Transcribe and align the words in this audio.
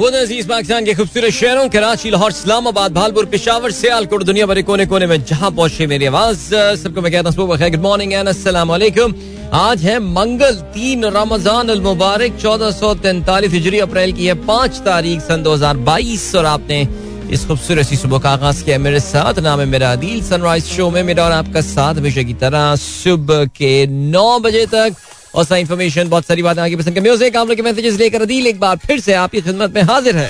अज़ीज़ 0.00 0.46
पाकिस्तान 0.48 0.84
के 0.84 0.94
खूबसूरत 0.94 1.30
शहरों, 1.30 1.68
कराची, 1.68 2.10
लाहौर, 2.10 2.30
इस्लामाबाद, 2.30 2.92
भालपुर, 2.92 3.24
पिशावर, 3.26 3.70
सियालकोट, 3.70 4.22
दुनिया 4.24 4.46
भर 4.46 4.60
कोने 4.62 4.86
कोने 4.86 5.06
में 5.06 5.24
जहाँ 5.24 5.50
पहुँचे 5.50 5.86
मेरी 5.86 6.06
आवाज़ 6.06 6.38
सबको 6.80 7.00
मैं 7.00 7.12
कहता 7.12 7.30
हूँ 7.30 7.46
गुड 7.48 7.80
मॉर्निंग 7.82 8.12
एंड 8.12 8.28
वालेकुम। 8.48 9.14
आज 9.52 9.84
है 9.84 9.98
मंगल, 10.00 10.54
तीन 10.72 11.04
रमज़ान 11.06 11.68
अल 11.68 11.80
मुबारक, 11.82 12.38
चौदह 12.38 12.70
सौ 12.70 12.94
तैंतालीस 12.96 13.52
हिजरी, 13.52 13.78
अप्रैल 13.80 14.12
की 14.12 14.26
है 14.26 14.34
पाँच 14.46 14.78
तारीख, 14.80 15.20
सन 15.20 15.42
दो 15.42 15.54
हज़ार 15.54 15.76
बाईस, 15.84 16.34
और 16.34 16.46
आपने 16.46 16.80
इस 17.30 17.46
खूबसूरत 17.46 17.86
सी 17.86 17.96
सुबह 17.96 18.18
का 18.18 18.30
आगाज़ 18.30 18.64
किया 18.64 18.78
मेरे 18.80 19.00
साथ, 19.02 19.38
नाम 19.40 19.60
है 19.60 19.66
मेरा 19.68 19.92
अदील 19.92 20.22
सनराइज 20.24 20.64
शो 20.66 20.90
में, 20.90 21.02
मेरा 21.02 21.24
और 21.24 21.32
आपका 21.34 21.60
साथ 21.62 21.94
हमेशा 21.96 22.22
की 22.22 22.34
तरह 22.40 22.74
सुबह 22.78 23.44
के 23.52 23.86
नौ 23.86 24.38
बजे 24.40 24.66
तक 24.66 24.94
और 25.34 25.44
सारी 25.44 25.60
इन्फॉर्मेशन 25.60 26.08
बहुत 26.08 26.26
सारी 26.26 26.42
बातें 26.42 26.62
आगे 26.62 26.76
पसंद 26.76 26.94
के 26.94 27.00
म्यूज़िक 27.00 27.36
आप 27.36 27.48
लोग 27.48 27.56
के 27.56 27.62
मैसेजेस 27.62 27.98
लेकर 27.98 28.22
अदील 28.22 28.46
एक 28.46 28.60
बार 28.60 28.76
फिर 28.86 29.00
से 29.00 29.14
आपकी 29.14 29.40
खिदमत 29.40 29.74
में 29.74 29.82
हाजिर 29.90 30.16
है 30.16 30.28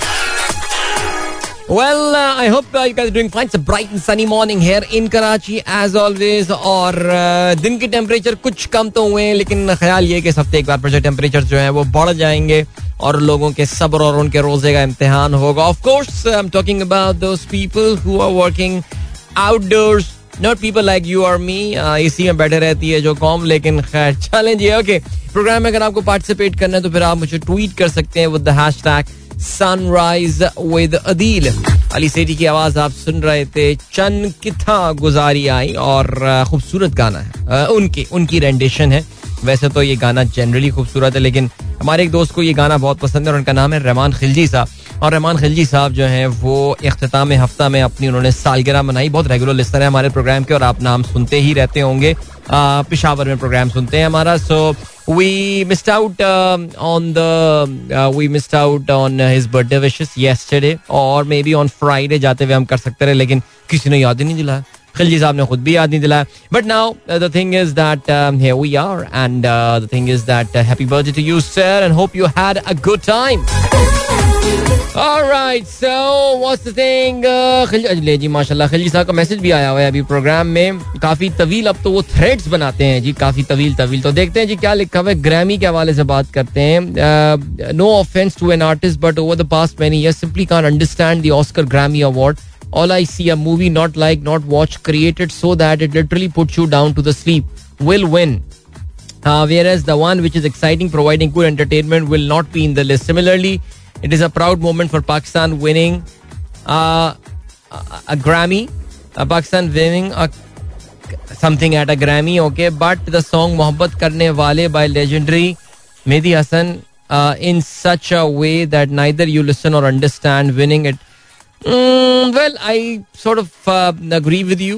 Well, 1.69 2.15
uh, 2.15 2.35
I 2.35 2.47
hope 2.47 2.73
uh, 2.75 2.81
you 2.81 2.93
guys 2.93 3.09
are 3.09 3.13
doing 3.15 3.29
fine. 3.29 3.45
It's 3.45 3.55
a 3.55 3.59
bright 3.59 3.91
and 3.91 4.01
sunny 4.01 4.25
morning 4.25 4.59
here 4.59 4.81
in 4.91 5.05
Karachi 5.07 5.61
as 5.65 5.93
always. 5.95 6.49
और 6.51 6.95
uh, 6.95 7.61
दिन 7.61 7.77
के 7.79 7.87
टेम्परेचर 7.87 8.35
कुछ 8.47 8.65
कम 8.73 8.89
तो 8.89 9.07
हुए 9.09 9.23
हैं 9.23 9.35
लेकिन 9.35 9.75
ख्याल 9.75 10.05
ये 10.05 10.21
कि 10.21 10.29
इस 10.29 10.39
हफ़्ते 10.39 10.59
एक 10.59 10.65
बार 10.65 10.79
फिर 10.81 10.99
टेम्परेचर 11.01 11.43
जो 11.43 11.57
है 11.57 11.69
वो 11.77 11.83
बढ़ 11.93 12.11
जाएँगे 12.13 12.65
और 13.01 13.19
लोगों 13.21 13.51
के 13.51 13.65
सब्र 13.65 14.03
और 14.03 14.17
उनके 14.19 14.41
रोज़े 14.41 14.73
का 14.73 14.81
इम्तिहान 14.83 15.33
होगा 15.43 15.63
of 15.63 15.89
I 15.89 16.33
am 16.39 16.49
talking 16.49 16.81
about 16.81 17.15
those 17.19 17.45
people 17.51 17.97
who 18.05 18.19
are 18.21 18.31
working 18.33 18.81
outdoors 19.37 20.11
not 20.41 20.59
people 20.59 20.85
like 20.85 21.07
you 21.07 21.23
और 21.23 21.37
मी 21.37 21.59
इसी 22.05 22.23
में 22.23 22.37
बैठे 22.37 22.59
रहती 22.59 22.89
है 22.89 23.01
जो 23.01 23.13
कॉम 23.15 23.45
लेकिन 23.45 23.81
खैर 23.81 24.15
चलें 24.15 24.57
जी 24.57 24.73
ओके 24.73 24.99
प्रोग्राम 25.33 25.63
में 25.63 25.69
अगर 25.69 25.83
आपको 25.83 26.01
पार्टिसिपेट 26.01 26.59
करना 26.59 26.77
है 26.77 26.83
तो 26.83 26.89
फिर 26.89 27.03
आप 27.03 27.17
मुझे 27.17 27.37
ट्वीट 27.37 27.73
कर 27.73 27.89
सकते 27.89 28.19
हैं 28.19 28.27
with 28.27 28.41
the 28.41 28.49
hashtag 28.59 29.05
sunrise 29.41 30.41
with 30.59 30.95
Adeel 30.95 31.47
Ali 31.93 32.09
Sethi 32.09 32.35
की 32.35 32.45
आवाज़ 32.45 32.79
आप 32.79 32.91
सुन 32.91 33.21
रहे 33.21 33.45
थे 33.45 33.73
चन 33.75 34.33
किथा 34.43 34.91
गुजारी 34.91 35.47
आई 35.47 35.73
और 35.85 36.05
uh, 36.05 36.49
खूबसूरत 36.49 36.93
गाना 36.93 37.19
है। 37.19 37.31
Uh, 37.31 37.71
उनकी 37.75 38.05
उनकी 38.11 38.39
रेंडेशन 38.39 38.91
है। 38.91 39.05
वैसे 39.43 39.69
तो 39.69 39.81
ये 39.81 39.95
गाना 39.95 40.23
जनरली 40.23 40.69
खूबसूरत 40.69 41.15
है 41.15 41.21
लेकिन 41.21 41.49
हमारे 41.81 42.03
एक 42.03 42.11
दोस्त 42.11 42.33
को 42.33 42.43
ये 42.43 42.53
गाना 42.53 42.77
बहुत 42.77 42.99
पसंद 42.99 43.27
है 43.27 43.33
और 43.33 43.37
उनका 43.39 43.53
नाम 43.53 43.73
है 43.73 43.79
रहमान 43.83 44.13
खिलजी 44.13 44.47
साहब। 44.47 44.67
और 45.01 45.11
रहमान 45.11 45.37
खिलजी 45.37 45.65
साहब 45.65 45.93
जो 45.93 46.05
हैं, 46.05 46.25
वो 46.27 46.77
अख्ताम 46.85 47.31
हफ़्ता 47.33 47.69
में 47.69 47.81
अपनी 47.81 48.07
उन्होंने 48.07 48.31
सालगिरह 48.31 48.81
मनाई। 48.83 49.09
बहुत 49.09 49.27
रेगुलर 49.27 49.53
लिस्टर 49.53 49.81
है 49.81 49.87
हमारे 49.87 50.09
प्रोग्राम 50.09 50.43
के 50.43 50.53
और 50.53 50.63
आप 50.63 50.81
नाम 50.83 51.03
सुनते 51.03 51.39
ही 51.41 51.53
रहते 51.53 51.79
होंगे। 51.79 52.15
पिशावर 52.51 53.27
में 53.27 53.37
प्रोग्राम 53.37 53.69
सुनते 53.69 53.97
हैं 53.97 54.05
हमारा। 54.05 54.35
So 54.37 54.73
we 55.09 55.63
missed 55.65 55.89
out 55.89 56.21
on 56.21 57.13
the 57.17 57.17
we 58.15 58.27
missed 58.27 58.55
out 58.55 58.91
on 58.91 59.19
his 59.21 59.47
birthday 59.53 59.77
wishes 59.77 60.13
yesterday 60.17 60.77
और 60.89 61.23
मे 61.23 61.41
बी 61.43 61.53
ऑन 61.53 61.67
फ्राइडे 61.79 62.19
जाते 62.19 62.45
हुए 62.45 62.53
हम 62.53 62.65
कर 62.65 62.77
सकते 62.77 63.05
रहे, 63.05 63.13
लेकिन 63.13 63.41
किसी 63.69 63.89
ने 63.89 63.99
याद 63.99 64.19
ही 64.19 64.25
नहीं 64.25 64.35
दिलाया। 64.35 64.63
खिलजी 64.97 65.19
साहब 65.19 65.35
ने 65.35 65.45
खुद 65.45 65.59
भी 65.63 65.75
याद 65.75 65.89
नहीं 65.89 66.01
दिलाया। 66.01 66.25
But 66.53 66.65
now 66.65 66.93
the 67.09 67.31
thing 67.35 67.55
is 67.55 67.73
that 67.75 68.09
here 68.09 68.53
we 68.53 68.75
are 68.75 69.07
and 69.13 69.45
the 69.45 69.89
thing 69.93 70.09
is 70.09 70.25
that 70.25 70.57
happy 70.57 70.85
birthday 70.85 71.11
to 71.11 71.21
you 71.21 71.41
sir 71.41 71.83
and 71.83 71.93
hope 71.93 72.15
you 72.15 72.25
had 72.37 72.57
a 72.57 72.73
good 72.85 73.01
time 73.07 73.45
Alright, 75.01 75.67
काफ़ी 81.01 81.29
तवील 81.29 81.67
अब 81.67 81.77
तो 81.83 81.91
वो 81.91 82.01
थ्रेड्स 82.01 82.47
बनाते 82.47 82.85
हैं 82.85 83.01
जी 83.03 83.13
काफ़ी 83.13 83.43
के 85.57 85.67
हवाले 85.67 85.93
से 85.93 86.03
बात 86.03 86.31
करते 86.33 86.61
हैं 86.61 87.73
no 87.73 87.89
offence 87.91 88.35
Oscar 91.29 91.65
Grammy 91.65 92.01
award 92.01 92.37
all 92.73 92.91
I 92.91 93.05
see 93.05 93.29
a 93.29 93.35
like 93.97 94.23
not 94.23 94.45
watch 94.45 94.77
created 94.85 95.31
so 95.31 95.55
that 95.55 95.81
it 95.81 95.95
literally 95.95 96.27
put 96.27 96.59
you 96.59 96.65
which 100.21 100.37
is 100.37 100.47
exciting 100.47 100.91
providing 100.91 101.31
not 102.27 102.53
be 102.53 102.63
in 102.63 102.73
the 102.73 102.79
it 104.01 104.13
is 104.13 104.21
a 104.21 104.29
proud 104.29 104.59
moment 104.59 104.91
for 104.91 105.01
Pakistan 105.01 105.59
winning 105.59 106.03
a 106.65 107.15
Grammy. 108.17 108.69
Uh, 109.15 109.25
Pakistan 109.25 109.73
winning 109.73 110.11
a, 110.13 110.29
something 111.33 111.75
at 111.75 111.89
a 111.89 111.95
Grammy, 111.95 112.39
okay. 112.39 112.69
But 112.69 113.05
the 113.05 113.21
song 113.21 113.57
"Mohabbat 113.57 113.99
Karne 113.99 114.35
Wale" 114.35 114.69
by 114.69 114.87
legendary 114.87 115.57
Mehdi 116.05 116.35
Hassan 116.35 116.83
uh, 117.09 117.35
in 117.39 117.61
such 117.61 118.11
a 118.11 118.27
way 118.27 118.65
that 118.65 118.89
neither 118.89 119.27
you 119.27 119.43
listen 119.43 119.73
or 119.73 119.85
understand. 119.85 120.55
Winning 120.55 120.85
it 120.85 120.97
well 121.67 122.55
I 122.61 122.95
agree 124.13 124.41
with 124.43 124.61
you 124.61 124.77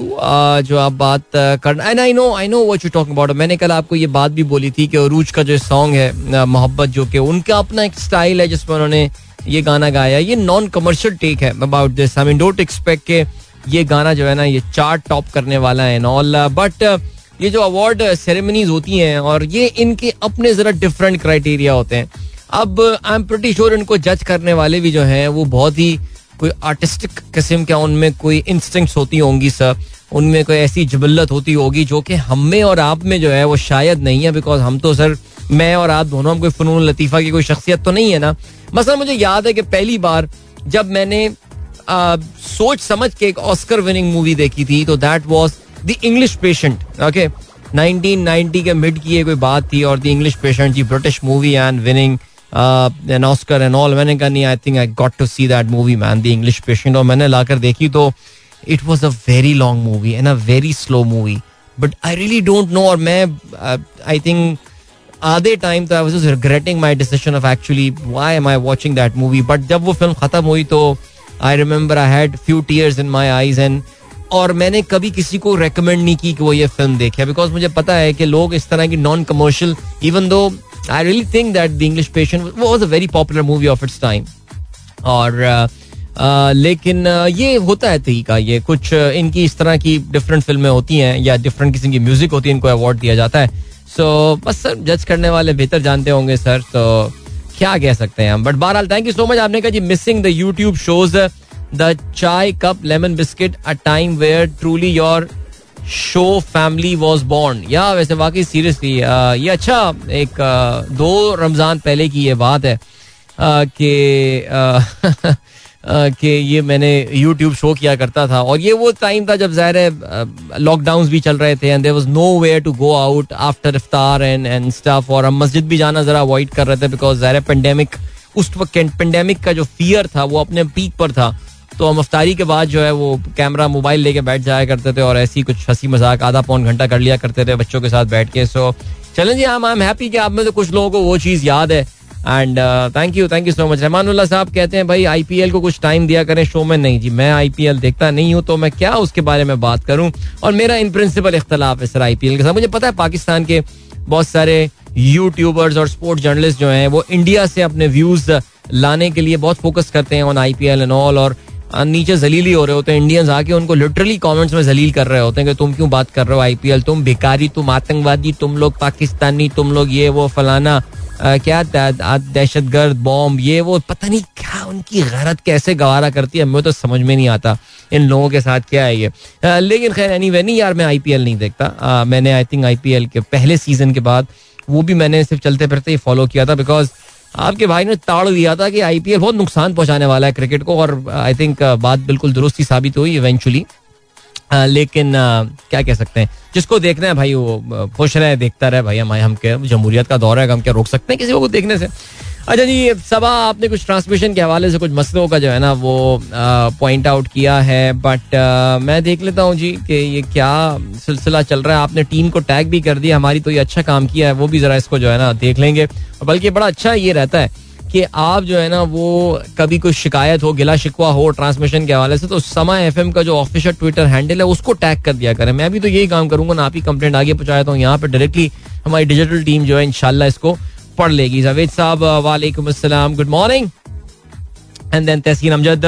जो 0.62 0.78
आप 0.78 0.92
बात 0.92 1.22
uh, 1.36 3.34
मैंने 3.34 3.56
कल 3.56 3.72
आपको 3.72 3.96
ये 3.96 4.06
बात 4.06 4.30
भी 4.30 4.42
बोली 4.42 4.70
थी 4.70 4.86
कि 4.86 4.96
अरूज 4.96 5.30
का 5.30 5.42
जो 5.42 5.58
सॉन्ग 5.58 5.94
है 5.94 6.10
uh, 6.12 6.44
मोहब्बत 6.46 6.88
जो 6.88 7.06
कि 7.06 7.18
उनका 7.18 7.58
अपना 7.58 7.84
एक 7.84 7.98
स्टाइल 7.98 8.40
है 8.40 8.48
जिसमें 8.48 8.74
उन्होंने 8.74 9.10
ये 9.48 9.62
गाना 9.62 9.90
गाया। 9.90 10.18
ये 10.18 10.36
नॉन 10.36 10.68
कमर्शियल 10.68 11.16
टेक 11.16 11.42
है 11.42 11.50
about 11.62 11.90
this 11.90 12.18
I 12.18 12.24
mean 12.24 12.38
don't 12.38 12.60
expect 12.60 13.06
के 13.06 13.24
ये 13.68 13.84
गाना 13.84 14.14
जो 14.14 14.26
है 14.26 14.34
ना 14.34 14.44
ये 14.44 14.60
चार्ट 14.74 15.08
टॉप 15.08 15.24
करने 15.34 15.58
वाला 15.58 15.82
है 15.82 16.04
ऑल 16.04 16.36
बट 16.52 16.84
uh, 16.84 17.00
ये 17.40 17.50
जो 17.50 17.60
अवार्ड 17.60 18.02
सेरेमनीज 18.14 18.68
होती 18.68 18.98
हैं 18.98 19.18
और 19.18 19.44
ये 19.44 19.66
इनके 19.66 20.14
अपने 20.22 20.54
जरा 20.54 20.70
डिफरेंट 20.70 21.20
क्राइटेरिया 21.22 21.72
होते 21.72 21.96
हैं। 21.96 22.10
अब 22.52 22.80
आई 23.04 23.14
एम 23.14 23.24
प्रटी 23.24 23.52
श्योर 23.52 23.74
इनको 23.74 23.96
जज 23.98 24.22
करने 24.24 24.52
वाले 24.52 24.80
भी 24.80 24.90
जो 24.92 25.02
हैं 25.02 25.28
वो 25.28 25.44
बहुत 25.44 25.78
ही 25.78 25.98
कोई 26.40 26.50
आर्टिस्टिक 26.64 27.10
किस्म 27.34 27.64
के 27.64 27.74
उनमें 27.74 28.12
कोई 28.14 28.44
इंस्टिंक्ट्स 28.48 28.96
होती 28.96 29.18
होंगी 29.18 29.50
सर 29.50 29.76
उनमें 30.12 30.44
कोई 30.44 30.56
ऐसी 30.56 30.84
जबल्लत 30.84 31.30
होती 31.30 31.52
होगी 31.52 31.84
जो 31.84 32.00
कि 32.00 32.14
हम 32.14 32.52
और 32.64 32.80
आप 32.80 33.04
में 33.04 33.20
जो 33.20 33.30
है 33.30 33.44
वो 33.44 33.56
शायद 33.56 34.02
नहीं 34.02 34.22
है 34.24 34.32
बिकॉज़ 34.32 34.60
हम 34.60 34.78
तो 34.78 34.94
सर 34.94 35.16
मैं 35.50 35.74
और 35.76 35.90
आप 35.90 36.06
दोनों 36.06 36.32
हम 36.32 36.40
कोई 36.40 36.50
फ़नून 36.50 36.82
लतीफ़ा 36.82 37.20
की 37.20 37.30
कोई 37.30 37.42
शख्सियत 37.42 37.82
तो 37.84 37.90
नहीं 37.90 38.12
है 38.12 38.18
ना? 38.18 38.34
मसला 38.74 38.96
मुझे 38.96 39.12
याद 39.12 39.46
है 39.46 39.52
कि 39.52 39.62
पहली 39.62 39.98
बार 39.98 40.28
जब 40.66 40.90
मैंने 40.90 41.26
आ, 41.88 42.16
सोच 42.56 42.80
समझ 42.80 43.14
के 43.14 43.26
एक 43.26 43.38
ऑस्कर 43.38 43.80
विनिंग 43.80 44.12
मूवी 44.12 44.34
देखी 44.34 44.64
थी 44.64 44.84
तो 44.84 44.96
that 44.96 45.26
was 45.26 45.52
the 45.86 45.94
English 46.04 46.34
patient 46.34 47.00
okay 47.02 47.28
1990 47.74 48.62
के 48.64 48.74
मिड 48.74 48.98
की 48.98 49.14
ये 49.14 49.24
कोई 49.24 49.34
बात 49.34 49.72
थी 49.72 49.82
और 49.82 49.98
the 50.00 50.06
English 50.06 50.34
patient 50.34 50.74
ji 50.74 50.82
British 50.82 51.20
movie 51.24 51.52
and 51.52 51.80
winning 51.80 52.18
an 52.54 53.24
Oscar 53.24 53.62
and 53.62 53.74
all 53.74 53.94
मैंने 53.94 54.16
कहा, 54.16 54.28
नहीं 54.28 54.44
I 54.44 54.56
think 54.56 54.76
I 54.78 54.86
got 54.86 55.12
to 55.18 55.26
see 55.26 55.48
that 55.48 55.66
movie 55.66 55.96
man 55.96 56.22
the 56.22 56.26
English 56.26 56.60
patient 56.60 56.96
और 56.96 57.04
मैंने 57.04 57.26
लाकर 57.28 57.58
देखी 57.58 57.88
तो 57.88 58.12
it 58.68 58.84
was 58.84 59.04
a 59.06 59.08
very 59.28 59.54
long 59.54 59.84
movie 59.84 60.12
and 60.12 60.28
a 60.28 60.32
very 60.44 60.72
slow 60.72 61.02
movie 61.04 61.38
but 61.78 61.94
I 62.04 62.16
really 62.16 62.40
don't 62.40 62.70
know 62.70 62.84
और 62.88 62.96
मैं 62.96 63.24
आई 64.06 64.20
थिंक 64.20 64.58
आधे 65.24 65.54
टाइम 65.56 65.86
तो 65.86 65.94
I 65.94 66.02
was 66.02 66.26
regretting 66.26 66.80
my 66.80 66.94
decision 66.94 67.34
of 67.34 67.46
actually 67.46 67.90
why 67.90 68.34
am 68.34 68.48
I 68.48 68.56
watching 68.56 68.94
that 68.96 69.16
movie 69.16 69.42
but 69.42 69.60
जब 69.68 69.84
वो 69.84 69.92
film 69.92 70.14
खत्म 70.14 70.44
हुई 70.44 70.64
तो 70.64 70.80
I 71.42 71.56
remember 71.56 71.98
I 71.98 72.10
had 72.10 72.36
few 72.36 72.60
tears 72.60 72.98
in 72.98 73.08
my 73.10 73.28
eyes 73.28 73.58
and 73.58 73.82
और 74.32 74.52
मैंने 74.52 74.82
कभी 74.82 75.10
किसी 75.10 75.38
को 75.38 75.54
रेकमेंड 75.56 76.02
नहीं 76.02 76.16
की 76.16 76.32
कि 76.32 76.44
वो 76.44 76.52
ये 76.52 76.66
फ़िल्म 76.66 76.98
देखे 76.98 77.24
बिकॉज़ 77.26 77.52
मुझे 77.52 77.68
पता 77.76 77.94
है 77.94 78.12
कि 78.12 78.24
लोग 78.24 78.54
इस 78.54 78.68
तरह 78.68 78.86
की 78.86 78.96
non 78.96 79.24
commercial 79.24 79.76
even 80.04 80.28
though 80.28 80.40
I 80.90 81.04
really 81.04 81.24
think 81.34 81.52
that 81.54 81.70
the 81.70 81.82
English 81.82 82.06
patient 82.14 82.52
was 82.58 82.82
a 82.82 82.86
very 82.86 83.06
popular 83.08 83.42
movie 83.42 83.66
of 83.66 83.84
its 83.84 84.00
time 84.00 84.26
और 85.04 85.32
uh, 85.42 85.68
uh, 86.20 86.52
लेकिन 86.56 87.04
uh, 87.04 87.38
ये 87.38 87.54
होता 87.56 87.90
है 87.90 87.98
तरीका 87.98 88.36
ये 88.38 88.60
कुछ 88.60 88.92
इनकी 88.92 89.44
इस 89.44 89.56
तरह 89.58 89.76
की 89.76 89.98
डिफरेंट 90.12 90.42
फ़िल्में 90.42 90.70
होती 90.70 90.98
हैं 90.98 91.16
या 91.18 91.36
डिफरेंट 91.36 91.72
किस्म 91.72 91.90
की 91.90 91.98
म्यूज़िक 91.98 92.32
होती 92.32 92.48
है 92.48 92.54
इनको 92.54 92.68
अवार्ड 92.68 92.98
दिया 92.98 93.14
जाता 93.14 93.40
है। 93.40 93.48
सो 93.96 94.34
so, 94.34 94.46
बस 94.46 94.62
सर 94.62 94.74
जज 94.84 95.04
करने 95.04 95.30
वाले 95.30 95.52
बेहतर 95.52 95.82
जानते 95.82 96.10
होंगे 96.10 96.36
सर 96.36 96.62
तो 96.72 97.12
क्या 97.58 97.76
कह 97.78 97.92
सकते 97.94 98.22
हैं 98.22 98.32
हम। 98.32 98.44
बट 98.44 98.54
बहरहाल 98.54 98.88
थैंक 98.90 99.06
यू 99.06 99.12
सो 99.12 99.26
मच 99.26 99.38
आपने 99.38 99.60
कहा 99.60 99.70
जी 99.70 99.80
missing 99.80 100.22
the 100.22 100.26
YouTube 100.26 100.76
shows 100.76 101.16
the 101.76 101.96
chai 102.16 102.52
cup 102.62 102.84
lemon 102.84 103.14
biscuit 103.16 103.56
a 103.66 103.72
time 103.84 104.16
where 104.16 104.46
truly 104.60 104.90
your 104.90 105.28
show 105.90 106.40
family 106.42 106.94
was 106.96 107.24
born 107.24 107.62
या 107.70 107.92
वैसे 107.94 108.14
वाकई 108.14 108.44
सीरियसली 108.44 108.92
ये 108.92 109.48
अच्छा 109.50 109.80
एक 110.12 110.40
दो 110.92 111.34
रमज़ान 111.40 111.78
पहले 111.78 112.08
की 112.08 112.24
ये 112.24 112.34
बात 112.34 112.64
है 112.64 112.78
कि 113.40 113.92
कि 115.86 116.28
ये 116.28 116.60
मैंने 116.62 116.90
यूट्यूब 117.12 117.54
शो 117.54 117.72
किया 117.74 117.94
करता 117.96 118.26
था। 118.28 118.40
और 118.42 118.60
ये 118.60 118.72
वो 118.72 118.90
टाइम 119.00 119.26
था 119.28 119.34
जब 119.36 119.52
ज़ाहिर 119.52 119.76
है 119.76 120.58
लॉकडाउन 120.60 121.08
भी 121.08 121.20
चल 121.20 121.38
रहे 121.38 121.56
थे 121.56 121.68
and 121.68 121.82
there 121.82 121.92
was 121.92 122.08
nowhere 122.40 122.60
to 122.62 122.72
go 122.72 122.92
out 122.94 123.32
after 123.48 123.76
iftar 123.76 124.22
and 124.22 124.46
and 124.46 124.70
staff 124.72 125.10
और 125.10 125.24
हम 125.24 125.38
मस्जिद 125.38 125.66
भी 125.68 125.76
जाना 125.76 126.02
ज़रा 126.02 126.20
अवॉइड 126.20 126.50
कर 126.50 126.66
रहे 126.66 126.76
थे 126.76 126.88
बिकॉज़ 126.88 127.18
ज़ाहिर 127.20 127.40
पेंडेमिक 127.48 127.96
उस 128.36 128.56
वक्त 128.56 128.78
पेंडेमिक 128.98 129.42
का 129.44 129.52
जो 129.52 129.64
फियर 129.64 130.06
था, 130.16 130.24
वो 130.24 130.38
अपने 130.40 130.64
पीक 130.64 130.92
पर 130.98 131.12
था। 131.12 131.28
तो 131.78 131.88
हम 131.88 131.98
अफ्तारी 131.98 132.34
के 132.34 132.44
बाद 132.44 132.68
जो 132.68 132.80
है 132.80 132.92
वो 132.92 133.16
कैमरा 133.36 133.68
मोबाइल 133.68 134.00
लेके 134.00 134.20
बैठ 134.22 134.40
जाया 134.42 134.64
करते 134.66 134.92
थे 134.92 135.00
और 135.00 135.16
ऐसी 135.18 135.42
कुछ 135.42 135.68
हँसी 135.68 135.88
मज़ाक 135.88 136.22
आधा 136.22 136.40
पौन 136.42 136.64
घंटा 136.64 136.86
कर 136.86 136.98
लिया 136.98 137.16
करते 137.16 137.44
थे 137.44 137.54
बच्चों 137.56 137.80
के 137.80 137.88
साथ 137.88 138.04
बैठ 138.06 138.32
के। 138.32 138.46
सो 138.46 138.74
चलें 139.16 139.36
जी 139.36 139.44
आई 139.44 139.72
एम 139.72 139.82
हैप्पी 139.82 140.08
कि 140.10 140.16
आप 140.18 140.32
में 140.32 140.44
तो 140.44 140.52
कुछ 140.52 140.70
लोगों 140.72 140.90
को 140.90 141.02
वो 141.02 141.18
चीज़ 141.18 141.46
याद 141.46 141.72
है। 141.72 141.86
And 142.26 142.58
thank 142.96 143.16
you 143.16 143.26
thank 143.28 143.46
you 143.46 143.52
so 143.52 143.66
much 143.68 143.80
Rahmanullah 143.80 144.26
साहब 144.26 144.54
कहते 144.54 144.76
हैं, 144.76 144.86
भाई 144.86 145.04
आईपीएल 145.04 145.50
को 145.50 145.60
कुछ 145.60 145.80
टाइम 145.80 146.06
दिया 146.06 146.22
करें 146.24 146.44
शो 146.44 146.62
में 146.64 146.76
नहीं। 146.76 147.00
जी, 147.00 147.10
मैं 147.10 147.30
आईपीएल 147.32 147.78
देखता 147.80 148.10
नहीं 148.10 148.34
हूँ 148.34 148.42
तो 148.44 148.56
मैं 148.56 148.70
क्या 148.72 148.94
उसके 148.96 149.20
बारे 149.20 149.44
में 149.44 149.60
बात 149.60 149.84
करूँ? 149.84 150.10
और 150.42 150.52
मेरा 150.52 150.76
इन 150.76 150.90
प्रिंसिपल 150.92 151.34
इख्तलाफ 151.34 151.80
है, 151.80 151.86
सर 151.86 152.02
आईपीएल 152.02 152.36
के 152.36 152.42
साथ। 152.42 152.52
मुझे 152.52 152.66
पता 152.68 152.86
है, 152.86 152.92
पाकिस्तान 152.94 153.44
के 153.44 153.62
बहुत 153.98 154.28
सारे 154.28 154.68
यूट्यूबर्स 154.96 155.76
और 155.76 155.88
स्पोर्ट्स 155.88 156.22
जर्नलिस्ट 156.22 156.58
जो 156.60 156.68
हैं, 156.68 156.86
वो 156.88 157.04
इंडिया 157.10 157.46
से 157.46 157.62
अपने 157.62 157.86
व्यूज़ 157.88 158.30
लाने 158.72 159.10
के 159.10 159.20
लिए 159.20 159.36
बहुत 159.36 159.56
फोकस 159.56 159.90
करते 159.90 160.16
हैं 160.16 160.22
ऑन 160.22 160.38
आईपीएल 160.38 160.82
एंड 160.82 160.92
ऑल 160.92 161.18
और 161.18 161.36
नीचे 161.76 162.16
जलीली 162.16 162.52
हो 162.52 162.64
रहे 162.64 162.76
होते 162.76 162.92
हैं। 162.92 163.00
इंडियंस 163.00 163.28
आके 163.28 163.52
उनको 163.52 163.74
लिटरली 163.74 164.16
कमेंट्स 164.18 164.54
में 164.54 164.62
जलील 164.62 164.92
कर 164.92 165.06
रहे 165.06 165.20
होते 165.20 165.40
हैं 165.40 165.50
कि 165.50 165.56
तुम 165.58 165.72
क्यों 165.74 165.88
बात 165.90 166.10
कर 166.10 166.26
रहे 166.26 166.34
हो 166.34 166.40
आईपीएल 166.42 166.82
तुम 166.82 167.02
भिकारी 167.04 167.48
तुम 167.54 167.70
आतंकवादी 167.70 168.32
तुम 168.40 168.56
लोग 168.56 168.78
पाकिस्तानी 168.80 169.48
तुम 169.56 169.72
लोग 169.72 169.92
ये 169.92 170.08
वो 170.08 170.28
फलाना 170.28 170.82
आ, 171.22 171.36
क्या 171.38 171.62
दहशत 171.62 172.62
गर्द 172.70 172.96
बॉम्ब 173.02 173.40
ये 173.40 173.60
वो 173.60 173.78
पता 173.88 174.08
नहीं 174.08 174.22
क्या 174.36 174.64
उनकी 174.66 175.02
गैरत 175.02 175.40
कैसे 175.46 175.74
गवारा 175.74 176.10
करती 176.10 176.38
है। 176.38 176.44
मुझे 176.44 176.62
तो 176.64 176.72
समझ 176.72 177.00
में 177.00 177.14
नहीं 177.16 177.28
आता 177.28 177.56
इन 177.92 178.08
लोगों 178.08 178.28
के 178.30 178.40
साथ 178.40 178.60
क्या 178.70 178.84
है 178.84 178.96
ये। 178.96 179.10
आ, 179.44 179.58
लेकिन 179.58 179.92
खैर 179.92 180.12
एनी 180.12 180.30
वे 180.30 180.42
नहीं 180.42 180.56
यार 180.56 180.74
मैं 180.74 180.84
आईपीएल 180.84 181.24
नहीं 181.24 181.36
देखता। 181.36 181.66
आ, 181.66 182.04
मैंने 182.04 182.32
आई 182.32 182.44
थिंक 182.44 182.64
आईपीएल 182.64 183.06
के 183.06 183.20
पहले 183.22 183.56
सीज़न 183.56 183.92
के 183.94 184.00
बाद 184.00 184.26
वो 184.70 184.82
भी 184.82 184.94
मैंने 184.94 185.22
सिर्फ़ 185.24 185.42
चलते 185.42 185.66
फिरते 185.66 185.90
ही 185.90 185.96
फॉलो 185.96 186.26
किया 186.26 186.46
था 186.46 186.54
बिकॉज़ 186.54 186.88
आपके 187.34 187.66
भाई 187.66 187.84
ने 187.84 187.94
ताड़ 187.96 188.28
दिया 188.28 188.54
था 188.56 188.68
कि 188.70 188.80
आईपीएल 188.80 189.18
बहुत 189.18 189.34
नुकसान 189.34 189.74
पहुँचाने 189.74 190.06
वाला 190.06 190.26
है 190.26 190.32
क्रिकेट 190.32 190.62
को, 190.62 190.76
और 190.76 191.04
आई 191.12 191.34
थिंक 191.34 191.62
बात 191.62 191.98
बिल्कुल 192.00 192.32
दुरुस्त 192.32 192.58
ही 192.58 192.64
साबित 192.64 192.98
हुई 192.98 193.16
इवेंचुअली 193.16 193.64
लेकिन 194.52 195.12
क्या 195.70 195.80
कह 195.82 195.94
सकते 195.94 196.20
हैं? 196.20 196.28
जिसको 196.54 196.78
देखना 196.78 197.06
है 197.06 197.14
भाई, 197.14 197.32
वो 197.34 197.88
खुश 197.96 198.16
रहे, 198.16 198.36
देखता 198.36 198.68
रहे 198.68 198.82
भाई 198.82 198.98
हमारे 198.98 199.22
हम 199.22 199.34
क्या, 199.34 199.56
जमहूरियत 199.58 200.06
का 200.06 200.16
दौर 200.16 200.38
है, 200.38 200.48
हम 200.48 200.60
क्या 200.60 200.72
रोक 200.72 200.86
सकते 200.86 201.12
हैं 201.12 201.18
किसी 201.18 201.32
को 201.32 201.48
देखने 201.48 201.78
से? 201.78 201.88
अच्छा 202.44 202.64
जी 202.64 202.94
सबा 203.00 203.28
आपने 203.42 203.68
कुछ 203.68 203.84
ट्रांसमिशन 203.86 204.34
के 204.34 204.40
हवाले 204.40 204.70
से 204.70 204.78
कुछ 204.78 204.90
मसलों 204.92 205.26
का 205.28 205.38
जो 205.38 205.50
है 205.50 205.58
ना, 205.58 205.72
वो 205.72 206.22
पॉइंट 206.80 207.06
आउट 207.06 207.28
किया 207.28 207.56
है 207.58 207.92
बट 207.98 208.34
मैं 208.82 209.02
देख 209.04 209.22
लेता 209.22 209.42
हूँ 209.42 209.54
जी 209.54 209.70
कि 209.86 209.94
ये 209.94 210.20
क्या 210.22 210.50
सिलसिला 211.06 211.42
चल 211.42 211.62
रहा 211.62 211.76
है। 211.76 211.82
आपने 211.82 212.02
टीम 212.04 212.28
को 212.30 212.40
टैग 212.40 212.68
भी 212.70 212.80
कर 212.80 212.98
दिया, 212.98 213.16
हमारी 213.16 213.40
तो 213.40 213.50
ये 213.50 213.58
अच्छा 213.58 213.82
काम 213.82 214.06
किया 214.06 214.28
है, 214.28 214.34
वो 214.34 214.48
भी 214.48 214.58
जरा 214.60 214.76
इसको 214.76 214.98
जो 214.98 215.08
है 215.08 215.16
ना 215.18 215.32
देख 215.34 215.58
लेंगे। 215.58 215.86
बल्कि 216.24 216.50
बड़ा 216.50 216.66
अच्छा 216.66 216.92
ये 216.92 217.12
रहता 217.12 217.40
है 217.40 217.50
कि 217.92 218.02
आप 218.02 218.42
जो 218.42 218.58
है 218.58 218.68
ना, 218.68 218.82
वो 218.82 219.42
कभी 219.58 219.78
कोई 219.78 219.92
शिकायत 219.94 220.42
हो, 220.42 220.52
गिला 220.52 220.76
शिकवा 220.76 221.10
हो 221.12 221.28
ट्रांसमिशन 221.30 221.86
के 221.86 221.92
हवाले 221.92 222.18
से 222.18 222.26
तो 222.26 222.40
समा 222.40 222.78
एफ़ 222.80 223.00
का 223.10 223.22
जो 223.22 223.36
ऑफिशियल 223.36 223.74
ट्विटर 223.74 224.06
हैंडल 224.06 224.36
है, 224.36 224.46
उसको 224.46 224.72
टैग 224.74 225.02
कर 225.04 225.12
दिया 225.14 225.34
करें। 225.34 225.52
मैं 225.54 225.70
भी 225.72 225.80
तो 225.80 225.88
यही 225.88 226.06
काम 226.08 226.28
करूँगा, 226.28 226.54
ना 226.54 226.64
आप 226.64 226.74
ही 226.74 226.80
कंप्लेंट 226.82 227.16
आगे 227.16 227.34
पहुँचाया 227.34 227.64
तो 227.64 227.76
यहाँ 227.76 227.98
पे 227.98 228.08
डायरेक्टली 228.08 228.50
हमारी 228.86 229.04
डिजिटल 229.04 229.42
टीम 229.44 229.64
जो 229.64 229.76
है 229.78 229.84
इनशाला 229.84 230.26
इसको 230.26 230.56
पढ़ 230.98 231.12
लेगी। 231.12 231.42
जावेद 231.42 231.70
साहब 231.70 232.02
वालेकुम 232.24 232.68
अस्सलाम। 232.68 233.14
Good 233.16 233.28
morning 233.28 233.70
and 234.94 235.06
then 235.06 235.20
Tahseen 235.20 235.52
Amjad 235.52 235.84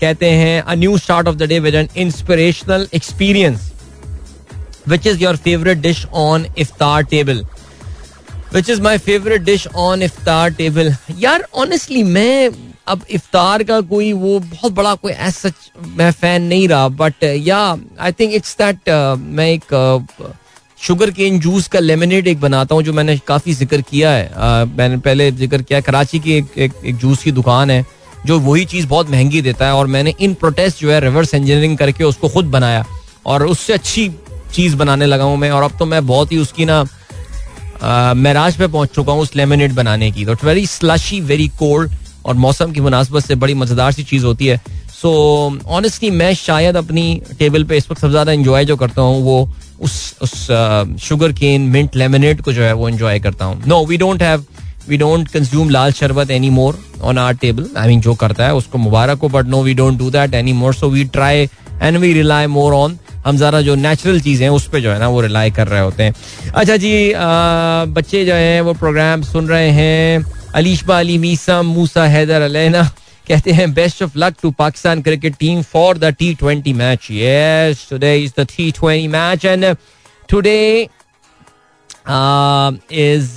कहते 0.00 0.30
हैं 0.30 0.60
a 0.62 0.74
new 0.74 0.96
start 0.98 1.28
of 1.28 1.36
the 1.36 1.48
day 1.48 1.58
with 1.60 1.74
an 1.74 1.88
inspirational 1.98 2.88
experience 2.94 3.70
which 4.88 5.06
is 5.06 5.22
your 5.22 5.36
favourite 5.36 5.78
dish 5.78 6.04
on 6.22 6.46
iftar 6.58 7.02
table 7.04 7.44
which 8.54 8.70
is 8.70 8.80
my 8.82 8.98
favourite 8.98 9.42
dish 9.42 9.66
on 9.76 10.02
iftar 10.02 10.50
table 10.52 10.94
यार 11.18 11.46
honestly 11.54 12.02
मैं 12.02 12.50
अब 12.88 13.02
इफ्तार 13.10 13.62
का 13.62 13.80
कोई, 13.80 14.12
वो 14.12 14.38
बहुत 14.40 14.72
बड़ा 14.72 14.94
कोई 14.94 15.12
सच 15.30 15.70
मैं 15.96 16.10
फ़ैन 16.12 16.42
नहीं 16.42 16.66
रहा 16.68 16.88
बट 16.88 17.24
या 17.24 17.58
आई 18.00 18.12
थिंक 18.12 18.32
इट्स 18.34 18.56
दैट 18.58 18.88
मैं 19.18 19.48
एक 19.48 19.74
शुगर 20.80 21.10
केन 21.10 21.38
जूस 21.40 21.66
का 21.68 21.78
लेमिनेट 21.78 22.26
एक 22.26 22.40
बनाता 22.40 22.74
हूँ 22.74 22.82
जो 22.82 22.92
मैंने 22.92 23.16
काफ़ी 23.26 23.52
ज़िक्र 23.54 23.80
किया 23.80 24.10
है। 24.10 24.28
आ, 24.28 24.64
मैंने 24.66 24.96
पहले 24.98 25.30
ज़िक्र 25.32 25.62
किया 25.62 25.80
कराची 25.80 26.20
की 26.20 26.32
एक, 26.32 26.46
एक, 26.58 26.72
एक 26.84 26.96
जूस 26.96 27.22
की 27.22 27.32
दुकान 27.32 27.70
है 27.70 27.84
जो 28.26 28.38
वही 28.40 28.64
चीज़ 28.64 28.86
बहुत 28.86 29.10
महँगी 29.10 29.42
देता 29.42 29.66
है 29.66 29.74
और 29.74 29.86
मैंने 29.86 30.14
इन 30.20 30.34
प्रोटेस्ट 30.34 30.80
जो 30.80 30.90
है 30.90 31.00
रिवर्स 31.00 31.34
इंजीनियरिंग 31.34 31.76
करके 31.78 32.04
उसको 32.04 32.28
खुद 32.28 32.46
बनाया 32.50 32.84
और 33.26 33.46
उससे 33.46 33.72
अच्छी 33.72 34.08
चीज़ 34.52 34.76
बनाने 34.76 35.06
लगा 35.06 35.24
हूँ 35.24 35.36
मैं 35.36 35.50
और 35.50 35.62
अब 35.62 35.78
तो 35.78 35.86
मैं 35.86 36.06
बहुत 36.06 36.32
ही 36.32 36.38
उसकी 36.38 36.64
ना 36.64 36.82
महराज 37.82 38.56
पे 38.56 38.66
पहुँच 38.66 38.94
चुका 38.94 39.12
हूँ 39.12 39.22
उस 39.22 39.36
लेमिनेट 39.36 39.72
बनाने 39.72 40.10
की। 40.10 40.24
तो 40.24 40.34
वेरी 40.44 40.66
स्लशी 40.66 41.20
वेरी 41.22 41.48
कोल्ड 41.58 41.92
और 42.26 42.34
मौसम 42.36 42.72
की 42.72 42.80
मुनासबत 42.80 43.24
से 43.24 43.34
बड़ी 43.36 43.54
मज़ेदार 43.54 43.92
सी 43.92 44.02
चीज़ 44.04 44.24
होती 44.24 44.46
है। 44.46 44.56
सो 44.92 45.10
so, 45.50 45.66
ऑनेस्टली 45.66 46.10
मैं 46.12 46.34
शायद 46.36 46.76
अपनी 46.76 47.22
टेबल 47.38 47.64
पे 47.64 47.76
इस 47.76 47.90
वक्त 47.90 48.00
सबसे 48.00 48.10
ज़्यादा 48.10 48.32
इंजॉय 48.32 48.64
जो 48.64 48.76
करता 48.76 49.02
हूँ 49.02 49.22
वो 49.22 49.48
उस 49.80 50.14
उस 50.22 50.46
शुगर 51.02 51.32
केन 51.32 51.60
मिंट 51.70 51.96
लेमनेट 51.96 52.40
को 52.40 52.52
जो 52.52 52.62
है 52.62 52.72
वो 52.72 52.88
इन्जॉय 52.88 53.20
करता 53.20 53.44
हूँ। 53.44 53.62
No 53.66 53.84
we 53.86 53.96
don't 53.96 54.22
have 54.22 54.44
we 54.88 54.96
don't 54.96 55.28
consume 55.28 55.70
लाल 55.70 55.92
शरबत 55.92 56.30
any 56.30 56.50
more 56.50 56.78
on 57.02 57.18
our 57.18 57.34
table 57.36 57.68
I 57.78 57.88
mean 57.88 58.00
जो 58.00 58.14
करता 58.14 58.46
है 58.46 58.54
उसको 58.54 58.78
मुबारक 58.78 59.18
हो 59.22 59.28
but 59.28 59.46
no 59.46 59.62
we 59.62 59.74
don't 59.74 59.98
do 59.98 60.10
that 60.10 60.34
any 60.34 60.52
more 60.52 60.74
so 60.74 60.88
we 60.90 61.04
try 61.14 61.48
and 61.82 61.96
we 61.98 62.12
rely 62.12 62.46
more 62.48 62.74
on 62.74 62.98
हम 63.26 63.36
ज़रा 63.36 63.60
जो 63.62 63.74
नेचुरल 63.74 64.20
चीज़ें 64.20 64.46
हैं 64.46 64.52
उस 64.54 64.68
पर 64.68 64.80
जो 64.80 64.90
है 64.92 64.98
ना 64.98 65.08
वो 65.08 65.20
रिलाई 65.20 65.50
कर 65.50 65.68
रहे 65.68 65.80
होते 65.80 66.02
हैं। 66.02 66.14
अच्छा 66.54 66.76
जी 66.76 67.12
आ, 67.12 67.84
बच्चे 67.86 68.24
जो 68.24 68.34
हैं 68.34 68.60
वो 68.60 68.72
प्रोग्राम 68.74 69.22
सुन 69.22 69.48
रहे 69.48 69.70
हैं। 69.70 70.24
अलीशबा 70.54 70.98
अली 70.98 71.18
मीसा 71.18 71.60
मूसा 71.62 72.04
हैदर 72.06 72.42
अलैना। 72.42 72.82
कहते 73.30 73.52
हैं 73.52 73.72
best 73.74 74.02
of 74.02 74.12
luck 74.16 74.34
to 74.42 74.50
Pakistan 74.50 75.02
cricket 75.02 75.34
team 75.38 75.60
for 75.64 75.98
the 75.98 76.04
T 76.18 76.34
twenty 76.34 76.72
match 76.72 77.06
yes 77.10 77.86
today 77.90 78.16
is 78.18 78.32
the 78.38 78.46
T 78.48 78.70
twenty 78.70 79.08
match 79.08 79.44
and 79.44 79.64
today 80.28 80.88
is 83.00 83.36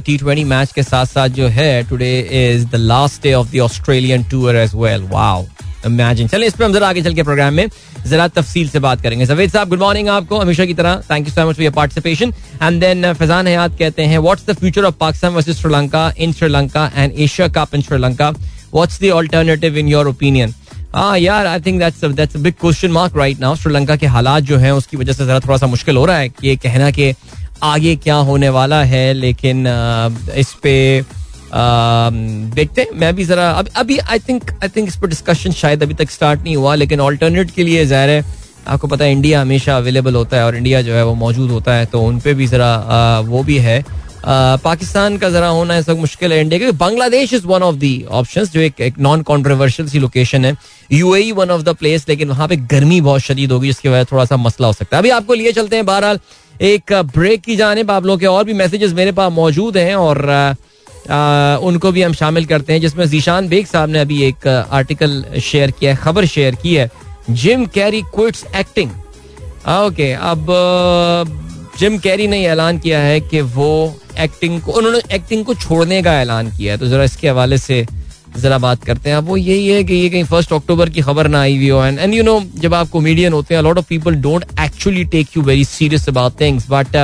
T 0.00 0.16
twenty 0.18 0.44
match 0.44 0.72
के 0.72 0.82
साथ 0.82 1.06
साथ 1.06 1.28
जो 1.38 1.48
है 1.48 1.72
today 1.88 2.18
is 2.42 2.66
the 2.66 2.76
last 2.76 3.22
day 3.22 3.32
of 3.34 3.50
the 3.52 3.60
Australian 3.60 4.24
tour 4.30 4.56
as 4.56 4.74
well 4.74 5.08
wow 5.10 5.44
imagine. 5.86 6.28
चलिए, 6.28 6.46
इस 6.48 6.54
पर 6.54 6.64
हम 6.64 6.72
जरा 6.72 6.88
आगे 6.88 7.02
चल 7.02 7.14
के 7.14 7.22
प्रोग्राम 7.22 7.54
में 7.54 7.68
जरा 8.06 8.26
तफसील 8.28 8.68
से 8.68 8.78
बात 8.78 9.02
करेंगे। 9.02 9.26
जवेद 9.26 9.50
साहब 9.50 9.68
गुड 9.68 9.80
मॉर्निंग 9.80 10.08
आपको। 10.08 10.38
हमेशा 10.38 10.64
की 10.64 10.74
तरह 10.74 11.02
thank 11.10 11.28
you 11.28 11.34
so 11.34 11.48
much 11.48 11.56
for 11.56 11.64
your 11.64 11.72
participation 11.74 12.32
and 12.62 12.80
then 12.80 13.12
Faizan 13.14 13.46
Hayat 13.46 13.78
कहते 13.78 14.02
हैं 14.04 14.18
what's 14.18 14.46
the 14.46 14.56
future 14.58 14.84
of 14.84 14.94
Pakistan 15.00 15.32
versus 15.34 15.60
Sri Lanka 15.60 16.12
in 16.18 16.32
Sri Lanka 16.32 16.90
and 16.96 17.12
Asia 17.18 17.48
cup 17.48 17.74
in 17.74 17.82
Sri Lanka 17.82 18.30
what's 18.74 19.00
the 19.02 19.10
alternative 19.14 19.76
in 19.78 19.88
your 19.88 20.08
opinion 20.08 20.54
हाँ 20.94 21.18
यार 21.18 21.46
I 21.46 21.60
think 21.60 21.78
that's 21.80 22.04
that's 22.04 22.36
big 22.36 22.54
question 22.60 22.90
mark 22.90 23.16
right 23.16 23.40
now 23.40 23.56
Sri Lanka 23.56 23.96
के 23.96 24.06
हालात 24.06 24.42
जो 24.42 24.56
हैं, 24.58 24.72
उसकी 24.72 24.96
वजह 24.96 25.12
से 25.12 25.26
जरा 25.26 25.40
थोड़ा 25.40 25.56
सा 25.56 25.66
मुश्किल 25.66 25.96
हो 25.96 26.04
रहा 26.06 26.16
है 26.16 26.28
कि 26.28 26.48
ये 26.48 26.56
कहना 26.56 26.90
कि 26.90 27.12
आगे 27.62 27.94
क्या 27.96 28.14
होने 28.28 28.48
वाला 28.48 28.82
है, 28.84 29.12
लेकिन 29.14 29.66
इस 30.36 30.52
पे 30.62 30.74
देखते 31.52 32.80
हैं। 32.80 32.88
मैं 32.94 33.14
भी 33.16 33.24
जरा 33.24 33.50
अब 33.52 33.68
अभी 33.76 33.98
आई 34.00 34.18
थिंक 34.18 34.50
आई 34.52 34.68
थिंक 34.68 34.88
इस 34.88 34.96
पर 34.96 35.08
डिस्कशन 35.08 35.52
शायद 35.52 35.82
अभी 35.82 35.94
तक 35.94 36.10
स्टार्ट 36.10 36.42
नहीं 36.42 36.56
हुआ 36.56 36.74
लेकिन 36.76 37.00
ऑल्टरनेट 37.00 37.50
के 37.50 37.64
लिए 37.64 37.84
ज़ाहिर 37.86 38.10
है 38.10 38.24
आपको 38.68 38.86
पता 38.88 39.04
है 39.04 39.12
इंडिया 39.12 39.40
हमेशा 39.40 39.76
अवेलेबल 39.76 40.14
होता 40.14 40.36
है 40.36 40.44
और 40.46 40.56
इंडिया 40.56 40.82
जो 40.82 40.94
है 40.94 41.04
वो 41.04 41.14
मौजूद 41.16 41.50
होता 41.50 41.74
है 41.74 41.86
तो 41.86 42.02
उन 42.02 42.18
पर 42.20 42.34
भी 42.34 42.46
ज़रा 42.46 43.20
वो 43.26 43.42
भी 43.42 43.58
है। 43.58 43.82
पाकिस्तान 44.24 45.16
का 45.18 45.28
जरा 45.30 45.48
होना 45.48 45.76
ऐसा 45.76 45.94
मुश्किल 45.96 46.32
है 46.32 46.40
इंडिया 46.40 46.58
क्योंकि 46.58 46.76
Bangladesh 46.78 47.32
is 47.34 47.46
one 47.46 47.62
of 47.62 47.76
the 47.76 47.92
option 48.10 48.44
जो 48.46 48.60
एक, 48.60 48.98
नॉन 48.98 49.22
कॉन्ट्रोवर्शियल 49.22 49.88
सी 49.88 49.98
लोकेशन 49.98 50.44
है। 50.44 50.54
UAE 50.90 51.32
one 51.32 51.50
of 51.50 51.62
the 51.62 51.74
place 51.76 52.04
लेकिन 52.08 52.28
वहाँ 52.28 52.48
पे 52.48 52.56
गर्मी 52.56 53.00
बहुत 53.00 53.20
शदीद 53.22 53.52
होगी 53.52 53.68
जिसकी 53.68 53.88
वजह 53.88 54.04
थोड़ा 54.12 54.24
सा 54.24 54.36
मसला 54.38 54.66
हो 54.66 54.72
सकता 54.72 54.96
है। 54.96 55.02
अभी 55.02 55.10
आपको 55.10 55.34
लिए 55.34 55.52
चलते 55.52 55.76
हैं 55.76 55.86
बहरहाल 55.86 56.20
एक 56.62 56.92
ब्रेक 57.14 57.40
की 57.42 57.56
जाने 57.56 57.84
आप 57.90 58.04
लोगों 58.04 58.18
के 58.18 58.26
और 58.26 58.44
भी 58.44 58.52
मैसेजेस 58.54 58.92
मेरे 58.94 59.12
पास 59.12 59.32
मौजूद 59.32 59.76
हैं 59.76 59.94
और 59.96 60.26
उनको 61.08 61.92
भी 61.92 62.02
हम 62.02 62.12
शामिल 62.12 62.46
करते 62.46 62.72
हैं, 62.72 62.80
जिसमें 62.80 63.04
जीशान 63.08 63.48
बेग 63.48 63.66
साहब 63.66 63.88
ने 63.88 63.98
अभी 63.98 64.22
एक 64.24 64.46
आर्टिकल 64.48 65.24
शेयर 65.42 65.70
किया 65.70 65.90
है, 65.90 65.96
खबर 65.96 66.26
शेयर 66.26 66.54
की 66.54 66.74
है 66.74 66.90
Jim 67.30 67.66
Carrey 67.66 68.02
quits 68.14 68.44
acting 68.56 68.90
okay 69.68 70.12
अब 70.12 70.46
जिम 71.78 71.98
कैरी 71.98 72.26
ने 72.28 72.44
ऐलान 72.46 72.78
किया 72.78 72.98
है 73.00 73.20
कि 73.20 73.40
वो 73.40 73.94
एक्टिंग 74.18 74.60
को, 74.60 74.72
उन्होंने 74.72 75.00
एक्टिंग 75.14 75.44
को 75.44 75.54
छोड़ने 75.54 76.02
का 76.02 76.20
ऐलान 76.20 76.50
किया 76.50 76.72
है 76.72 76.78
तो 76.78 76.86
जरा 76.88 77.04
इसके 77.04 77.28
हवाले 77.28 77.58
से 77.58 77.86
जरा 78.36 78.58
बात 78.58 78.84
करते 78.84 79.10
हैं। 79.10 79.16
अब 79.16 79.24
वो 79.26 79.36
यही 79.36 79.68
है 79.68 79.82
कि 79.84 79.94
ये 79.94 80.08
कहीं 80.10 80.24
फ़र्स्ट 80.24 80.52
अक्टूबर 80.52 80.90
की 80.90 81.00
खबर 81.00 81.28
ना 81.28 81.40
आई 81.40 81.56
हुई 81.56 81.68
हो 81.68 81.84
एंड 81.84 81.98
एंड 81.98 82.14
यू 82.14 82.22
नो 82.22 82.40
जब 82.56 82.74
आप 82.74 82.88
कॉमेडियन 82.88 83.32
होते 83.32 83.54
हैं 83.54 83.62
lot 83.62 83.78
of 83.78 83.86
people 83.88 84.14
don't 84.22 84.44
actually 84.60 85.04
take 85.14 85.36
you 85.36 85.42
very 85.42 85.64
serious 85.64 86.08
about 86.08 86.40
things 86.40 86.66
but 86.70 86.96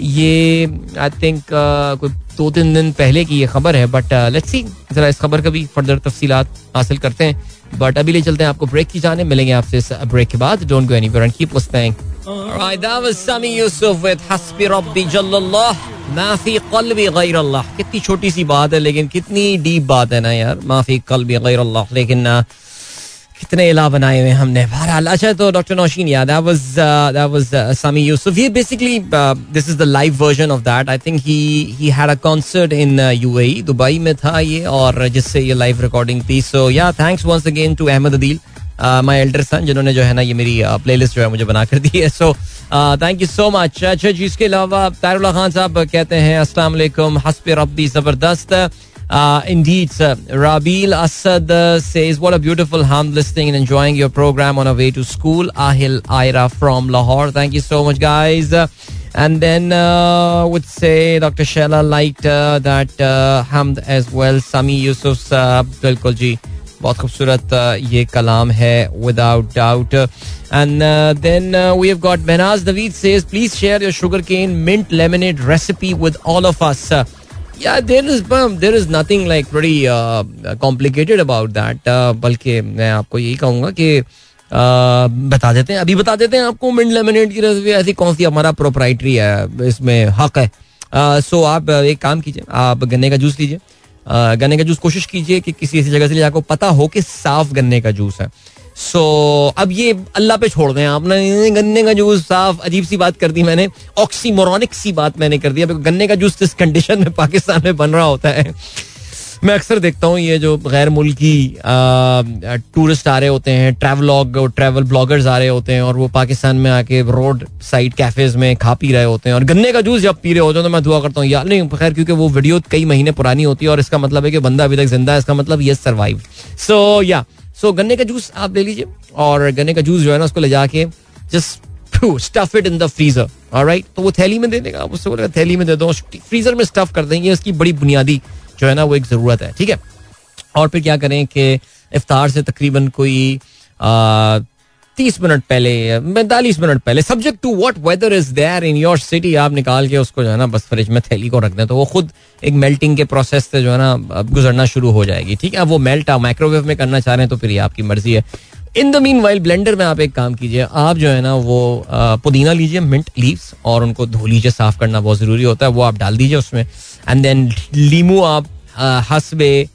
ये 0.00 0.66
आई 0.98 1.10
थिंक 1.22 1.42
uh, 1.42 1.98
कोई 2.00 2.10
दो 2.36 2.50
तीन 2.50 2.74
दिन 2.74 2.92
पहले 2.98 3.24
की 3.24 3.38
ये 3.40 3.46
खबर 3.46 3.76
है 3.76 3.86
बट 3.92 4.12
लेट्स 4.32 4.50
सी 4.50 4.62
जरा 4.92 5.08
इस 5.08 5.18
खबर 5.20 5.40
का 5.42 5.50
भी 5.50 5.64
फर्दर 5.74 5.98
तफसीलात 5.98 6.48
हासिल 6.76 6.98
करते 6.98 7.24
हैं। 7.24 7.78
बट 7.78 7.98
अभी 7.98 8.12
ले 8.12 8.22
चलते 8.22 8.44
हैं 8.44 8.50
आपको 8.50 8.66
ब्रेक 8.66 8.88
की 8.88 9.00
जाने। 9.00 9.24
मिलेंगे 9.24 9.52
आपसे 9.52 9.78
इस 9.78 9.92
ब्रेक 10.12 10.28
के 10.28 10.38
बाद। 10.38 10.64
Don't 10.68 10.88
go 10.88 10.94
anywhere 10.94 11.24
and 11.24 11.32
keep 11.32 11.54
listening 11.54 11.94
Alright, 12.28 12.80
that 12.80 13.02
was 13.02 13.18
Sami 13.18 13.50
Yusuf 13.56 14.02
with 14.02 14.24
Hasbi 14.30 14.68
Rabbi 14.70 15.04
Jallallah. 15.14 15.74
माफ़ी 16.16 16.56
कल्बी 16.72 17.06
गैर 17.08 17.36
अल्लाह 17.36 17.62
कितनी 17.76 18.00
छोटी 18.00 18.30
सी 18.30 18.44
बात 18.44 18.72
है 18.72 18.78
लेकिन 18.78 19.08
कितनी 19.08 19.56
डीप 19.64 19.82
बात 19.86 20.12
है 20.12 20.20
ना 20.20 20.32
यार। 20.32 20.60
माफ़ी 20.66 20.98
कल्बी 21.08 21.38
गैर 21.46 21.58
अल्लाह 21.58 21.94
लेकिन 21.94 22.26
कितने 23.40 23.68
इला 23.70 23.88
बनाए 23.88 24.20
हुए 24.20 24.30
हमने। 24.30 24.64
बहरहाल 24.66 25.06
अच्छा 25.06 25.32
तो 25.32 25.50
डॉक्टर 25.52 25.74
नौशीन 25.76 26.08
याद 26.08 26.26
that 26.28 26.42
was 26.44 26.60
that 27.14 27.30
was 27.30 27.54
Sami 27.78 28.02
Yusuf 28.02 28.38
ये 28.38 28.48
basically 28.50 28.98
this 29.08 29.68
is 29.68 29.76
the 29.78 29.82
live 29.82 30.16
version 30.24 30.50
of 30.50 30.60
that 30.62 30.88
I 30.90 30.98
think 31.06 31.20
he 31.26 31.38
he 31.78 31.90
had 31.90 32.10
a 32.10 32.14
concert 32.22 32.72
in 32.72 33.00
UAE 33.00 33.62
Dubai 33.62 33.98
में 33.98 34.14
था 34.16 34.38
ये 34.40 34.64
और 34.74 35.08
जिससे 35.08 35.40
ये 35.40 35.54
लाइव 35.54 35.80
रिकॉर्डिंग 35.82 36.22
थी। 36.28 36.40
So 36.42 36.68
yeah 36.70 36.92
thanks 37.00 37.24
once 37.26 37.46
again 37.46 37.74
to 37.74 37.86
Ahmad 37.86 38.14
Adeel 38.14 38.38
my 39.04 39.18
elder 39.18 39.42
son 39.42 39.64
जिन्होंने 39.66 39.92
जो 39.94 40.02
है 40.02 40.12
ना 40.14 40.22
ये 40.22 40.34
मेरी 40.34 40.60
प्लेलिस्ट 40.84 41.12
uh, 41.12 41.16
जो 41.16 41.22
है 41.22 41.28
मुझे 41.30 41.44
बना 41.44 41.64
कर 41.64 41.78
दी 41.78 41.98
है। 41.98 42.08
So 42.08 42.32
thank 43.02 43.20
you 43.20 43.26
so 43.26 43.48
much 43.50 43.82
अच्छा 43.84 44.10
जी 44.10 44.24
इसके 44.24 44.44
अलावा 44.44 44.88
तारुल्ला 45.02 45.32
खान 45.32 45.50
साहब 45.50 45.78
कहते 45.84 46.16
हैं 46.16 46.38
अस्सलाम 46.40 46.76
हस्ब 47.26 47.48
रब्बी 47.58 47.86
ज़बरदस्त। 47.88 48.52
Uh, 49.09 49.41
indeed, 49.45 49.91
sir. 49.91 50.15
Rabil 50.15 50.91
Asad 50.91 51.51
uh, 51.51 51.79
says, 51.79 52.19
What 52.19 52.33
a 52.33 52.39
beautiful 52.39 52.83
hum 52.83 53.13
listening 53.13 53.49
and 53.49 53.55
enjoying 53.55 53.95
your 53.95 54.09
program 54.09 54.57
on 54.57 54.67
our 54.67 54.73
way 54.73 54.91
to 54.91 55.03
school. 55.03 55.45
Ahil 55.55 56.01
Aira 56.03 56.51
from 56.51 56.89
Lahore. 56.89 57.31
Thank 57.31 57.53
you 57.53 57.61
so 57.61 57.83
much, 57.83 57.99
guys. 57.99 58.53
Uh, 58.53 58.67
and 59.15 59.39
then 59.41 59.71
uh, 59.71 60.47
would 60.47 60.65
say 60.65 61.19
Dr. 61.19 61.43
Shella 61.43 61.87
liked 61.87 62.25
uh, 62.25 62.59
that 62.59 62.99
uh, 62.99 63.43
hamd 63.47 63.77
as 63.87 64.11
well. 64.11 64.39
Sami 64.39 64.75
Yusuf 64.79 65.29
बिल्कुल 65.29 66.15
जी 66.15 66.37
बहुत 66.81 66.97
खूबसूरत 66.97 67.53
ये 67.91 68.05
कलाम 68.05 68.51
है 68.51 68.89
without 68.91 69.53
doubt. 69.53 69.93
And 70.51 70.81
uh, 70.83 71.13
then 71.13 71.55
uh, 71.55 71.75
we 71.75 71.87
have 71.89 72.01
got 72.01 72.19
Benaz 72.19 72.65
David 72.65 72.93
says, 72.93 73.25
please 73.25 73.55
share 73.57 73.81
your 73.81 73.91
sugarcane 73.91 74.65
mint 74.65 74.91
lemonade 74.91 75.39
recipe 75.39 75.93
with 75.93 76.17
all 76.25 76.45
of 76.45 76.61
Uh, 77.58 77.80
is 77.80 78.22
there 78.60 78.74
is 78.74 78.88
nothing 78.88 79.26
like 79.26 79.50
pretty 79.50 79.88
uh, 79.88 80.22
complicated 80.60 81.18
about 81.18 81.52
that. 81.52 81.76
Uh, 81.86 82.12
बल्कि 82.14 82.60
मैं 82.60 82.90
आपको 82.90 83.18
यही 83.18 83.34
कहूँगा 83.36 83.70
कि 83.70 84.00
uh, 84.00 85.08
बता 85.32 85.52
देते 85.52 85.72
हैं 85.72 85.80
अभी 85.80 85.94
बता 85.94 86.14
देते 86.16 86.36
हैं 86.36 86.44
आपको 86.44 86.70
मिंट 86.72 86.92
लेमिनेट 86.92 87.32
की 87.32 87.40
रेसिपी 87.40 87.70
ऐसी 87.70 87.92
कौन 87.92 88.14
सी 88.14 88.24
हमारा 88.24 88.52
प्रोपराइटरी 88.52 89.14
है 89.14 89.66
इसमें 89.68 90.04
हक 90.18 90.38
है। 90.38 90.50
सो 91.20 91.42
आप 91.44 91.70
एक 91.70 91.98
काम 91.98 92.20
कीजिए 92.20 92.42
आप 92.50 92.84
गन्ने 92.84 93.10
का 93.10 93.16
जूस 93.16 93.40
लीजिए। 93.40 93.58
गन्ने 94.10 94.56
का 94.56 94.62
जूस 94.62 94.78
कोशिश 94.78 95.06
कीजिए 95.06 95.40
कि 95.40 95.52
किसी 95.52 95.80
ऐसी 95.80 95.90
जगह 95.90 96.08
से 96.08 96.20
आपको 96.22 96.40
पता 96.40 96.68
हो 96.68 96.88
कि 96.88 97.02
साफ़ 97.02 97.52
गन्ने 97.54 97.80
का 97.80 97.90
जूस 97.90 98.20
है। 98.20 98.30
सो 98.78 98.98
so, 99.50 99.60
अब 99.60 99.72
ये 99.72 99.92
अल्लाह 100.16 100.36
पे 100.36 100.48
छोड़ 100.48 100.72
दें 100.72 100.84
आपने 100.86 101.50
गन्ने 101.52 101.82
का 101.84 101.92
जूस 101.92 102.26
साफ़ 102.26 102.60
अजीब 102.66 102.84
सी 102.84 102.96
बात 102.96 103.16
कर 103.16 103.30
दी 103.32 103.42
मैंने। 103.42 103.68
ऑक्सीमोरॉनिक 103.98 104.74
सी 104.74 104.92
बात 104.92 105.18
मैंने 105.20 105.38
कर 105.38 105.52
दिया 105.52 105.66
गन्ने 105.66 106.06
का 106.06 106.14
जूस 106.16 106.38
जिस 106.38 106.54
कंडीशन 106.56 106.98
में 107.00 107.10
पाकिस्तान 107.14 107.62
में 107.64 107.76
बन 107.76 107.90
रहा 107.90 108.04
होता 108.04 108.28
है? 108.28 108.54
मैं 109.44 109.54
अक्सर 109.54 109.78
देखता 109.78 110.06
हूँ 110.06 110.18
ये 110.20 110.38
जो 110.38 110.56
गैर 110.58 110.88
मुल्की 110.90 111.56
टूरिस्ट 112.74 113.08
आ 113.08 113.18
रहे 113.18 113.28
होते 113.28 113.50
हैं 113.50 113.74
ट्रैवलॉग 113.74 114.38
ट्रैवल 114.56 114.84
ब्लॉगर्स 114.84 115.26
आ 115.26 115.36
रहे 115.38 115.48
होते 115.48 115.72
हैं 115.72 115.82
और 115.82 115.96
वो 115.96 116.08
पाकिस्तान 116.14 116.56
में 116.56 116.70
आके 116.70 117.00
रोड 117.10 117.44
साइड 117.62 117.94
कैफेज 117.94 118.36
में 118.36 118.54
खा 118.56 118.74
पी 118.74 118.92
रहे 118.92 119.04
होते 119.04 119.28
हैं। 119.28 119.34
और 119.36 119.44
गन्ने 119.44 119.72
का 119.72 119.80
जूस 119.80 120.00
जब 120.02 120.20
पी 120.22 120.32
रहे 120.32 120.40
होते 120.40 120.58
हैं 120.58 120.64
तो 120.64 120.72
मैं 120.72 120.82
दुआ 120.82 121.00
करता 121.00 121.20
हूँ 121.20 121.28
यार 121.28 121.44
नहीं 121.46 121.68
खैर 121.70 121.94
क्योंकि 121.94 122.12
वो 122.12 122.28
वीडियो 122.28 122.60
कई 122.70 122.84
महीने 122.84 123.12
पुरानी 123.12 123.42
होती 123.42 123.66
है 123.66 123.72
और 123.72 123.80
इसका 123.80 123.98
मतलब 123.98 124.24
है 124.24 124.30
कि 124.30 124.38
बंदा 124.40 124.64
अभी 124.64 124.76
तक 124.76 124.86
ज़िंदा 124.86 125.12
है 125.12 125.18
इसका 125.18 125.34
मतलब 125.34 125.60
ये 125.60 125.74
सर्वाइव 125.74 126.22
सो 126.66 126.80
या 127.02 127.24
सो 127.58 127.72
गन्ने 127.72 127.96
का 127.96 128.04
जूस 128.04 128.30
आप 128.36 128.54
ले 128.56 128.62
लीजिए 128.64 128.86
और 129.16 129.50
गन्ने 129.52 129.74
का 129.74 129.80
जूस 129.80 130.02
जो 130.02 130.12
है 130.12 130.18
ना, 130.18 130.24
उसको 130.24 130.40
ले 130.40 130.48
जाके 130.48 130.86
just 131.32 131.66
stuff 132.20 132.56
it 132.56 132.66
in 132.66 132.78
the 132.78 132.86
freezer 132.88 133.28
right 133.54 133.84
तो 133.96 134.02
वो 134.02 134.10
थैली 134.12 134.38
में 134.38 134.50
दे 134.50 134.60
देगा। 134.60 134.82
आप 134.82 134.92
उससे 134.92 135.10
बोलेगा, 135.10 135.28
थैली 135.36 135.56
में 135.56 135.66
दे 135.66 135.76
दो 135.76 135.92
फ्रीजर 135.92 136.54
में 136.54 136.64
स्टफ़ 136.64 136.92
कर 136.94 137.04
देंगे, 137.04 137.32
इसकी 137.32 137.52
बड़ी 137.52 137.72
बुनियादी 137.72 138.20
जो 138.58 138.66
है 138.66 138.74
ना, 138.74 138.84
वो 138.84 138.96
एक 138.96 139.06
ज़रूरत 139.06 139.42
है, 139.42 139.52
ठीक 139.52 139.68
है? 139.70 139.78
और 140.56 140.68
फिर 140.68 140.82
क्या 140.82 140.96
करें 140.96 141.26
कि 141.26 141.54
इफ्तार 141.92 142.30
से 142.30 142.42
तकरीबन 142.42 142.88
कोई 142.88 143.40
तीस 144.98 145.20
मिनट 145.22 145.42
पहले, 145.48 145.72
पैंतालीस 146.14 146.58
मिनट 146.60 146.82
पहले 146.82 147.02
subject 147.02 147.40
to 147.42 147.54
what 147.56 147.78
weather 147.86 148.12
is 148.12 148.32
there 148.34 148.64
in 148.64 148.76
your 148.76 148.98
city 148.98 149.34
आप 149.36 149.52
निकाल 149.52 149.88
के 149.88 149.98
उसको 149.98 150.22
जो 150.24 150.30
है 150.30 150.36
ना, 150.36 150.46
बस 150.46 150.64
फ्रिज 150.70 150.88
में 150.88 151.00
थैली 151.10 151.28
को 151.28 151.38
रख 151.38 151.52
दें 151.52 151.66
तो 151.66 151.76
वो 151.76 151.84
खुद 151.92 152.10
एक 152.42 152.54
मेल्टिंग 152.56 152.96
के 152.96 153.04
प्रोसेस 153.06 153.46
से 153.46 153.62
जो 153.62 153.70
है 153.72 153.78
ना 153.78 154.22
गुजरना 154.30 154.64
शुरू 154.66 154.90
हो 154.90 155.04
जाएगी, 155.04 155.36
ठीक 155.36 155.54
है? 155.54 155.60
अब 155.60 155.68
वो 155.68 155.78
मेल्ट 155.80 156.10
आप 156.10 156.20
माइक्रोवेव 156.20 156.66
में 156.66 156.76
करना 156.76 157.00
चाह 157.00 157.14
रहे 157.14 157.22
हैं 157.22 157.30
तो 157.30 157.36
फिर 157.36 157.50
ये 157.50 157.58
आपकी 157.58 157.82
मर्ज़ी 157.84 158.12
है। 158.12 158.24
In 158.76 158.90
the 158.92 158.96
mean 159.02 159.20
while 159.20 159.40
blender 159.40 159.76
में 159.76 159.84
आप 159.84 160.00
एक 160.00 160.12
काम 160.14 160.34
कीजिए, 160.34 160.66
आप 160.72 160.96
जो 160.98 161.08
है 161.08 161.20
ना, 161.22 161.34
वो 161.34 161.86
पुदीना 162.24 162.52
लीजिए 162.52 162.80
मिंट 162.82 163.10
लीव्स 163.18 163.52
और 163.64 163.82
उनको 163.82 164.06
धो 164.06 164.26
लीजिए, 164.26 164.50
साफ़ 164.50 164.78
करना 164.80 165.00
बहुत 165.00 165.18
ज़रूरी 165.18 165.44
होता 165.44 165.66
है, 165.66 165.72
वो 165.72 165.82
आप 165.82 165.98
डाल 165.98 166.16
दीजिए 166.16 166.36
उसमें 166.36 166.62
एंड 167.08 167.22
देन 167.22 167.50
लीमू 167.74 168.22
आप 168.24 168.46
हंसबे 169.10 169.68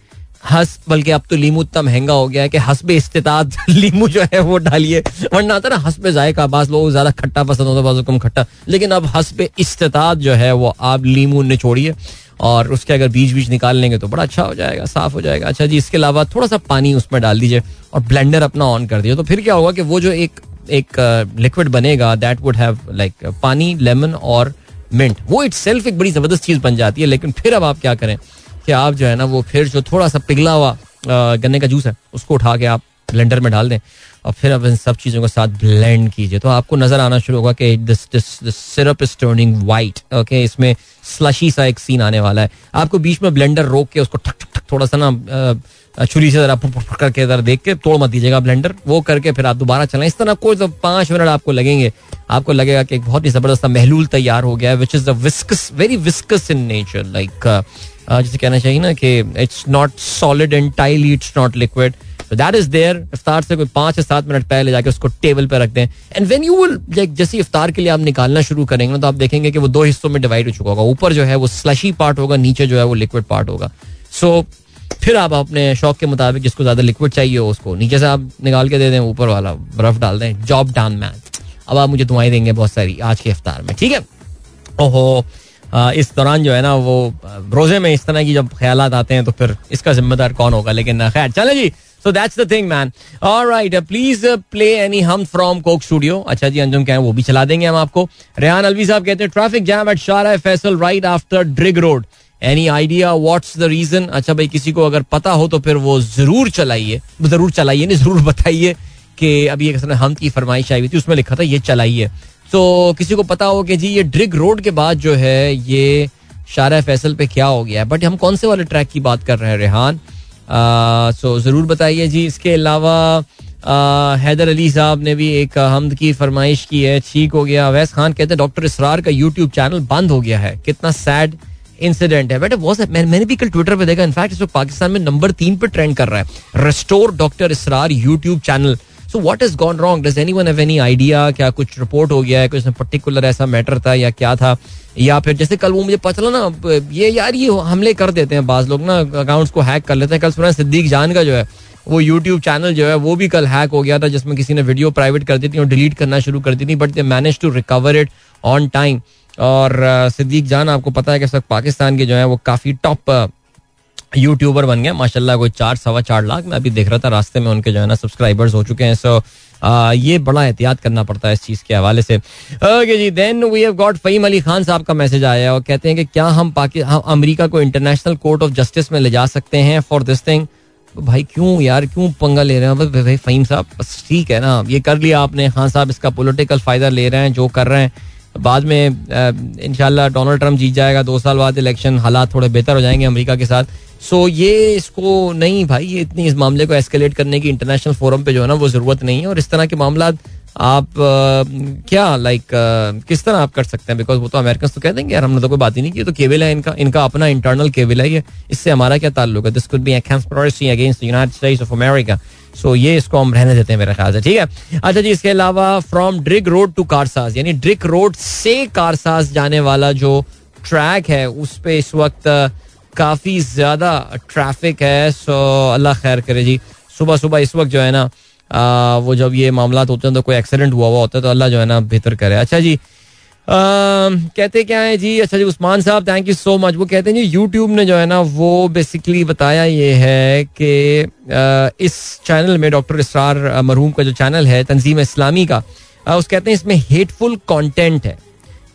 हंस, 0.44 0.80
बल्कि 0.90 1.12
अब 1.12 1.22
तो 1.30 1.36
लीमू 1.36 1.62
इतना 1.62 1.82
महँगा 1.82 2.14
हो 2.14 2.28
गया 2.28 2.42
है 2.44 2.50
कि 2.50 2.58
हंसबे 2.60 2.96
इस्तात 2.96 3.52
लीमू 3.70 4.08
जो 4.08 4.22
है 4.34 4.40
वो 4.42 4.58
डालिए। 4.60 5.00
वरना 5.34 5.56
आता 5.56 5.70
ना 5.70 5.76
हंसबे 5.78 6.12
जायका 6.12 6.48
बास 6.48 6.70
लोग 6.70 6.90
ज़्यादा 6.92 7.12
खट्टा 7.12 7.44
पसंद 7.44 7.68
होता 7.68 7.98
है 7.98 8.04
कम 8.04 8.18
खट्टा। 8.20 8.46
लेकिन 8.68 8.92
अब 8.92 9.06
हंसबे 9.16 9.50
इस्तात 9.60 10.18
जो 10.18 10.34
है 10.34 10.52
वो 10.54 10.74
आप 10.82 11.06
लीमू 11.06 11.42
निचोड़िए 11.44 11.94
और 12.42 12.72
उसके 12.74 12.94
अगर 12.94 13.08
बीज 13.10 13.34
बीज 13.34 13.50
निकाल 13.50 13.78
लेंगे 13.78 13.98
तो 13.98 14.08
बड़ा 14.08 14.24
अच्छा 14.24 14.44
हो 14.44 14.54
जाएगा, 14.54 14.86
साफ़ 14.86 15.14
हो 15.14 15.22
जाएगा। 15.22 15.48
अच्छा 15.48 15.66
जी, 15.66 15.78
इसके 15.78 15.98
अलावा 15.98 16.24
थोड़ा 16.26 16.48
सा 16.48 16.58
पानी 16.70 16.94
उसमें 16.94 17.22
डाल 17.22 17.40
दीजिए 17.40 17.62
और 17.94 18.02
ब्लेंडर 18.02 18.42
अपना 18.42 18.66
ऑन 18.66 18.88
कर 18.88 19.02
दिए 19.02 19.16
तो 19.16 19.24
फिर 19.24 19.42
क्या 19.42 19.54
होगा 19.54 19.72
कि 19.72 19.82
वो 19.84 20.00
जो 20.00 20.12
एक 20.12 20.42
एक 20.72 21.00
लिक्विड 21.40 21.68
बनेगा 21.70 22.14
that 22.16 22.42
would 22.42 22.56
have 22.56 22.78
like 22.92 23.26
pani 23.44 23.74
lemon 23.76 24.14
और 24.14 24.54
मिंट 24.94 25.18
वो 25.28 25.44
इट 25.44 25.68
एक 25.68 25.98
बड़ी 25.98 26.12
ज़बरदस्त 26.12 26.44
चीज़ 26.44 26.60
बन 26.60 26.76
जाती 26.76 27.02
है। 27.02 27.08
लेकिन 27.08 27.32
फिर 27.32 27.54
अब 27.54 27.64
आप 27.64 27.80
क्या 27.80 27.96
करें? 27.96 28.18
कि 28.66 28.72
आप 28.74 28.94
जो 28.94 29.06
है 29.06 29.16
ना, 29.16 29.26
वो 29.26 29.42
फिर 29.44 29.68
जो 29.70 29.82
थोड़ा 29.84 30.08
सा 30.08 30.20
पिघला 30.28 30.52
हुआ 30.52 30.78
गन्ने 31.08 31.60
का 31.60 31.68
जूस 31.68 31.86
है, 31.88 31.96
उसको 32.14 32.34
उठा 32.34 32.58
के 32.58 32.66
आप 32.68 32.82
ब्लेंडर 33.10 33.40
में 33.40 33.52
डाल 33.52 33.70
दें 33.70 33.80
और 34.26 34.34
फिर 34.34 34.52
अब 34.52 34.66
इन 34.66 34.76
सब 34.76 34.96
चीज़ों 34.96 35.22
के 35.22 35.28
साथ 35.28 35.48
ब्लेंड 35.60 36.10
कीजिए। 36.12 36.40
तो 36.40 36.50
आपको 36.50 36.76
नज़र 36.76 37.00
आना 37.00 37.20
शुरू 37.20 37.38
होगा 37.38 37.52
कि 37.54 37.76
this 37.80 38.08
this 38.12 38.26
this 38.44 38.56
syrup 38.56 39.04
is 39.04 39.16
turning 39.22 39.56
white 39.68 40.00
okay 40.16 40.44
इसमें 40.44 40.76
स्लशी 41.04 41.50
सा 41.52 41.66
एक 41.66 41.80
सीन 41.80 42.02
आने 42.02 42.20
वाला 42.20 42.42
है। 42.42 42.50
आपको 42.76 43.00
बीच 43.00 43.22
में 43.22 43.34
ब्लेंडर 43.34 43.66
रोक 43.66 43.90
के 43.90 44.00
उसको 44.00 44.18
ठक 44.18 44.36
ठक 44.40 44.48
ठक, 44.54 44.62
थोड़ा 44.72 44.86
सा 44.86 44.98
ना 44.98 46.06
छुरी 46.06 46.32
से 46.32 46.38
जरा 46.38 46.56
करके 46.56 47.26
जरा 47.26 47.42
देख 47.42 47.62
के 47.62 47.74
तोड़ 47.76 47.98
मत 47.98 48.10
दीजिएगा 48.10 48.40
ब्लेंडर 48.40 48.74
वो 48.88 49.02
करके 49.02 49.32
फिर 49.32 49.46
आप 49.46 49.56
दोबारा 49.56 49.86
चलाएँ। 49.86 50.08
इस 50.08 50.18
तरह 50.18 50.34
कोई 50.36 50.56
तो 50.56 50.68
पाँच 50.68 51.12
मिनट 51.12 51.28
आपको 51.28 51.52
लगेंगे। 51.52 51.92
आपको 52.30 52.54
लगेगा 52.54 52.84
कि 52.84 52.96
एक 52.96 53.02
बहुत 53.02 53.26
ही 53.26 53.30
ज़बरदस्त 53.30 53.66
महलूल 53.68 54.06
तैयार 54.08 54.44
हो 54.44 54.56
गया 54.56 54.70
है 54.70 54.76
which 54.78 54.96
is 54.96 55.06
the 55.06 55.10
viscous 55.20 55.70
very 55.74 55.98
viscous 56.00 56.50
in 56.52 56.62
nature 56.68 57.06
like 57.06 57.64
जिसे 58.12 58.38
कहना 58.38 58.60
चाहिए 58.60 58.80
ना 58.80 58.94
कि 58.94 59.18
it's 59.20 59.64
not 59.70 60.00
solid 60.00 60.54
and 60.54 60.74
tile 60.78 61.12
it's 61.14 61.34
not 61.38 61.56
liquid 61.58 61.94
that 62.34 62.56
is 62.56 62.70
there 62.70 62.98
इफ्तार 63.14 63.42
से 63.42 63.56
कोई 63.56 63.66
पाँच 63.76 63.96
से 63.96 64.04
सात 64.04 64.28
मिनट 64.28 64.48
पहले 64.48 64.72
जाके 64.72 64.90
उसको 64.90 65.08
टेबल 65.22 65.48
पर 65.48 65.60
रख 65.62 65.70
दें. 65.70 65.88
एंड 66.16 66.28
वेन 66.28 66.44
यू 66.44 66.66
विल 66.66 67.06
जैसे 67.08 67.38
इफ्तार 67.38 67.72
के 67.72 67.82
लिए 67.82 67.92
आप 67.92 68.00
निकालना 68.00 68.42
शुरू 68.42 68.66
करेंगे 68.66 68.92
ना 68.92 69.00
तो 69.00 69.08
आप 69.08 69.14
देखेंगे 69.16 69.52
कि 69.52 69.60
वो 69.60 69.68
दो 69.68 69.84
हिस्सों 69.84 70.10
में 70.10 70.22
डिवाइड 70.22 70.48
हो 70.48 70.52
चुका 70.52 70.70
होगा. 70.70 70.82
ऊपर 70.82 71.14
जो 71.14 71.24
है 71.24 71.36
वो 71.36 71.48
स्लशी 71.48 71.92
पार्ट 71.94 72.20
होगा 72.20 72.36
नीचे 72.38 72.68
जो 72.68 72.78
है 72.78 72.84
वो 72.84 72.94
लिक्विड 72.94 73.24
पार्ट 73.24 73.50
होगा. 73.50 73.72
सो 74.12 74.40
so, 74.40 75.02
फिर 75.04 75.16
आप 75.18 75.34
अपने 75.34 75.76
शौक 75.76 75.98
के 75.98 76.06
मुताबिक 76.06 76.44
जिसको 76.44 76.64
ज़्यादा 76.64 76.82
लिक्विड 76.82 77.12
चाहिए 77.12 77.38
हो 77.38 77.50
उसको 77.50 77.76
नीचे 77.76 78.00
से 78.00 78.06
आप 78.06 78.30
निकाल 78.44 78.70
के 78.70 78.80
दे 78.80 78.90
दें 78.92 79.00
ऊपर 79.00 79.28
वाला 79.28 79.54
बर्फ़ 79.54 80.00
डाल 80.00 80.20
दें. 80.20 80.46
जॉब 80.46 80.72
डाउन 80.72 80.96
मैन 80.98 81.22
अब 81.68 81.78
आप 81.78 81.90
मुझे 81.90 82.06
दुआएँ 82.06 82.32
देंगे 82.32 82.52
बहुत 82.52 82.72
सारी 82.72 82.98
आज 83.02 83.20
के 83.20 83.30
इफ्तार 83.30 83.62
में. 83.62 83.76
ठीक 83.76 83.92
है? 83.92 84.00
ओहो 84.82 85.26
इस 85.74 86.12
दौरान 86.16 86.44
जो 86.44 86.54
है 86.54 86.62
ना 86.62 86.76
वो 86.78 87.14
रोज़े 87.54 87.80
में 87.80 87.94
इस 87.94 88.06
तरह 88.06 88.24
की 88.24 88.34
जब 88.34 88.50
ख्याल 88.58 88.82
आते 88.84 89.14
हैं 89.14 89.24
तो 89.26 89.32
फिर 89.32 89.56
इसका 89.72 89.94
जिम्मेदार 89.94 90.34
कौन 90.34 90.54
होगा? 90.54 90.72
लेकिन 90.72 91.10
खैर, 91.10 91.32
चले 91.32 91.56
जी। 91.56 91.72
So 92.06 92.12
that's 92.12 92.40
the 92.40 92.50
thing 92.52 92.68
man 92.70 92.92
alright 93.24 93.76
please 93.88 94.26
play 94.52 94.70
any 94.78 95.00
हम 95.02 95.24
फ्रॉम 95.26 95.60
कोक 95.62 95.84
स्टूडियो 95.84 96.20
अच्छा 96.20 96.50
जी, 96.50 96.60
अंजुम 96.60 96.84
क्या 96.86 96.96
है, 96.96 97.02
वो 97.02 97.12
भी 97.14 97.24
चला 97.24 97.46
देंगे 97.46 97.66
हम 97.66 97.76
आपको। 97.76 98.08
रेहान 98.40 98.64
अलवी 98.64 98.86
साहब 98.86 99.06
कहते 99.06 99.24
हैं 99.24 99.32
traffic 99.32 99.64
jam 99.66 99.90
at 99.90 99.98
Shara 100.00 100.36
Faisal 100.40 100.78
right 100.80 101.06
after 101.08 101.44
Drigh 101.44 101.78
road 101.78 102.06
any 102.42 102.68
idea 102.68 103.14
what's 103.16 103.58
the 103.58 103.64
reason 103.66 104.06
अच्छा 104.08 104.34
भाई, 104.34 104.48
किसी 104.48 104.72
को 104.72 104.86
अगर 104.86 105.02
पता 105.12 105.32
हो 105.32 105.48
तो 105.48 105.60
फिर 105.60 105.78
वो 105.78 106.00
ज़रूर 106.02 106.50
चलाइए। 106.52 107.00
ज़रूर 107.24 107.52
चलाइए 107.52 107.86
नहीं, 107.86 107.98
ज़रूर 107.98 108.22
बताइए 108.24 108.76
कि 109.18 109.48
अभी 109.48 109.70
एक 109.70 109.78
हम 109.94 110.14
की 110.14 110.30
फरमाइश 110.30 110.72
आई 110.72 110.80
हुई 110.80 110.90
थी, 110.90 110.98
उसमें 110.98 111.16
लिखा 111.16 111.36
था, 111.36 111.44
ये 111.44 111.60
चलाइए। 111.62 112.10
तो 112.54 112.94
किसी 112.98 113.16
को 113.16 113.24
पता 113.24 113.46
हो 113.46 113.62
कि 113.64 113.76
जी 113.78 113.88
ये 113.88 114.02
ड्रिग 114.06 114.36
रोड 114.36 114.60
के 114.62 114.72
बाद 114.72 114.98
जो 115.00 115.14
है 115.16 115.54
ये 115.54 116.10
शारा 116.48 116.82
फैसल 116.82 117.16
पे 117.16 117.26
क्या 117.28 117.46
हो 117.46 117.64
गया 117.64 117.82
है? 117.82 117.88
बट 117.90 118.04
हम 118.06 118.16
कौन 118.18 118.36
से 118.36 118.48
वाले 118.48 118.64
ट्रैक 118.64 118.88
की 118.90 119.00
बात 119.02 119.24
कर 119.24 119.40
रहे 119.40 119.52
हैं 119.52 119.58
रेहान? 119.58 120.00
सो 121.12 121.40
ज़रूर 121.40 121.66
बताइए 121.66 122.08
जी। 122.08 122.26
इसके 122.26 122.54
अलावा 122.54 123.24
हैदर 124.20 124.50
अली 124.50 124.70
साहब 124.72 125.04
ने 125.04 125.16
भी 125.16 125.32
एक 125.34 125.58
हमद 125.58 125.96
की 125.96 126.12
फरमाइश 126.14 126.66
की 126.70 126.82
है 126.84 127.00
ठीक 127.02 127.34
हो 127.34 127.44
गया। 127.44 127.68
अवैस 127.68 127.94
खान 127.94 128.14
कहते 128.14 128.34
हैं 128.34 128.38
डॉक्टर 128.38 128.66
इसरार 128.66 129.02
का 129.02 129.12
यूट्यूब 129.12 129.50
चैनल 129.52 129.80
बंद 129.90 130.12
हो 130.12 130.22
गया 130.22 130.40
है। 130.40 130.56
कितना 130.66 130.92
सैड 130.94 131.36
इंसिडेंट 131.82 132.32
है। 132.32 132.40
बेटा 132.40 132.56
वो 132.56 132.76
मैं, 132.80 133.06
मैंने 133.06 133.26
भी 133.26 133.36
कल 133.36 133.50
ट्विटर 133.50 133.76
पे 133.76 133.86
देखा। 133.86 134.04
इनफैक्ट 134.04 134.34
इस 134.34 134.42
पाकिस्तान 134.54 134.92
में 134.92 135.00
नंबर 135.02 135.32
तीन 135.34 135.58
पर 135.58 135.68
ट्रेंड 135.70 135.96
कर 135.98 136.10
रहा 136.10 136.22
है। 136.22 136.64
Restore 136.66 137.16
doctor 137.16 137.52
Israr 137.52 137.92
YouTube 137.92 138.40
channel 138.42 138.78
so 139.14 139.20
what 139.20 139.44
is 139.44 139.56
gone 139.58 139.78
wrong 139.78 140.06
does 140.06 140.18
anyone 140.34 140.48
have 140.48 140.60
any 140.60 140.78
idea 140.80 141.30
क्या 141.32 141.50
कुछ 141.52 141.80
रिपोर्ट 141.80 142.12
हो 142.12 142.22
गया 142.22 142.40
है? 142.42 142.48
कुछ 142.50 142.68
पर्टिकुलर 142.70 143.26
ऐसा 143.26 143.46
मैटर 143.46 143.80
था 143.80 143.94
या 143.94 144.10
क्या 144.12 144.36
था? 144.36 144.56
या 145.00 145.20
फिर 145.20 145.36
जैसे 145.38 145.58
कल 145.58 145.72
वो 145.72 145.84
मुझे 145.84 145.98
पता 145.98 146.22
चला 146.22 146.30
ना, 146.30 146.80
ये 146.92 147.10
यार 147.10 147.36
ये 147.36 147.50
हमले 147.64 147.94
कर 147.94 148.12
देते 148.12 148.36
हैं 148.36 148.46
बाज 148.48 148.70
लोग 148.70 148.82
ना 148.82 148.98
अकाउंट्स 149.20 149.52
को 149.52 149.62
हैक 149.62 149.84
कर 149.84 149.96
लेते 149.96 150.16
हैं। 150.16 150.22
कल 150.22 150.32
सुना 150.32 150.52
सिद्दीक 150.52 150.88
जान 150.90 151.14
का 151.14 151.24
जो 151.24 151.34
है, 151.34 151.48
वो 151.88 152.00
यूट्यूब 152.00 152.42
चैनल 152.42 152.74
जो 152.74 152.86
है, 152.88 152.96
वो 152.96 153.16
भी 153.16 153.28
कल 153.28 153.48
हैक 153.48 153.72
हो 153.72 153.82
गया 153.82 154.00
था, 154.00 154.08
जिसमें 154.08 154.36
किसी 154.36 154.54
ने 154.54 154.62
वीडियो 154.62 154.92
प्राइवेट 154.92 155.24
कर 155.24 155.38
दी 155.38 155.50
थी 155.50 155.60
और 155.60 155.66
डिलीट 155.66 155.94
करना 155.94 156.20
शुरू 156.20 156.40
कर 156.40 156.56
दी 156.56 156.66
थी 156.66 156.76
but 156.76 156.92
they 156.92 157.02
manage 157.04 157.40
to 157.40 157.50
recover 157.52 157.96
it 157.96 158.10
on 158.44 158.68
time 158.70 159.02
और 159.38 159.78
सिद्दीक 160.18 160.46
जान, 160.48 160.70
आपको 160.70 160.92
पता 160.92 161.12
है 161.12 161.20
कि 161.20 161.26
इस 161.26 161.36
वक्त 161.36 161.48
पाकिस्तान 161.50 161.98
के 161.98 162.06
जो 162.06 162.16
है, 162.16 162.26
वो 162.26 162.40
काफ़ी 162.46 162.74
टॉप 162.74 163.12
यूट्यूबर 164.18 164.66
बन 164.66 164.84
गए, 164.84 164.92
माशाल्लाह 164.94 165.38
कोई 165.38 165.50
चार, 165.52 165.76
सवा 165.76 166.02
चार 166.02 166.26
लाख। 166.26 166.46
मैं 166.46 166.58
अभी 166.58 166.70
देख 166.70 166.90
रहा 166.90 167.00
था, 167.00 167.10
रास्ते 167.10 167.40
में 167.40 167.52
उनके 167.52 167.72
जो 167.72 167.80
है 167.80 167.86
ना 167.88 167.96
सब्सक्राइबर्स 167.96 168.54
हो 168.54 168.64
चुके 168.64 168.84
हैं 168.84 168.96
सो 168.96 169.22
ये 169.96 170.18
बड़ा 170.20 170.44
एहतियात 170.46 170.80
करना 170.82 171.04
पड़ता 171.04 171.28
है 171.28 171.34
इस 171.34 171.44
चीज़ 171.44 171.64
के 171.68 171.74
हवाले 171.76 172.02
से। 172.02 172.18
Okay 172.18 172.98
ji 172.98 173.10
then 173.12 173.44
we 173.44 173.62
have 173.62 173.74
got 173.76 173.98
Faheem 173.98 174.26
Ali 174.26 174.42
Khan 174.42 174.64
साहब 174.64 174.84
का 174.84 174.94
मैसेज 174.94 175.24
आया 175.24 175.44
है 175.44 175.54
और 175.54 175.62
कहते 175.62 175.90
हैं 175.90 175.98
कि 175.98 176.06
क्या 176.06 176.26
हम 176.30 176.52
पाकिस्तान 176.52 177.02
अमेरिका 177.08 177.48
को 177.48 177.62
इंटरनेशनल 177.62 178.16
कोर्ट 178.18 178.44
ऑफ़ 178.44 178.52
जस्टिस 178.54 178.92
में 178.92 179.00
ले 179.00 179.10
जा 179.10 179.26
सकते 179.28 179.58
हैं 179.60 179.80
फॉर 179.82 180.04
दिस 180.04 180.28
थिंग 180.28 180.48
भाई 180.94 181.24
क्यों 181.26 181.62
यार, 181.62 181.86
क्यों 181.86 182.12
पंगा 182.12 182.44
ले 182.44 182.60
रहे 182.60 182.70
हैं? 182.70 183.04
भाई 183.04 183.16
फहीम 183.18 183.44
साहब, 183.44 183.66
बस 183.80 184.04
ठीक 184.10 184.32
है 184.32 184.40
ना, 184.40 184.64
ये 184.68 184.80
कर 184.80 184.98
लिया 184.98 185.20
आपने। 185.20 185.50
खान 185.52 185.70
साहब 185.70 185.90
इसका 185.90 186.10
पोलिटिकल 186.10 186.60
फ़ायदा 186.60 186.90
ले 186.90 187.08
रहे 187.10 187.22
हैं, 187.22 187.34
जो 187.34 187.48
कर 187.48 187.68
रहे 187.68 187.82
हैं। 187.82 187.92
बाद 188.40 188.64
में 188.64 189.58
इनशाला 189.60 190.08
डोनाल्ड 190.10 190.40
ट्रंप 190.40 190.60
जीत 190.60 190.74
जाएगा, 190.74 191.04
दो 191.04 191.18
साल 191.20 191.38
बाद 191.38 191.58
इलेक्शन 191.58 191.98
हालात 192.00 192.34
थोड़े 192.34 192.50
बेहतर 192.50 192.76
हो 192.76 192.82
जाएँगे 192.82 193.06
अमेरिका 193.06 193.36
के 193.36 193.46
साथ। 193.46 193.64
सो 194.10 194.28
ये 194.28 194.74
इसको 194.76 195.32
नहीं 195.34 195.66
भाई 195.66 195.86
ये 195.86 196.02
इतनी 196.02 196.26
इस 196.28 196.36
मामले 196.36 196.66
को 196.66 196.74
एस्केलेट 196.74 197.14
करने 197.14 197.40
की 197.40 197.50
इंटरनेशनल 197.50 197.94
फोरम 197.96 198.24
पे 198.24 198.34
जो 198.34 198.42
है 198.42 198.48
ना 198.48 198.54
वो 198.54 198.70
ज़रूरत 198.70 199.04
नहीं 199.04 199.20
है। 199.22 199.28
और 199.28 199.40
इस 199.40 199.50
तरह 199.50 199.66
के 199.66 199.76
मामला 199.76 200.12
आप 200.58 201.00
आ, 201.00 201.44
क्या 201.90 202.16
लाइक 202.16 202.44
किस 203.08 203.24
तरह 203.26 203.38
आप 203.38 203.54
कर 203.54 203.64
सकते 203.64 203.92
हैं? 203.92 203.98
बिकॉज़ 203.98 204.20
वो 204.20 204.28
तो 204.28 204.38
अमेरिकन 204.38 204.68
तो 204.68 204.82
कह 204.82 204.92
देंगे 204.92 205.14
यार 205.14 205.24
हमने 205.24 205.42
तो 205.42 205.50
कोई 205.50 205.58
बात 205.58 205.78
ही 205.78 205.82
नहीं 205.82 205.92
की 205.92 206.04
तो 206.04 206.12
केबल 206.14 206.44
है 206.44 206.52
इनका 206.52 206.74
इनका 206.80 207.04
अपना 207.06 207.28
इंटरनल 207.28 207.70
केबल 207.70 208.02
है 208.02 208.10
ये। 208.10 208.24
इससे 208.52 208.72
हमारा 208.72 208.98
क्या 208.98 209.10
ताल्लुक 209.12 209.46
है? 209.46 209.52
This 209.52 209.68
could 209.68 209.82
be 209.82 209.94
against 209.94 211.04
United 211.04 211.34
States 211.34 211.62
of 211.62 211.72
America 211.74 212.20
so 212.62 212.76
ये 212.76 212.96
इसको 212.98 213.18
हम 213.18 213.34
रहने 213.34 213.56
देते 213.56 213.74
हैं 213.74 213.78
मेरे 213.80 213.94
ख्याल 213.94 214.14
से 214.14 214.22
ठीक 214.22 214.38
है? 214.38 214.48
अच्छा 214.76 215.02
जी 215.02 215.10
इसके 215.10 215.30
अलावा 215.30 215.80
from 215.80 216.20
Drigh 216.24 216.48
road 216.48 216.74
to 216.74 216.84
Karsaz 216.94 217.38
यानी 217.38 217.54
ड्रिक 217.54 217.86
रोड 217.86 218.16
से 218.16 218.66
कारसाज 218.76 219.32
जाने 219.34 219.60
वाला 219.60 219.92
जो 220.04 220.20
ट्रैक 220.70 221.10
है 221.10 221.26
उस 221.30 221.58
पर 221.58 221.70
इस 221.72 221.94
वक्त 221.96 222.28
काफ़ी 222.98 223.40
ज़्यादा 223.42 223.92
ट्रैफ़िक 224.30 224.82
है 224.82 225.12
सो 225.12 225.36
अल्लाह 225.74 226.00
खैर 226.02 226.22
करे 226.22 226.44
जी। 226.44 226.60
सुबह 226.98 227.18
सुबह 227.18 227.40
इस 227.40 227.56
वक्त 227.56 227.72
जो 227.72 227.82
है 227.82 227.92
ना 227.92 228.10
वो 229.00 229.16
जब 229.16 229.34
ये 229.36 229.52
मामला 229.52 229.82
होते 229.82 230.08
हैं 230.08 230.14
तो 230.16 230.22
कोई 230.22 230.36
एक्सीडेंट 230.36 230.74
हुआ 230.74 230.88
हुआ 230.88 231.00
होता 231.00 231.18
है 231.18 231.22
तो 231.24 231.30
अल्लाह 231.30 231.50
जो 231.50 231.60
है 231.60 231.66
ना 231.66 231.80
बेहतर 231.82 232.16
करे। 232.16 232.36
अच्छा 232.38 232.60
जी 232.60 232.74
आ, 232.74 233.56
कहते 234.36 234.64
क्या 234.64 234.80
है 234.82 234.98
जी? 234.98 235.20
अच्छा 235.20 235.38
जी 235.38 235.44
उस्मान 235.44 235.82
साहब 235.82 236.08
थैंक 236.08 236.28
यू 236.28 236.34
सो 236.34 236.58
मच 236.58 236.76
वो 236.76 236.86
कहते 236.86 237.10
हैं 237.10 237.18
जी 237.18 237.24
यूट्यूब 237.24 237.72
ने 237.72 237.86
जो 237.86 237.96
है 237.96 238.06
ना 238.06 238.20
वो 238.34 238.68
बेसिकली 238.70 239.24
बताया 239.24 239.64
ये 239.64 239.94
है 239.96 240.44
कि 240.62 240.70
इस 241.86 241.96
चैनल 242.26 242.58
में 242.58 242.70
डॉक्टर 242.72 243.00
इसरार 243.00 243.62
मरहूम 243.62 243.92
का 243.92 244.04
जो 244.04 244.12
चैनल 244.14 244.48
है 244.48 244.64
तंजीम 244.64 245.00
इस्लामी 245.00 245.46
का 245.46 245.62
उस 246.18 246.28
कहते 246.28 246.52
हैं 246.52 246.56
इसमें 246.56 246.76
हेटफुल 246.90 247.36
कंटेंट 247.50 248.06
है। 248.06 248.18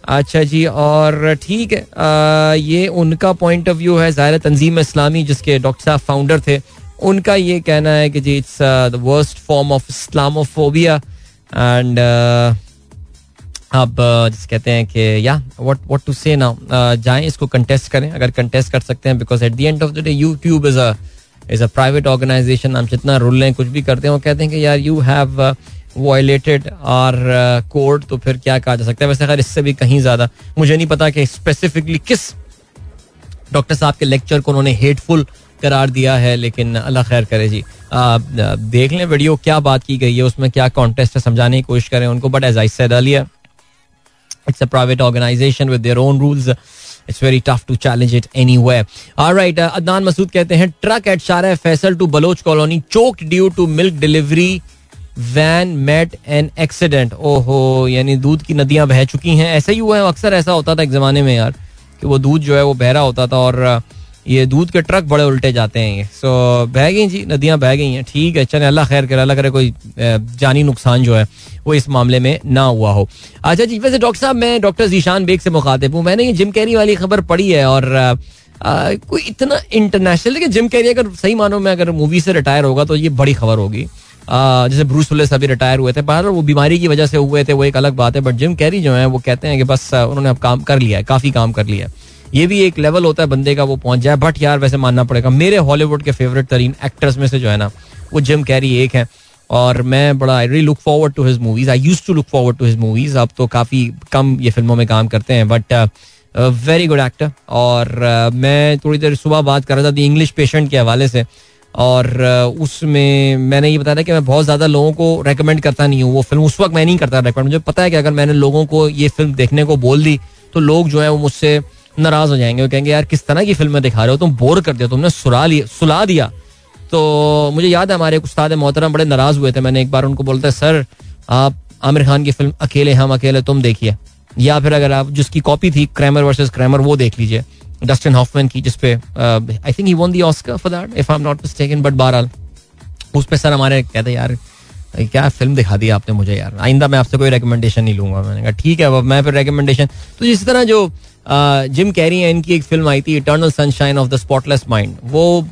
अच्छा 0.09 0.43
जी, 0.43 0.65
और 0.67 1.35
ठीक 1.43 1.73
है 1.73 2.59
ये 2.61 2.87
उनका 3.00 3.33
पॉइंट 3.41 3.69
ऑफ़ 3.69 3.77
व्यू 3.77 3.97
है, 3.97 4.11
ज़ाहिर 4.12 4.38
तंजीम 4.38 4.79
इस्लामी, 4.79 5.23
जिसके 5.25 5.59
डॉक्टर 5.59 5.85
साहब 5.85 6.00
फाउंडर 6.00 6.41
थे, 6.47 6.61
उनका 7.03 7.35
ये 7.35 7.59
कहना 7.61 7.91
है 7.91 8.09
कि 8.11 8.21
जी 8.21 8.37
it's 8.37 8.57
the 8.62 9.00
worst 9.03 9.38
form 9.38 9.73
of 9.73 9.91
Islamophobia 9.91 10.97
and 10.97 11.99
अब 13.75 13.97
जिस 14.31 14.47
कहते 14.47 14.71
हैं 14.71 14.87
कि 14.87 15.00
yeah 15.27 15.35
what 15.61 15.79
what 15.87 16.05
to 16.07 16.12
say 16.12 16.37
now 16.37 16.57
जाएँ, 16.97 17.27
इसको 17.27 17.47
कंटेस्ट 17.47 17.91
करें, 17.93 18.11
अगर 18.11 18.31
कंटेस्ट 18.31 18.73
कर 18.73 18.81
सकते 18.81 19.09
हैं 19.09 19.19
because 19.19 19.45
at 19.45 19.53
the 19.53 19.61
end 19.61 19.83
of 19.83 19.93
the 19.93 20.05
day 20.05 20.11
YouTube 20.11 20.67
is 20.67 20.79
a 20.79 20.95
is 21.50 21.62
a 21.65 21.67
private 21.69 22.07
organisation 22.07 22.77
हम 22.77 22.87
जितना 22.87 23.17
रूल 23.17 23.38
लें, 23.41 23.53
कुछ 23.55 23.67
भी 23.67 23.83
करते 23.83 24.09
हैं, 24.09 24.12
वो 24.12 24.19
कहते 24.21 24.45
हैं 24.45 24.53
कि, 24.53 24.65
यार 24.65 24.79
you 24.79 24.99
have 25.00 25.43
violated 25.97 26.68
our 26.97 27.14
code 27.71 28.04
तो 28.09 28.16
फिर 28.18 28.37
क्या 28.38 28.59
कहा 28.59 28.76
जा 28.76 28.85
सकता 28.85 29.04
है 29.04 29.09
वैसे 29.09 29.26
खैर 29.26 29.40
इससे 29.40 29.62
भी 29.62 29.75
कहीं 29.75 30.00
ज़्यादा 30.00 30.28
मुझे 30.59 30.76
नहीं 30.76 30.87
पता 30.87 31.11
कि 31.11 31.26
स्पेसिफिकली 31.26 31.99
किस 32.09 32.33
डॉक्टर 33.52 33.75
साहब 33.75 33.95
के 33.99 34.04
लेक्चर 34.04 34.40
को 34.40 34.50
उन्होंने 34.50 34.73
हेटफुल 34.83 35.26
करार 35.62 35.90
दिया 35.90 36.14
है 36.16 36.35
लेकिन 36.37 36.75
अल्लाह 36.76 37.04
खैर 37.04 37.25
करे 37.25 37.49
जी 37.49 37.62
आ, 37.92 38.18
देख 38.18 38.92
लें 38.92 39.04
वीडियो 39.07 39.37
क्या 39.45 39.59
बात 39.61 39.85
की 39.85 39.97
गई 39.99 40.16
है 40.16 40.23
उसमें 40.23 40.50
क्या 40.50 40.69
कॉन्टेस्ट 40.78 41.17
है 41.17 41.23
समझाने 41.23 41.56
की 41.56 41.63
कोशिश 41.63 41.89
करें 41.89 42.06
उनको 42.06 42.28
but 42.28 42.45
as 42.45 42.58
I 42.58 42.69
said 42.69 42.93
earlier 42.93 43.26
It's 44.49 44.63
a 44.63 44.67
private 44.67 45.00
organization 45.02 45.69
with 45.69 45.82
their 45.82 45.99
own 45.99 46.19
rules. 46.19 46.49
It's 46.49 47.21
very 47.21 47.41
tough 47.41 47.67
to 47.67 47.76
challenge 47.76 48.15
it 48.15 48.28
anywhere. 48.34 48.86
All 49.17 49.34
right, 49.34 49.58
uh, 49.58 49.71
Adnan 49.73 50.04
Masood 50.04 50.30
कहते 50.32 50.54
हैं 50.54 50.69
truck 50.82 51.08
at 51.08 51.21
Shara 51.21 51.54
Faisal 51.56 51.95
to 51.97 52.06
Baloch 52.06 52.43
colony 52.43 52.80
choked 52.91 53.28
due 53.28 53.49
to 53.56 53.67
milk 53.67 53.95
delivery 54.00 54.50
van 55.19 55.69
met 55.87 56.17
an 56.28 56.50
accident 56.61 57.15
ओहो 57.15 57.87
यानी 57.89 58.17
दूध 58.17 58.43
की 58.43 58.54
नदियाँ 58.54 58.87
बह 58.89 59.04
चुकी 59.04 59.37
हैं। 59.37 59.52
ऐसा 59.57 59.73
ही 59.73 59.78
हुआ 59.78 59.97
है 59.97 60.07
अक्सर 60.09 60.35
ऐसा 60.35 60.52
होता 60.52 60.75
था 60.75 60.83
एक 60.83 60.91
जमाने 60.91 61.23
में 61.23 61.35
यार 61.35 61.54
कि 62.00 62.07
वो 62.07 62.19
दूध 62.19 62.43
जो 62.43 62.57
है 62.57 62.65
वो 62.65 62.75
बहरा 62.76 63.00
होता 63.00 63.26
था 63.26 63.37
और 63.39 63.81
ये 64.28 64.45
दूध 64.47 64.71
के 64.71 64.81
ट्रक 64.83 65.04
बड़े 65.04 65.25
उल्टे 65.25 65.52
जाते 65.52 65.81
हैं 65.81 65.97
ये। 65.97 66.04
सो 66.04 66.31
बह 66.67 66.91
गई 66.91 67.07
जी 67.09 67.25
नदियाँ 67.28 67.59
बह 67.59 67.75
गई 67.75 67.93
हैं 67.93 68.04
ठीक 68.04 68.37
है 68.37 68.45
चले 68.45 68.65
अल्लाह 68.65 68.87
खैर 68.89 69.07
करे 69.07 69.21
अल्लाह 69.21 69.37
करे 69.37 69.50
कोई 69.50 69.75
जानी 69.99 70.63
नुकसान 70.63 71.02
जो 71.02 71.15
है 71.15 71.26
वो 71.67 71.75
इस 71.75 71.89
मामले 71.89 72.21
में 72.21 72.39
ना 72.47 72.63
हुआ 72.63 72.93
हो। 72.93 73.09
अच्छा 73.45 73.65
जी 73.65 73.78
वैसे 73.78 73.99
डॉक्टर 73.99 74.21
साहब 74.21 74.37
मैं 74.37 74.61
डॉक्टर 74.61 74.87
जीशान 74.89 75.25
बेग 75.25 75.41
से 75.41 75.50
मुखातिब 75.50 75.95
हूँ। 75.95 76.02
मैंने 76.04 76.25
ये 76.25 76.33
जिम 76.33 76.50
कैरी 76.50 76.75
वाली 76.76 76.95
खबर 76.97 77.21
पढ़ी 77.23 77.50
है 77.50 77.65
और 77.67 77.95
आ, 77.97 78.93
कोई 79.09 79.23
इतना 79.28 79.61
इंटरनेशनल 79.73 80.35
लेकिन 80.35 80.50
जिम 80.50 80.69
कैरी 80.69 80.89
अगर 80.89 81.09
सही 81.17 81.35
मानो 81.35 81.59
में 81.59 81.71
अगर 81.73 81.91
मूवी 81.93 82.21
से 82.21 82.33
रिटायर 82.33 82.65
होगा 82.65 82.85
तो 82.85 82.97
ये 82.97 83.09
बड़ी 83.11 83.35
खबर 83.35 83.59
होगी। 83.59 83.87
जैसे 84.71 84.84
ब्रूस 84.84 85.12
विलिस 85.12 85.32
अभी 85.32 85.47
रिटायर 85.47 85.78
हुए 85.78 85.93
थे 85.93 86.02
पर 86.02 86.26
वो 86.26 86.43
बीमारी 86.43 86.78
की 86.78 86.88
वजह 86.88 87.06
से 87.06 87.17
हुए 87.17 87.45
थे 87.45 87.52
वो 87.52 87.64
एक 87.64 87.76
अलग 87.76 87.93
बात 87.93 88.17
है 88.17 88.21
बट 88.21 88.34
जिम 88.34 88.54
कैरी 88.54 88.80
जो 88.80 88.93
है 88.93 89.06
वो 89.06 89.19
कहते 89.19 89.49
हैं 89.49 89.58
कि 89.58 89.64
बस 89.64 89.95
उन्होंने 89.95 90.28
अब 90.28 90.36
काम 90.36 90.60
कर 90.60 90.78
लिया 90.78 90.99
है 90.99 91.04
काफ़ी 91.04 91.30
काम 91.30 91.52
कर 91.52 91.67
लिया 91.67 91.86
है। 91.86 91.93
ये 92.34 92.47
भी 92.47 92.60
एक 92.60 92.78
लेवल 92.78 93.04
होता 93.04 93.23
है 93.23 93.28
बंदे 93.28 93.54
का 93.54 93.64
वो 93.64 93.76
पहुँच 93.76 93.99
जाए 93.99 94.17
बट 94.17 94.43
यार 94.43 94.58
वैसे 94.58 94.76
मानना 94.76 95.04
पड़ेगा 95.04 95.30
मेरे 95.30 95.56
हॉलीवुड 95.56 96.02
के 96.02 96.12
फेवरेट 96.12 96.47
तरीन 96.47 96.75
एक्टर्स 96.84 97.19
में 97.19 97.26
से 97.26 97.41
जो 97.41 97.49
है 97.49 97.56
ना 97.56 97.71
वो 98.12 98.21
जिम 98.21 98.43
कैरी 98.43 98.76
एक 98.76 98.95
है 98.95 99.06
और 99.50 99.82
मैं 99.82 100.19
बड़ा 100.19 100.36
I 100.36 100.47
really 100.47 100.64
look 100.64 100.78
forward 100.78 101.14
to 101.14 101.25
his 101.25 101.38
movies 101.38 101.71
I 101.71 101.80
use 101.80 102.02
to 102.06 102.12
look 102.12 102.26
forward 102.26 102.56
to 102.56 102.64
his 102.64 102.78
movies 102.78 103.19
अब 103.19 103.28
तो 103.36 103.47
काफ़ी 103.47 103.93
कम 104.12 104.38
ये 104.41 104.50
फ़िल्मों 104.50 104.76
में 104.76 104.86
काम 104.86 105.08
करते 105.08 105.34
हैं 105.34 105.49
बट 105.49 105.91
वेरी 106.36 106.86
गुड 106.86 107.00
एक्टर 107.00 107.30
और 107.49 107.86
uh, 107.86 108.34
मैं 108.34 108.78
थोड़ी 108.78 108.99
देर 108.99 109.14
सुबह 109.14 109.41
बात 109.41 109.64
कर 109.64 109.76
रहा 109.76 109.93
था 109.93 109.95
इंग्लिश 109.99 110.30
पेशेंट 110.30 110.71
के 110.71 110.78
हवाले 110.78 111.08
से 111.08 111.25
और 111.75 112.09
उसमें 112.61 113.37
मैंने 113.37 113.69
ये 113.69 113.78
बताया 113.78 114.02
कि 114.02 114.13
मैं 114.13 114.25
बहुत 114.25 114.45
ज़्यादा 114.45 114.67
लोगों 114.67 114.93
को 114.93 115.23
रेकमेंड 115.23 115.61
करता 115.61 115.87
नहीं 115.87 116.02
हूँ। 116.02 116.13
वो 116.13 116.23
फ़िल्म 116.23 116.45
उस 116.45 116.61
वक्त 116.61 116.75
मैं 116.75 116.85
नहीं 116.85 116.97
करता 116.99 117.19
रेकमेंड 117.19 117.49
मुझे 117.49 117.59
पता 117.59 117.83
है 117.83 117.91
कि 117.91 117.97
अगर 117.97 118.11
मैंने 118.11 118.33
लोगों 118.33 118.65
को 118.67 118.89
ये 118.89 119.09
फ़िल्म 119.09 119.35
देखने 119.35 119.65
को 119.65 119.76
बोल 119.76 120.04
दी 120.04 120.19
तो 120.54 120.61
लोग 120.61 120.89
जो 120.89 121.00
है 121.00 121.11
वो 121.11 121.19
मुझसे 121.19 121.61
नाराज़ 121.99 122.31
हो 122.31 122.37
जाएँगे। 122.37 122.63
वो 122.63 122.69
कहेंगे, 122.69 122.91
यार, 122.91 123.04
किस 123.04 123.26
तरह 123.26 123.45
की 123.45 123.54
फ़िल्में 123.54 123.81
दिखा 123.83 124.04
रहे 124.04 124.11
हो? 124.11 124.17
तुम 124.17 124.37
बोर 124.37 124.61
कर 124.61 124.73
दिया, 124.73 124.89
तुमने 124.89 125.11
सुला 125.11 125.45
लिया, 125.47 125.67
सुला 125.67 126.04
दिया। 126.04 126.31
तो 126.91 127.50
मुझे 127.54 127.69
याद 127.69 127.91
है 127.91 127.95
हमारे 127.95 128.17
उस्ताद 128.17 128.52
मोहतरम 128.52 128.93
बड़े 128.93 129.04
नाराज़ 129.04 129.39
हुए 129.39 129.52
थे। 129.52 129.61
मैंने 129.61 129.83
एक 129.83 129.91
बार 129.91 130.04
उनको 130.04 130.23
बोलता, 130.23 130.50
सर, 130.50 130.85
आप 131.31 131.57
आमिर 131.85 132.04
खान 132.04 132.25
की 132.25 132.33
फ़िल्म 132.33 132.52
अकेले, 132.61 132.93
हम 132.93 133.13
अकेले, 133.15 133.43
तुम 133.43 133.63
देखिए। 133.63 133.97
या 134.39 134.59
फिर 134.61 134.73
अगर 134.73 134.93
आप, 134.93 135.11
जिसकी 135.11 135.41
कॉपी 135.41 135.71
थी 135.71 135.87
क्रैमर 135.97 136.23
वर्सेस 136.23 136.50
क्रैमर 136.50 136.81
वो 136.81 136.97
देख 136.97 137.19
लीजिए। 137.19 137.45
डस्टिन 137.82 138.14
हॉफमैन 138.14 138.49
की 138.49 138.60
जिसपे 138.60 138.95
I 138.95 139.73
think 139.73 139.86
he 139.86 139.95
won 139.95 140.12
the 140.12 140.23
Oscar 140.23 140.56
for 140.56 140.73
that 140.73 140.97
if 140.99 141.12
I 141.12 141.19
am 141.19 141.23
not 141.23 141.43
mistaken 141.43 141.82
but 141.82 141.93
बहरहाल, 141.95 142.30
उस 143.14 143.25
पे 143.25 143.36
सर 143.36 143.52
हमारे 143.52 143.82
कहते 143.84 144.12
यार 144.12 144.36
क्या 144.97 145.28
फ़िल्म 145.28 145.54
दिखा 145.56 145.76
दी 145.76 145.88
आपने 145.91 146.14
मुझे 146.14 146.34
यार? 146.36 146.56
आइंदा 146.60 146.88
मैं 146.88 146.99
आपसे 146.99 147.17
कोई 147.19 147.30
रिकमेंडेशन 147.30 147.84
नहीं 147.84 147.95
लूँगा। 147.95 148.23
मैंने 148.23 148.43
कहा, 148.43 148.50
ठीक 148.52 148.80
है, 148.80 148.86
अब 148.86 149.04
मैं 149.04 149.23
फिर 149.23 149.34
रिकमेंडेशन 149.34 149.88
तो 150.19 150.25
इस 150.25 150.45
तरह 150.47 150.64
जो 150.64 150.91
जिम 151.71 151.91
कैरी 151.93 152.21
है, 152.21 152.30
इनकी 152.30 152.54
एक 152.54 152.62
फ़िल्म 152.64 152.88
आई 152.88 153.02
थी 153.02 153.17
Eternal 153.17 153.50
Sunshine 153.50 153.99
of 153.99 154.08
the 154.08 154.17
Spotless 154.17 154.64
Mind 154.69 154.97
वो, 155.04 155.43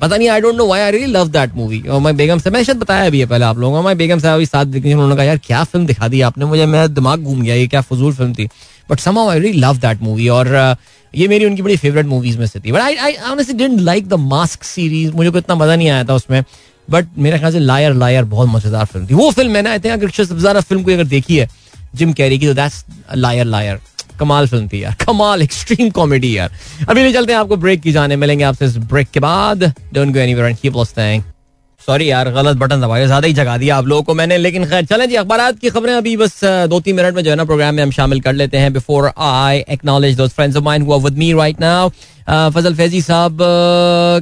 पता 0.00 0.16
नहीं 0.16 0.28
I 0.28 0.40
don't 0.40 0.54
know 0.56 0.66
why 0.66 0.80
I 0.80 0.90
really 0.90 1.12
love 1.12 1.28
that 1.28 1.54
movie 1.54 1.80
और 1.80 2.00
मैं 2.00 2.16
बेगम 2.16 2.38
से 2.38 2.50
मैं 2.50 2.62
शायद 2.64 2.78
बताया 2.78 3.10
भी 3.10 3.20
है 3.20 3.26
पहले 3.26 3.44
आप 3.44 3.58
लोगों 3.58 3.76
को, 3.76 3.86
मैं 3.88 3.96
बेगम 3.98 4.18
साहब 4.18 4.44
साथ 4.44 4.64
देखी 4.66 4.92
उन्होंने 4.92 5.16
कहा, 5.16 5.24
यार, 5.24 5.38
क्या 5.46 5.62
फ़िल्म 5.64 5.86
दिखा 5.86 6.08
दी 6.08 6.20
आपने 6.20 6.44
मुझे? 6.44 6.66
मेरा 6.66 6.86
दिमाग 6.88 7.22
घूम 7.22 7.42
गया, 7.42 7.54
ये 7.54 7.66
क्या 7.66 7.80
फजूल 7.80 8.14
फ़िल्म 8.14 8.34
थी? 8.34 8.48
But 8.90 9.00
some 9.00 9.18
I 9.20 9.38
really 9.38 9.60
love 9.60 9.78
that 9.78 10.02
movie 10.02 10.28
और 10.28 10.76
ये 11.14 11.28
मेरी 11.28 11.44
उनकी 11.44 11.62
बड़ी 11.62 11.76
फेवरेट 11.76 12.06
मूवीज़ 12.06 12.38
में 12.38 12.46
से 12.46 12.60
थी. 12.60 12.72
But 12.72 12.80
I 12.80 12.94
I 12.96 13.14
honestly 13.30 13.56
didn't 13.56 13.80
like 13.80 14.08
the 14.08 14.14
Mask 14.14 14.64
series 14.64 15.12
मुझे 15.12 15.30
को 15.30 15.38
इतना 15.38 15.54
मज़ा 15.56 15.76
नहीं 15.76 15.88
आया 15.88 16.04
था 16.04 16.14
उसमें. 16.14 16.42
बट 16.88 17.06
मेरे 17.18 17.38
ख्याल 17.38 17.52
से 17.52 17.58
लायर 17.58 17.94
लायर 17.94 18.24
बहुत 18.24 18.48
मज़ेदार 18.48 18.84
फ़िल्म 18.86 19.06
थी. 19.06 19.14
वो 19.14 19.30
फ़िल्म 19.30 19.52
मैंने 19.52 19.70
आई 19.70 19.78
थिंक 19.78 19.92
अगर 19.92 20.10
सबसे 20.10 20.40
ज़्यादा 20.40 20.60
फ़िल्म 20.60 20.82
को 20.82 20.92
अगर 20.92 21.04
देखी 21.06 21.36
है 21.36 21.48
जिम 21.94 22.12
कैरी 22.12 22.38
की 22.38 22.46
तो 22.46 22.54
दैट्स 22.54 22.84
लायर 23.14 23.44
लायर 23.46 23.80
कमाल 24.20 24.46
फ़िल्म 24.48 24.68
थी 24.68 24.82
यार. 24.82 24.94
कमाल 25.04 25.42
एक्सट्रीम 25.42 25.90
कॉमेडी 25.90 26.36
यार. 26.36 26.52
अभी 26.88 27.02
ले 27.02 27.12
चलते 27.12 27.32
हैं 27.32 27.40
आपको 27.40 27.56
ब्रेक 27.56 27.80
की 27.80 27.92
जाने. 27.92 28.16
मिलेंगे 28.16 28.44
आपसे 28.44 28.66
इस 28.66 28.76
ब्रेक 28.76 29.10
के 29.10 29.20
बाद. 29.20 29.72
Don't 29.94 30.12
go 30.14 30.18
anywhere 30.18 30.48
and 30.48 30.56
keep 30.58 30.76
listening 30.76 31.22
sorry 31.88 32.10
यार, 32.10 32.28
गलत 32.30 32.56
बटन 32.56 32.80
दबाया, 32.80 33.04
ज़्यादा 33.06 33.26
ही 33.26 33.32
जगा 33.34 33.56
दिया 33.58 33.76
आप 33.76 33.86
लोगों 33.86 34.02
को 34.02 34.14
मैंने। 34.14 34.36
लेकिन 34.38 34.64
खैर, 34.68 34.84
चलें 34.86 35.08
जी 35.08 35.14
अखबार 35.16 35.52
की 35.52 35.70
खबरें। 35.70 35.92
अभी 35.94 36.16
बस 36.16 36.40
दो 36.44 36.80
तीन 36.80 36.96
मिनट 36.96 37.14
में 37.14 37.22
जो 37.22 37.30
है 37.30 37.36
ना 37.36 37.44
प्रोग्राम 37.44 37.74
में 37.74 37.82
हम 37.82 37.90
शामिल 37.90 38.20
कर 38.20 38.32
लेते 38.32 38.58
हैं। 38.58 38.72
बिफोर 38.72 39.10
आई 39.18 39.62
एक्नॉलेज 39.70 40.16
दोस्त 40.16 40.34
फ्रेंड्स 40.34 40.56
ऑफ़ 40.56 40.64
माइंड 40.64 40.84
हुआ 40.86 40.96
with 41.04 41.18
me 41.18 41.32
right 41.32 41.60
now 41.60 41.88
Fazal 42.54 42.74
Faizi 42.74 43.00
sahab 43.02 43.38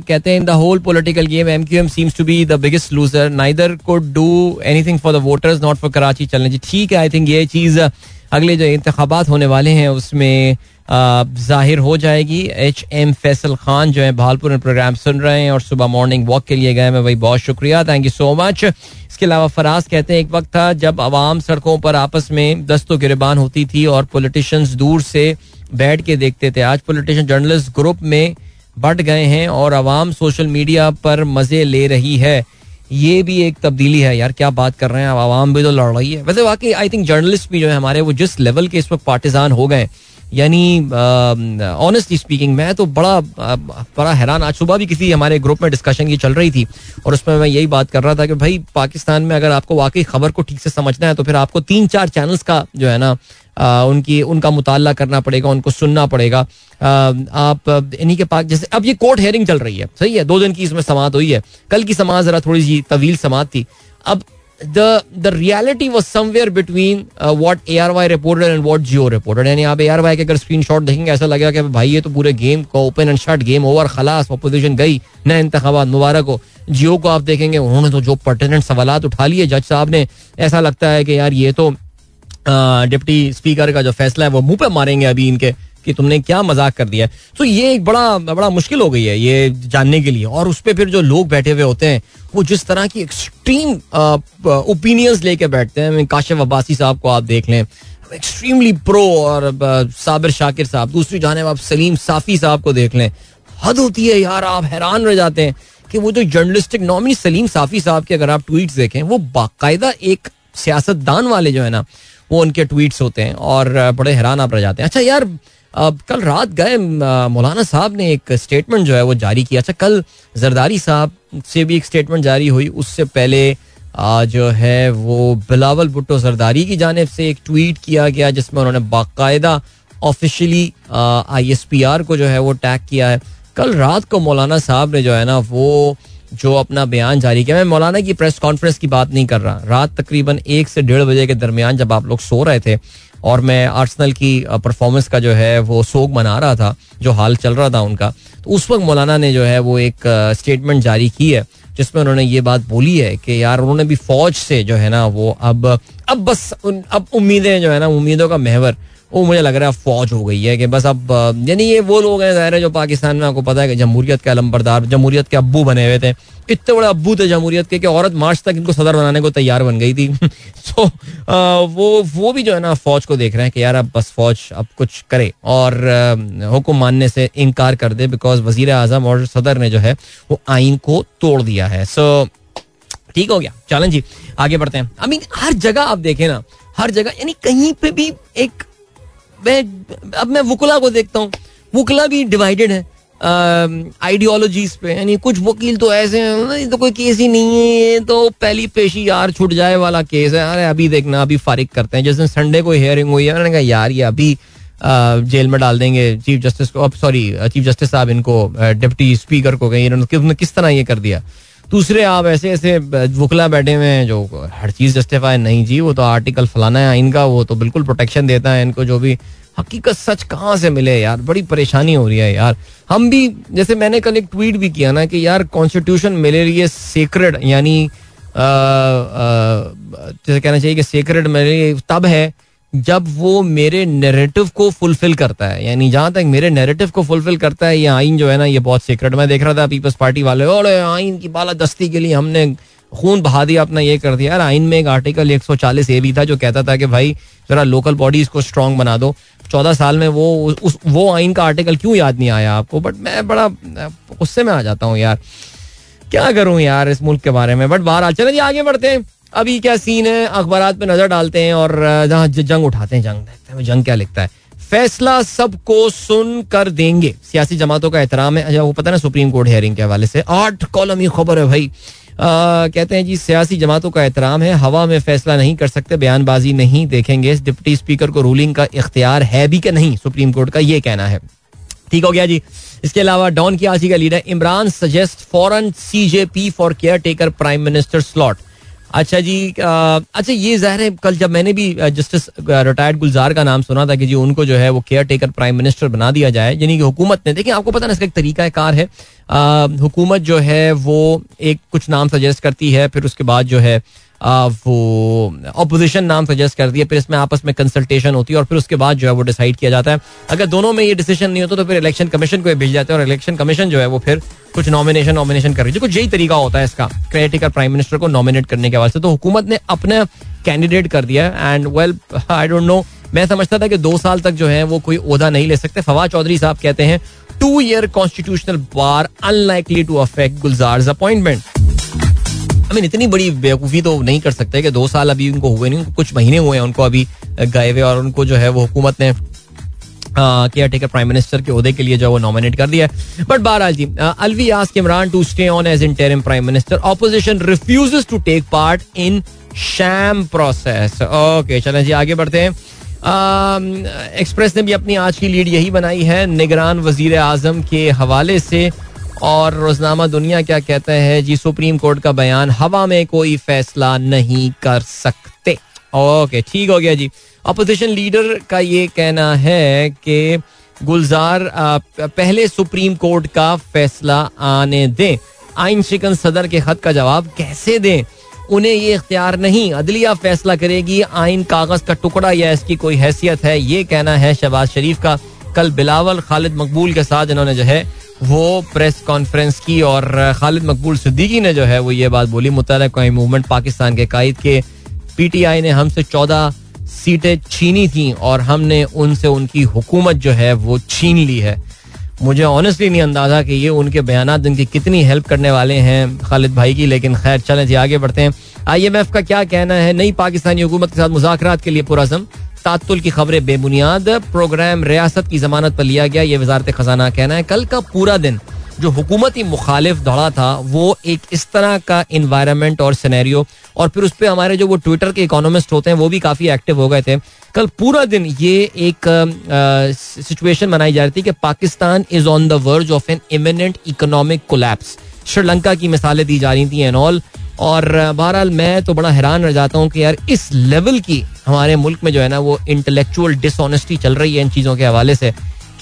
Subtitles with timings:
[0.08, 2.92] कहते हैं in the whole political game M Q M seems to be the biggest
[2.92, 4.28] loser neither could do
[4.64, 7.80] anything for the voters not for Karachi चलने जी, ठीक है I think ये चीज़
[7.80, 10.56] अगले जो इंतबात होने वाले हैं, उसमें
[10.88, 15.50] ज़ाहिर हो जाएगी। एच एम फैसल खान जो है, भालपुर में प्रोग्राम सुन रहे हैं
[15.50, 18.64] और सुबह मॉर्निंग वॉक के लिए गए मैं भाई बहुत शुक्रिया। थैंक यू सो मच
[18.64, 23.00] इसके अलावा फराज कहते हैं, एक वक्त था जब आवाम सड़कों पर आपस में दस्तों
[23.00, 25.36] गिरबान होती थी और पॉलिटिशियंस दूर से
[25.74, 28.34] बैठ के देखते थे। आज पॉलिटिशियन जर्नलिस्ट ग्रुप में
[28.76, 32.44] बढ़ गए हैं और आवाम सोशल मीडिया पर मज़े ले रही है।
[32.92, 35.96] ये भी एक तब्दीली है। यार, क्या बात कर रहे हैं आवाम भी तो लड़
[35.96, 38.78] रही है। वैसे वाकई आई थिंक जर्नलिस्ट भी जो है हमारे, वो जिस लेवल के
[38.78, 39.88] इस वक्त पार्टिजान हो गए
[40.26, 45.70] यानी ऑनेस्टली स्पीकिंग मैं तो बड़ा बड़ा हैरान। आज सुबह भी किसी हमारे ग्रुप में
[45.70, 46.66] डिस्कशन की चल रही थी,
[47.06, 50.02] और उसमें मैं यही बात कर रहा था कि भाई, पाकिस्तान में अगर आपको वाकई
[50.04, 52.98] खबर को ठीक से समझना है तो फिर आपको तीन चार चैनल्स का जो है
[52.98, 53.16] ना
[53.84, 57.68] उनकी, उनका मुताला करना पड़ेगा, उनको सुनना पड़ेगा। आप,
[58.00, 60.24] इन्हीं के पास, जैसे अब ये कोर्ट हेयरिंग चल रही है, सही है?
[60.24, 63.46] दो दिन की इसमें समात हुई है। कल की समात जरा थोड़ी सी तवील समात
[63.46, 63.64] थी।
[64.06, 64.22] अब
[64.60, 69.46] the the reality was somewhere between uh, what ARY reported and what Geo reported.
[69.46, 72.62] यानी आप ARY के अगर स्क्रीनशॉट देखेंगे ऐसा लगेगा कि भाई ये तो पूरे गेम
[72.62, 76.40] को open and shut game over खलास अपोजिशन गई नए इंतबात मुबारक हो।
[76.70, 80.06] जियो को आप देखेंगे उन्होंने तो जो पर्टिनेंट सवाल उठा लिए जज साहब ने
[80.38, 81.70] ऐसा लगता है कि यार ये तो
[82.88, 85.54] डिप्टी स्पीकर का जो फैसला है वो मुँह पे मारेंगे अभी इनके।
[85.86, 89.18] कि तुमने क्या मज़ाक कर दिया तो ये एक बड़ा बड़ा मुश्किल हो गई है
[89.18, 92.02] ये जानने के लिए। और उस पर फिर जो लोग बैठे हुए होते हैं,
[92.34, 93.74] वो जिस तरह की एक्सट्रीम
[94.66, 99.52] ओपिनियंस लेके बैठते हैं काशिफ अब्बासी साहब को आप देख लें एक्सट्रीमली प्रो और
[99.92, 103.10] साबिर शाकिर साहब, दूसरी जाने आप सलीम साफी साहब को देख लें,
[103.62, 105.54] हद होती है यार, आप हैरान रह जाते हैं
[105.88, 109.92] कि वो जो जर्नलिस्टिक नॉमिनी सलीम साफी साहब के अगर आप ट्वीट देखें, वो बाकायदा
[110.02, 111.84] एक सियासतदान वाले जो है ना,
[112.30, 115.24] वो उनके ट्वीट्स होते हैं और बड़े हैरान आप रह जाते हैं। अच्छा यार
[115.76, 119.72] अब कल रात गए मौलाना साहब ने एक स्टेटमेंट जो है वो जारी किया। अच्छा
[119.80, 120.02] कल
[120.34, 121.12] जरदारी साहब
[121.46, 123.56] से भी एक स्टेटमेंट जारी हुई। उससे पहले
[124.28, 128.78] जो है वो बिलावल भुट्टो जरदारी की जानब से एक ट्वीट किया गया, जिसमें उन्होंने
[128.88, 129.60] बाकायदा
[130.04, 133.20] officially I S P R को जो है वो टैग किया है।
[133.56, 135.96] कल रात को मौलाना साहब ने जो है ना वो
[136.34, 139.60] जो अपना बयान जारी किया। मैं मौलाना की प्रेस कॉन्फ्रेंस की बात नहीं कर रहा।
[139.64, 142.76] रात तकरीबन एक से डेढ़ बजे के दरमियान जब आप लोग सो रहे थे
[143.24, 147.36] और मैं आर्सनल की परफॉर्मेंस का जो है, वो सोग मना रहा था, जो हाल
[147.36, 148.10] चल रहा था उनका।
[148.44, 150.06] तो उस वक्त मौलाना ने जो है, वो एक
[150.38, 151.44] स्टेटमेंट जारी की है,
[151.76, 155.06] जिसमें उन्होंने ये बात बोली है कि यार, उन्होंने भी फौज से जो है ना,
[155.06, 155.66] वो अब
[156.08, 156.52] अब बस
[156.90, 158.76] अब उम्मीदें जो है ना, उम्मीदों का महवर
[159.12, 161.10] वो मुझे लग रहा है फौज हो गई है कि बस अब
[161.48, 164.22] यानी ये वो लोग हैं ज़ाहिर है जो पाकिस्तान में आपको पता है कि जमहूरियत
[164.22, 166.14] के अलम्बरदार जमहूरियत के अबू बने हुए थे।
[166.50, 169.62] इतने बड़े अबू थे जमहूरियत के कि औरत मार्च तक इनको सदर बनाने को तैयार
[169.64, 170.08] बन गई थी।
[170.66, 170.84] सो
[171.68, 174.10] वो वो भी जो है ना, फौज को देख रहे हैं कि यार अब बस
[174.16, 175.74] फौज अब कुछ करे और
[176.52, 179.96] हुक्म मानने से इनकार कर दे बिकॉज़ वज़ीर आज़म और सदर ने जो है,
[180.30, 182.28] वो आइन को तोड़ दिया है। सो
[183.14, 184.02] ठीक हो गया। चलें जी,
[184.38, 186.42] आगे बढ़ते हैं। आई मीन हर जगह आप देखें ना,
[186.78, 188.62] हर जगह, यानी कहीं पे भी एक
[189.52, 191.30] अब मैं वुकला को देखता हूँ।
[191.72, 192.84] वुकला भी डिवाइडेड है
[193.20, 198.00] आइडियोलॉजीज पे। यानी कुछ वकील तो ऐसे हैं तो कोई केस ही नहीं है, ये
[198.00, 201.96] तो पहली पेशी यार छूट जाए वाला केस है। अरे, अभी देखना, अभी फारिग करते
[201.96, 204.36] हैं। जिस संडे को हियरिंग हुई है, मैंने कहा, यार, ये अभी
[204.84, 209.56] जेल में डाल देंगे चीफ जस्टिस को। अब सॉरी चीफ जस्टिस साहब इनको डिप्टी स्पीकर
[209.56, 211.22] को कहीं इन्होंने किस तरह ये कर दिया?
[211.70, 215.94] दूसरे आप ऐसे ऐसे वकला बैठे हुए हैं जो हर चीज़ जस्टिफाई नहीं जी, वो
[215.94, 219.18] तो आर्टिकल फलाना है, इनका वो तो बिल्कुल प्रोटेक्शन देता है, इनको जो भी
[219.58, 221.20] हकीकत सच कहाँ से मिले यार?
[221.20, 222.56] बड़ी परेशानी हो रही है यार।
[222.90, 226.66] हम भी, जैसे मैंने कल एक ट्वीट भी किया ना कि यार कॉन्स्टिट्यूशन मेरे लिए
[226.68, 227.88] सेक्रेड यानी
[228.36, 232.32] जैसे कहना चाहिए कि सेक्रेड मेरे लिए तब है।
[232.76, 237.36] जब वो मेरे नेरेटिव को फुलफिल करता है, यानी जहाँ तक मेरे नेरेटिव को फुलफिल
[237.36, 239.94] करता है, ये आइन जो है ना, ये बहुत सीक्रेट मैं देख रहा था पीपल्स
[239.94, 242.56] पार्टी वाले और आइन की बाला दस्ती के लिए हमने
[242.92, 246.12] खून बहा दिया, अपना ये कर दिया। यार आइन में एक आर्टिकल 140 ए भी
[246.12, 247.16] था जो कहता था कि भाई,
[247.50, 249.14] जरा लोकल बॉडीज को स्ट्रांग बना दो।
[249.50, 252.80] चौदह साल में वो उस वो आइन का आर्टिकल क्यों याद नहीं आया आपको?
[252.80, 255.18] बट मैं बड़ा गुस्से में आ जाता हूँ यार।
[256.10, 257.68] क्या करूँ यार इस मुल्क के बारे में?
[257.68, 260.26] बट बाहर चले जी आगे बढ़ते हैं। अभी क्या सीन है?
[260.26, 261.72] अखबार पे नज़र डालते हैं और
[262.08, 264.30] जहाँ जंग उठाते हैं जंग देखते हैं जंग क्या लिखता है?
[264.60, 269.30] फैसला सबको सुन कर देंगे। सियासी जमातों का एहतराम है। अच्छा वो पता ना सुप्रीम
[269.30, 273.16] कोर्ट हेयरिंग के हवाले से। आठ कॉलम ही खबर है भाई। आ, कहते हैं जी
[273.16, 277.76] सियासी जमातों का एहतराम है। हवा में फैसला नहीं कर सकते बयानबाजी नहीं देखेंगे। डिप्टी
[277.76, 279.96] स्पीकर को रूलिंग का इख्तियार है भी कि नहीं?
[279.96, 281.20] सुप्रीम कोर्ट का ये कहना है।
[281.90, 282.42] ठीक हो गया जी।
[282.84, 288.00] इसके अलावा डॉन की आसी का leader Imran suggest former CJP for caretaker prime minister
[288.00, 288.38] slot
[288.90, 293.62] अच्छा जी अच्छा ये ज़ाहिर है, कल जब मैंने भी जस्टिस रिटायर्ड गुलजार का नाम
[293.62, 296.54] सुना था कि जी उनको जो है वो केयर टेकर प्राइम मिनिस्टर बना दिया जाए,
[296.54, 298.88] यानी कि हुकूमत ने, देखिए आपको पता ना इसका एक तरीका कार है।
[299.80, 303.80] हुकूमत जो है वो एक कुछ नाम सजेस्ट करती है, फिर उसके बाद जो है
[304.22, 308.58] वो अपोजिशन नाम सजेस्ट कर दिया, फिर इसमें आपस में कंसल्टेशन होती है और फिर
[308.58, 310.00] उसके बाद जो है वो डिसाइड किया जाता है।
[310.30, 313.00] अगर दोनों में ये डिसीज़न नहीं होता तो फिर इलेक्शन कमीशन को भेज जाते हैं
[313.00, 314.22] और इलेक्शन कमीशन जो है वो फिर
[314.54, 317.96] कुछ नॉमिनेशन नॉमिनेशन कर रही है। कुछ यही तरीका होता है इसका क्रेटिकर प्राइम मिनिस्टर
[317.96, 320.04] को नॉमिनेट करने के वास्ते। तो हुकूमत ने अपना
[320.44, 321.98] कैंडिडेट कर दिया and well
[322.30, 325.30] I don't know मैं समझता था कि दो साल तक जो है वो कोई ओहदा
[325.30, 327.00] नहीं ले सकते। फवाद चौधरी साहब कहते हैं
[327.40, 331.42] two year constitutional bar unlikely to affect Gulzar appointment
[332.66, 335.68] I mean इतनी बड़ी बेवकूफ़ी तो नहीं कर सकते कि दो साल अभी उनको हुए
[335.70, 337.06] नहीं, कुछ महीने हुए हैं उनको अभी
[337.40, 339.12] गए हुए और उनको जो है वो हुकूमत ने
[340.18, 342.86] केयर टेकर प्राइम मिनिस्टर के अहदे के लिए जो वो नॉमिनेट कर दिया
[343.28, 348.06] बट बहरहाल जी Alvi ask Imran to stay on as interim prime minister opposition refuses
[348.10, 349.22] to take part in
[349.66, 352.50] sham process okay चलें जी, आगे बढ़ते हैं।
[354.20, 358.38] एक्सप्रेस ने भी अपनी आज की लीड यही बनाई है। निगरान वज़ीर आज़म के हवाले
[358.40, 358.70] से
[359.22, 361.22] और रोजनामा दुनिया क्या कहता है?
[361.22, 365.58] जी, सुप्रीम कोर्ट का बयान, हवा में कोई फैसला नहीं कर सकते।
[365.94, 367.10] ओके, ठीक हो गया जी।
[367.44, 370.42] अपोजिशन लीडर का ये कहना है कि
[370.82, 371.50] गुलजार
[372.00, 375.16] पहले सुप्रीम कोर्ट का फैसला आने दें।
[375.58, 378.02] आइन शिकन सदर के खत का जवाब कैसे दें?
[378.50, 383.44] उन्हें ये इख्तियार नहीं, अदलिया फैसला करेगी, आइन कागज़ का टुकड़ा या इसकी कोई हैसियत
[383.44, 383.58] है?
[383.60, 385.18] ये कहना है शहबाज शरीफ का।
[385.56, 387.84] कल बिलावल, खालिद मकबूल के साथ इन्होंने जो है
[388.22, 392.50] वो प्रेस कॉन्फ्रेंस की और खालिद मकबूल सिद्दीकी ने जो है वो ये बात बोली
[392.50, 394.62] मुतल मूवमेंट पाकिस्तान के कायद के
[395.16, 396.54] पीटीआई ने हमसे चौदह
[396.86, 401.56] सीटें छीनी थी और हमने उनसे उनकी हुकूमत जो है वो छीन ली है।
[402.22, 406.54] मुझे ऑनेस्टली नहीं अंदाज़ा कि ये उनके बयान उनकी कितनी हेल्प करने वाले हैं खालिद
[406.54, 408.34] भाई की, लेकिन खैर चलें जी, आगे बढ़ते हैं।
[408.68, 409.92] आईएमएफ का क्या कहना है?
[409.92, 412.26] नई पाकिस्तानी हुकूमत के साथ मुजाकर के लिए पुरजम
[412.66, 417.34] तातुल की खबरें बेबुनियाद। प्रोग्राम रियासत की जमानत पर लिया गया, ये वजारत खजाना कहना
[417.34, 418.40] है। कल का पूरा दिन
[418.80, 423.44] जो हुकूमती मुखालिफ दौड़ा था, वो एक इस तरह का इन्वायरमेंट और सिनेरियो
[423.76, 426.48] और फिर उस पर हमारे जो वो ट्विटर के इकोनॉमिस्ट होते हैं, वो भी काफ़ी
[426.48, 427.16] एक्टिव हो गए थे।
[427.54, 429.08] कल पूरा दिन ये एक
[429.94, 434.42] सिचुएशन बनाई जा रही थी कि Pakistan is on the verge of an imminent economic
[434.48, 437.22] collapse Sri Lanka की मिसालें दी जा रही थी एंड ऑल
[437.60, 441.76] और बहरहाल मैं तो बड़ा हैरान रह जाता हूँ कि यार इस लेवल की हमारे
[441.76, 445.14] मुल्क में जो है ना वो इंटेलेक्चुअल डिसऑनेस्टी चल रही है इन चीज़ों के हवाले
[445.14, 445.30] से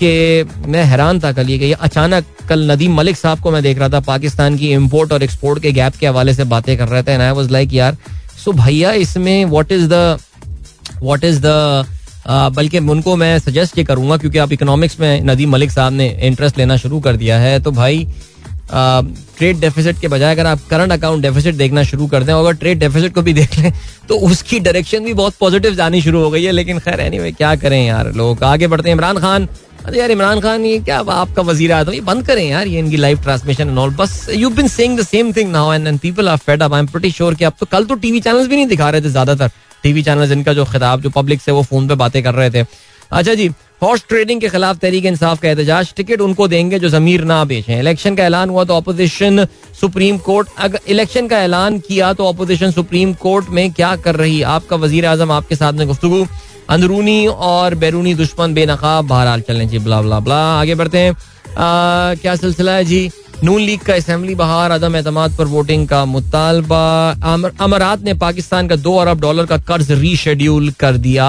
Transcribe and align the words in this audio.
कि 0.01 0.45
मैं 0.67 0.85
हैरान 0.85 1.21
था 1.21 1.33
कल 1.33 1.51
ये 1.51 1.59
कि 1.59 1.73
अचानक 1.73 2.25
कल 2.49 2.71
नदीम 2.71 2.95
मलिक 2.97 3.17
साहब 3.17 3.41
को 3.41 3.51
मैं 3.51 3.63
देख 3.63 3.79
रहा 3.79 3.89
था 3.89 4.01
पाकिस्तान 4.01 4.57
की 4.59 4.71
इम्पोर्ट 4.73 5.13
और 5.13 5.23
एक्सपोर्ट 5.23 5.63
के 5.63 5.73
गैप 5.73 5.97
के 5.97 6.07
हवाले 6.07 6.35
से 6.35 6.45
बातें 6.45 6.77
कर 6.79 6.89
रहे 6.89 7.03
थे 7.03 7.15
आई 7.15 7.31
वाज 7.31 7.51
लाइक 7.51 7.73
यार, 7.75 7.97
सो 8.45 8.53
भैया 8.53 8.93
इसमें 8.93 9.45
what 9.45 9.73
is 9.73 9.89
the 9.89 10.19
what 11.03 11.25
is 11.25 11.41
the 11.43 11.87
बल्कि 12.57 12.79
उनको 12.79 13.15
मैं 13.17 13.39
सजेस्ट 13.39 13.79
ये 13.79 13.85
करूँगा 13.85 14.17
क्योंकि 14.17 14.39
आप 14.39 14.53
इकोनॉमिक्स 14.53 14.99
में 15.01 15.21
नदीम 15.23 15.51
मलिक 15.53 15.71
साहब 15.71 15.93
ने 15.93 16.09
इंटरेस्ट 16.23 16.59
लेना 16.59 16.77
शुरू 16.77 17.01
कर 17.01 17.17
दिया 17.17 17.39
है। 17.39 17.59
तो 17.63 17.71
भाई 17.71 18.07
ट्रेड 18.71 19.61
डेफिसिट 19.61 19.99
के 20.01 20.09
बजाय 20.09 20.35
अगर 20.35 20.47
आप 20.47 20.61
करंट 20.71 20.93
अकाउंट 20.93 21.23
डेफिसिट 21.23 21.55
देखना 21.55 21.83
शुरू 21.85 22.07
कर 22.07 22.23
दें 22.25 22.33
अगर 22.33 22.53
ट्रेड 22.55 22.79
डेफिसिट 22.79 23.15
को 23.15 23.23
भी 23.23 23.33
देख 23.33 23.59
लें 23.59 23.73
तो 24.09 24.19
उसकी 24.29 24.61
डायरेक्शन 24.61 25.05
भी 25.05 25.15
बहुत 25.15 25.35
पॉजिटिव 25.41 25.75
जानी 25.75 26.01
शुरू 26.03 26.23
हो 26.23 26.31
गई 26.31 26.43
है। 26.45 26.53
लेकिन 26.53 26.79
खैर 26.79 27.01
एनी 27.01 27.17
anyway, 27.17 27.37
क्या 27.37 27.55
करें 27.57 27.87
यार 27.87 28.13
लोग? 28.15 28.43
आगे 28.45 28.67
बढ़ते 28.67 28.89
हैं 28.89 28.97
इमरान 28.97 29.19
खान। 29.19 29.49
अरे 29.85 29.99
यार 29.99 30.11
इमरान 30.11 30.41
खान 30.41 30.65
ये 30.65 30.79
क्या 30.81 30.99
आपका 31.13 31.43
वज़ीर 31.43 31.73
आया 31.73 31.93
ये 31.93 32.01
बंद 32.03 32.27
करें 32.27 32.43
यार 32.45 32.67
ये 32.67 32.79
इनकी 32.79 32.97
लाइव 32.97 33.19
ट्रांसमिशन 33.23 33.69
एंड 33.69 33.79
ऑल 33.79 33.91
बस 33.97 34.27
you 34.35 34.51
been 34.51 34.69
saying 34.69 34.99
the 34.99 35.03
same 35.05 35.33
thing 35.33 35.51
now 35.53 35.73
and 35.73 35.99
people 36.01 36.29
are 36.29 36.37
fed 36.39 36.63
up 36.63 36.75
I 36.75 36.81
am 36.81 36.87
pretty 36.87 37.11
sure 37.11 37.35
कि 37.35 37.45
अब 37.45 37.53
तो 37.61 37.67
कल 37.73 37.85
तो 37.85 37.95
टीवी 37.97 38.21
चैनल्स 38.21 38.49
भी 38.49 38.57
नहीं 38.57 38.67
दिखा 38.67 38.89
रहे 38.91 39.01
थे 39.01 39.09
ज़्यादातर। 39.11 39.51
टीवी 39.83 40.03
चैनल्स 40.03 40.31
इनका 40.33 40.53
जो 40.53 40.65
खिताब 40.65 41.01
जो 41.01 41.11
पब्लिक 41.13 41.41
से 41.43 41.53
वो 41.53 41.63
फ़ोन 41.63 41.89
पे 41.89 41.95
बातें 41.95 42.23
कर 42.23 42.35
रहे 42.35 42.51
थे। 42.51 42.63
अच्छा 43.13 43.35
जी 43.35 43.49
हॉर्स 43.83 44.05
ट्रेडिंग 44.09 44.41
के 44.41 44.49
खिलाफ 44.49 44.79
तहरीक 44.79 45.05
इंसाफ 45.07 45.41
का 45.41 45.49
एहतजाज। 45.49 45.93
टिकट 45.97 46.21
उनको 46.21 46.47
देंगे 46.49 46.79
जो 46.79 46.89
जमीर 46.89 47.25
ना 47.25 47.45
बेचें। 47.45 47.79
इलेक्शन 47.79 48.15
का 48.17 48.25
ऐलान 48.25 48.51
हुआ 48.51 48.65
तो 48.65 48.77
अपोजिशन 48.77 49.45
सुप्रीम 49.81 50.19
कोर्ट 50.21 50.49
अगर 50.59 50.81
इलेक्शन 50.89 51.29
का 51.29 51.39
ऐलान 51.41 51.79
किया 51.81 52.13
तो 52.13 52.29
अपोजिशन 52.29 52.71
सुप्रीम 52.71 53.13
कोर्ट 53.23 53.49
में 53.51 53.73
क्या 53.73 53.95
कर 53.99 54.17
रही 54.17 54.41
आपका 54.51 54.77
वज़ीर 54.77 55.07
आज़म 55.07 55.33
आपके 55.33 55.57
साथ 55.57 55.73
में 55.73 55.87
गुफ्तु 55.89 56.27
अंदरूनी 56.71 57.27
और 57.27 57.75
बैरूनी 57.75 58.15
दुश्मन 58.15 58.55
बेनकाब। 58.55 59.07
बहरहाल 59.07 59.41
चलें 59.41 59.69
जी 59.69 59.79
ब्ला 59.81 60.01
ब्ला 60.03 60.21
ब्ला 60.21 60.41
आगे 60.61 60.75
बढ़ते 60.75 60.99
हैं। 60.99 61.15
क्या 62.17 62.37
सिलसिला 62.37 62.73
है 62.73 62.85
जी? 62.85 63.11
नून 63.45 63.61
लीग 63.61 63.81
का 63.81 63.95
असम्बली 63.95 64.35
बहार, 64.35 64.71
अदम 64.71 64.97
एतम 64.97 65.27
पर 65.39 65.47
वोटिंग 65.47 65.87
का 65.89 66.05
मुतालबा। 66.07 67.11
अमरात 67.61 68.03
ने 68.03 68.15
पाकिस्तान 68.17 68.69
का 68.69 68.77
दो 68.79 68.97
अरब 68.99 69.21
डॉलर 69.21 69.47
का 69.47 69.57
कर्ज 69.69 69.91
रीशेड्यूल 69.93 70.71
कर 70.81 70.97
दिया। 70.99 71.29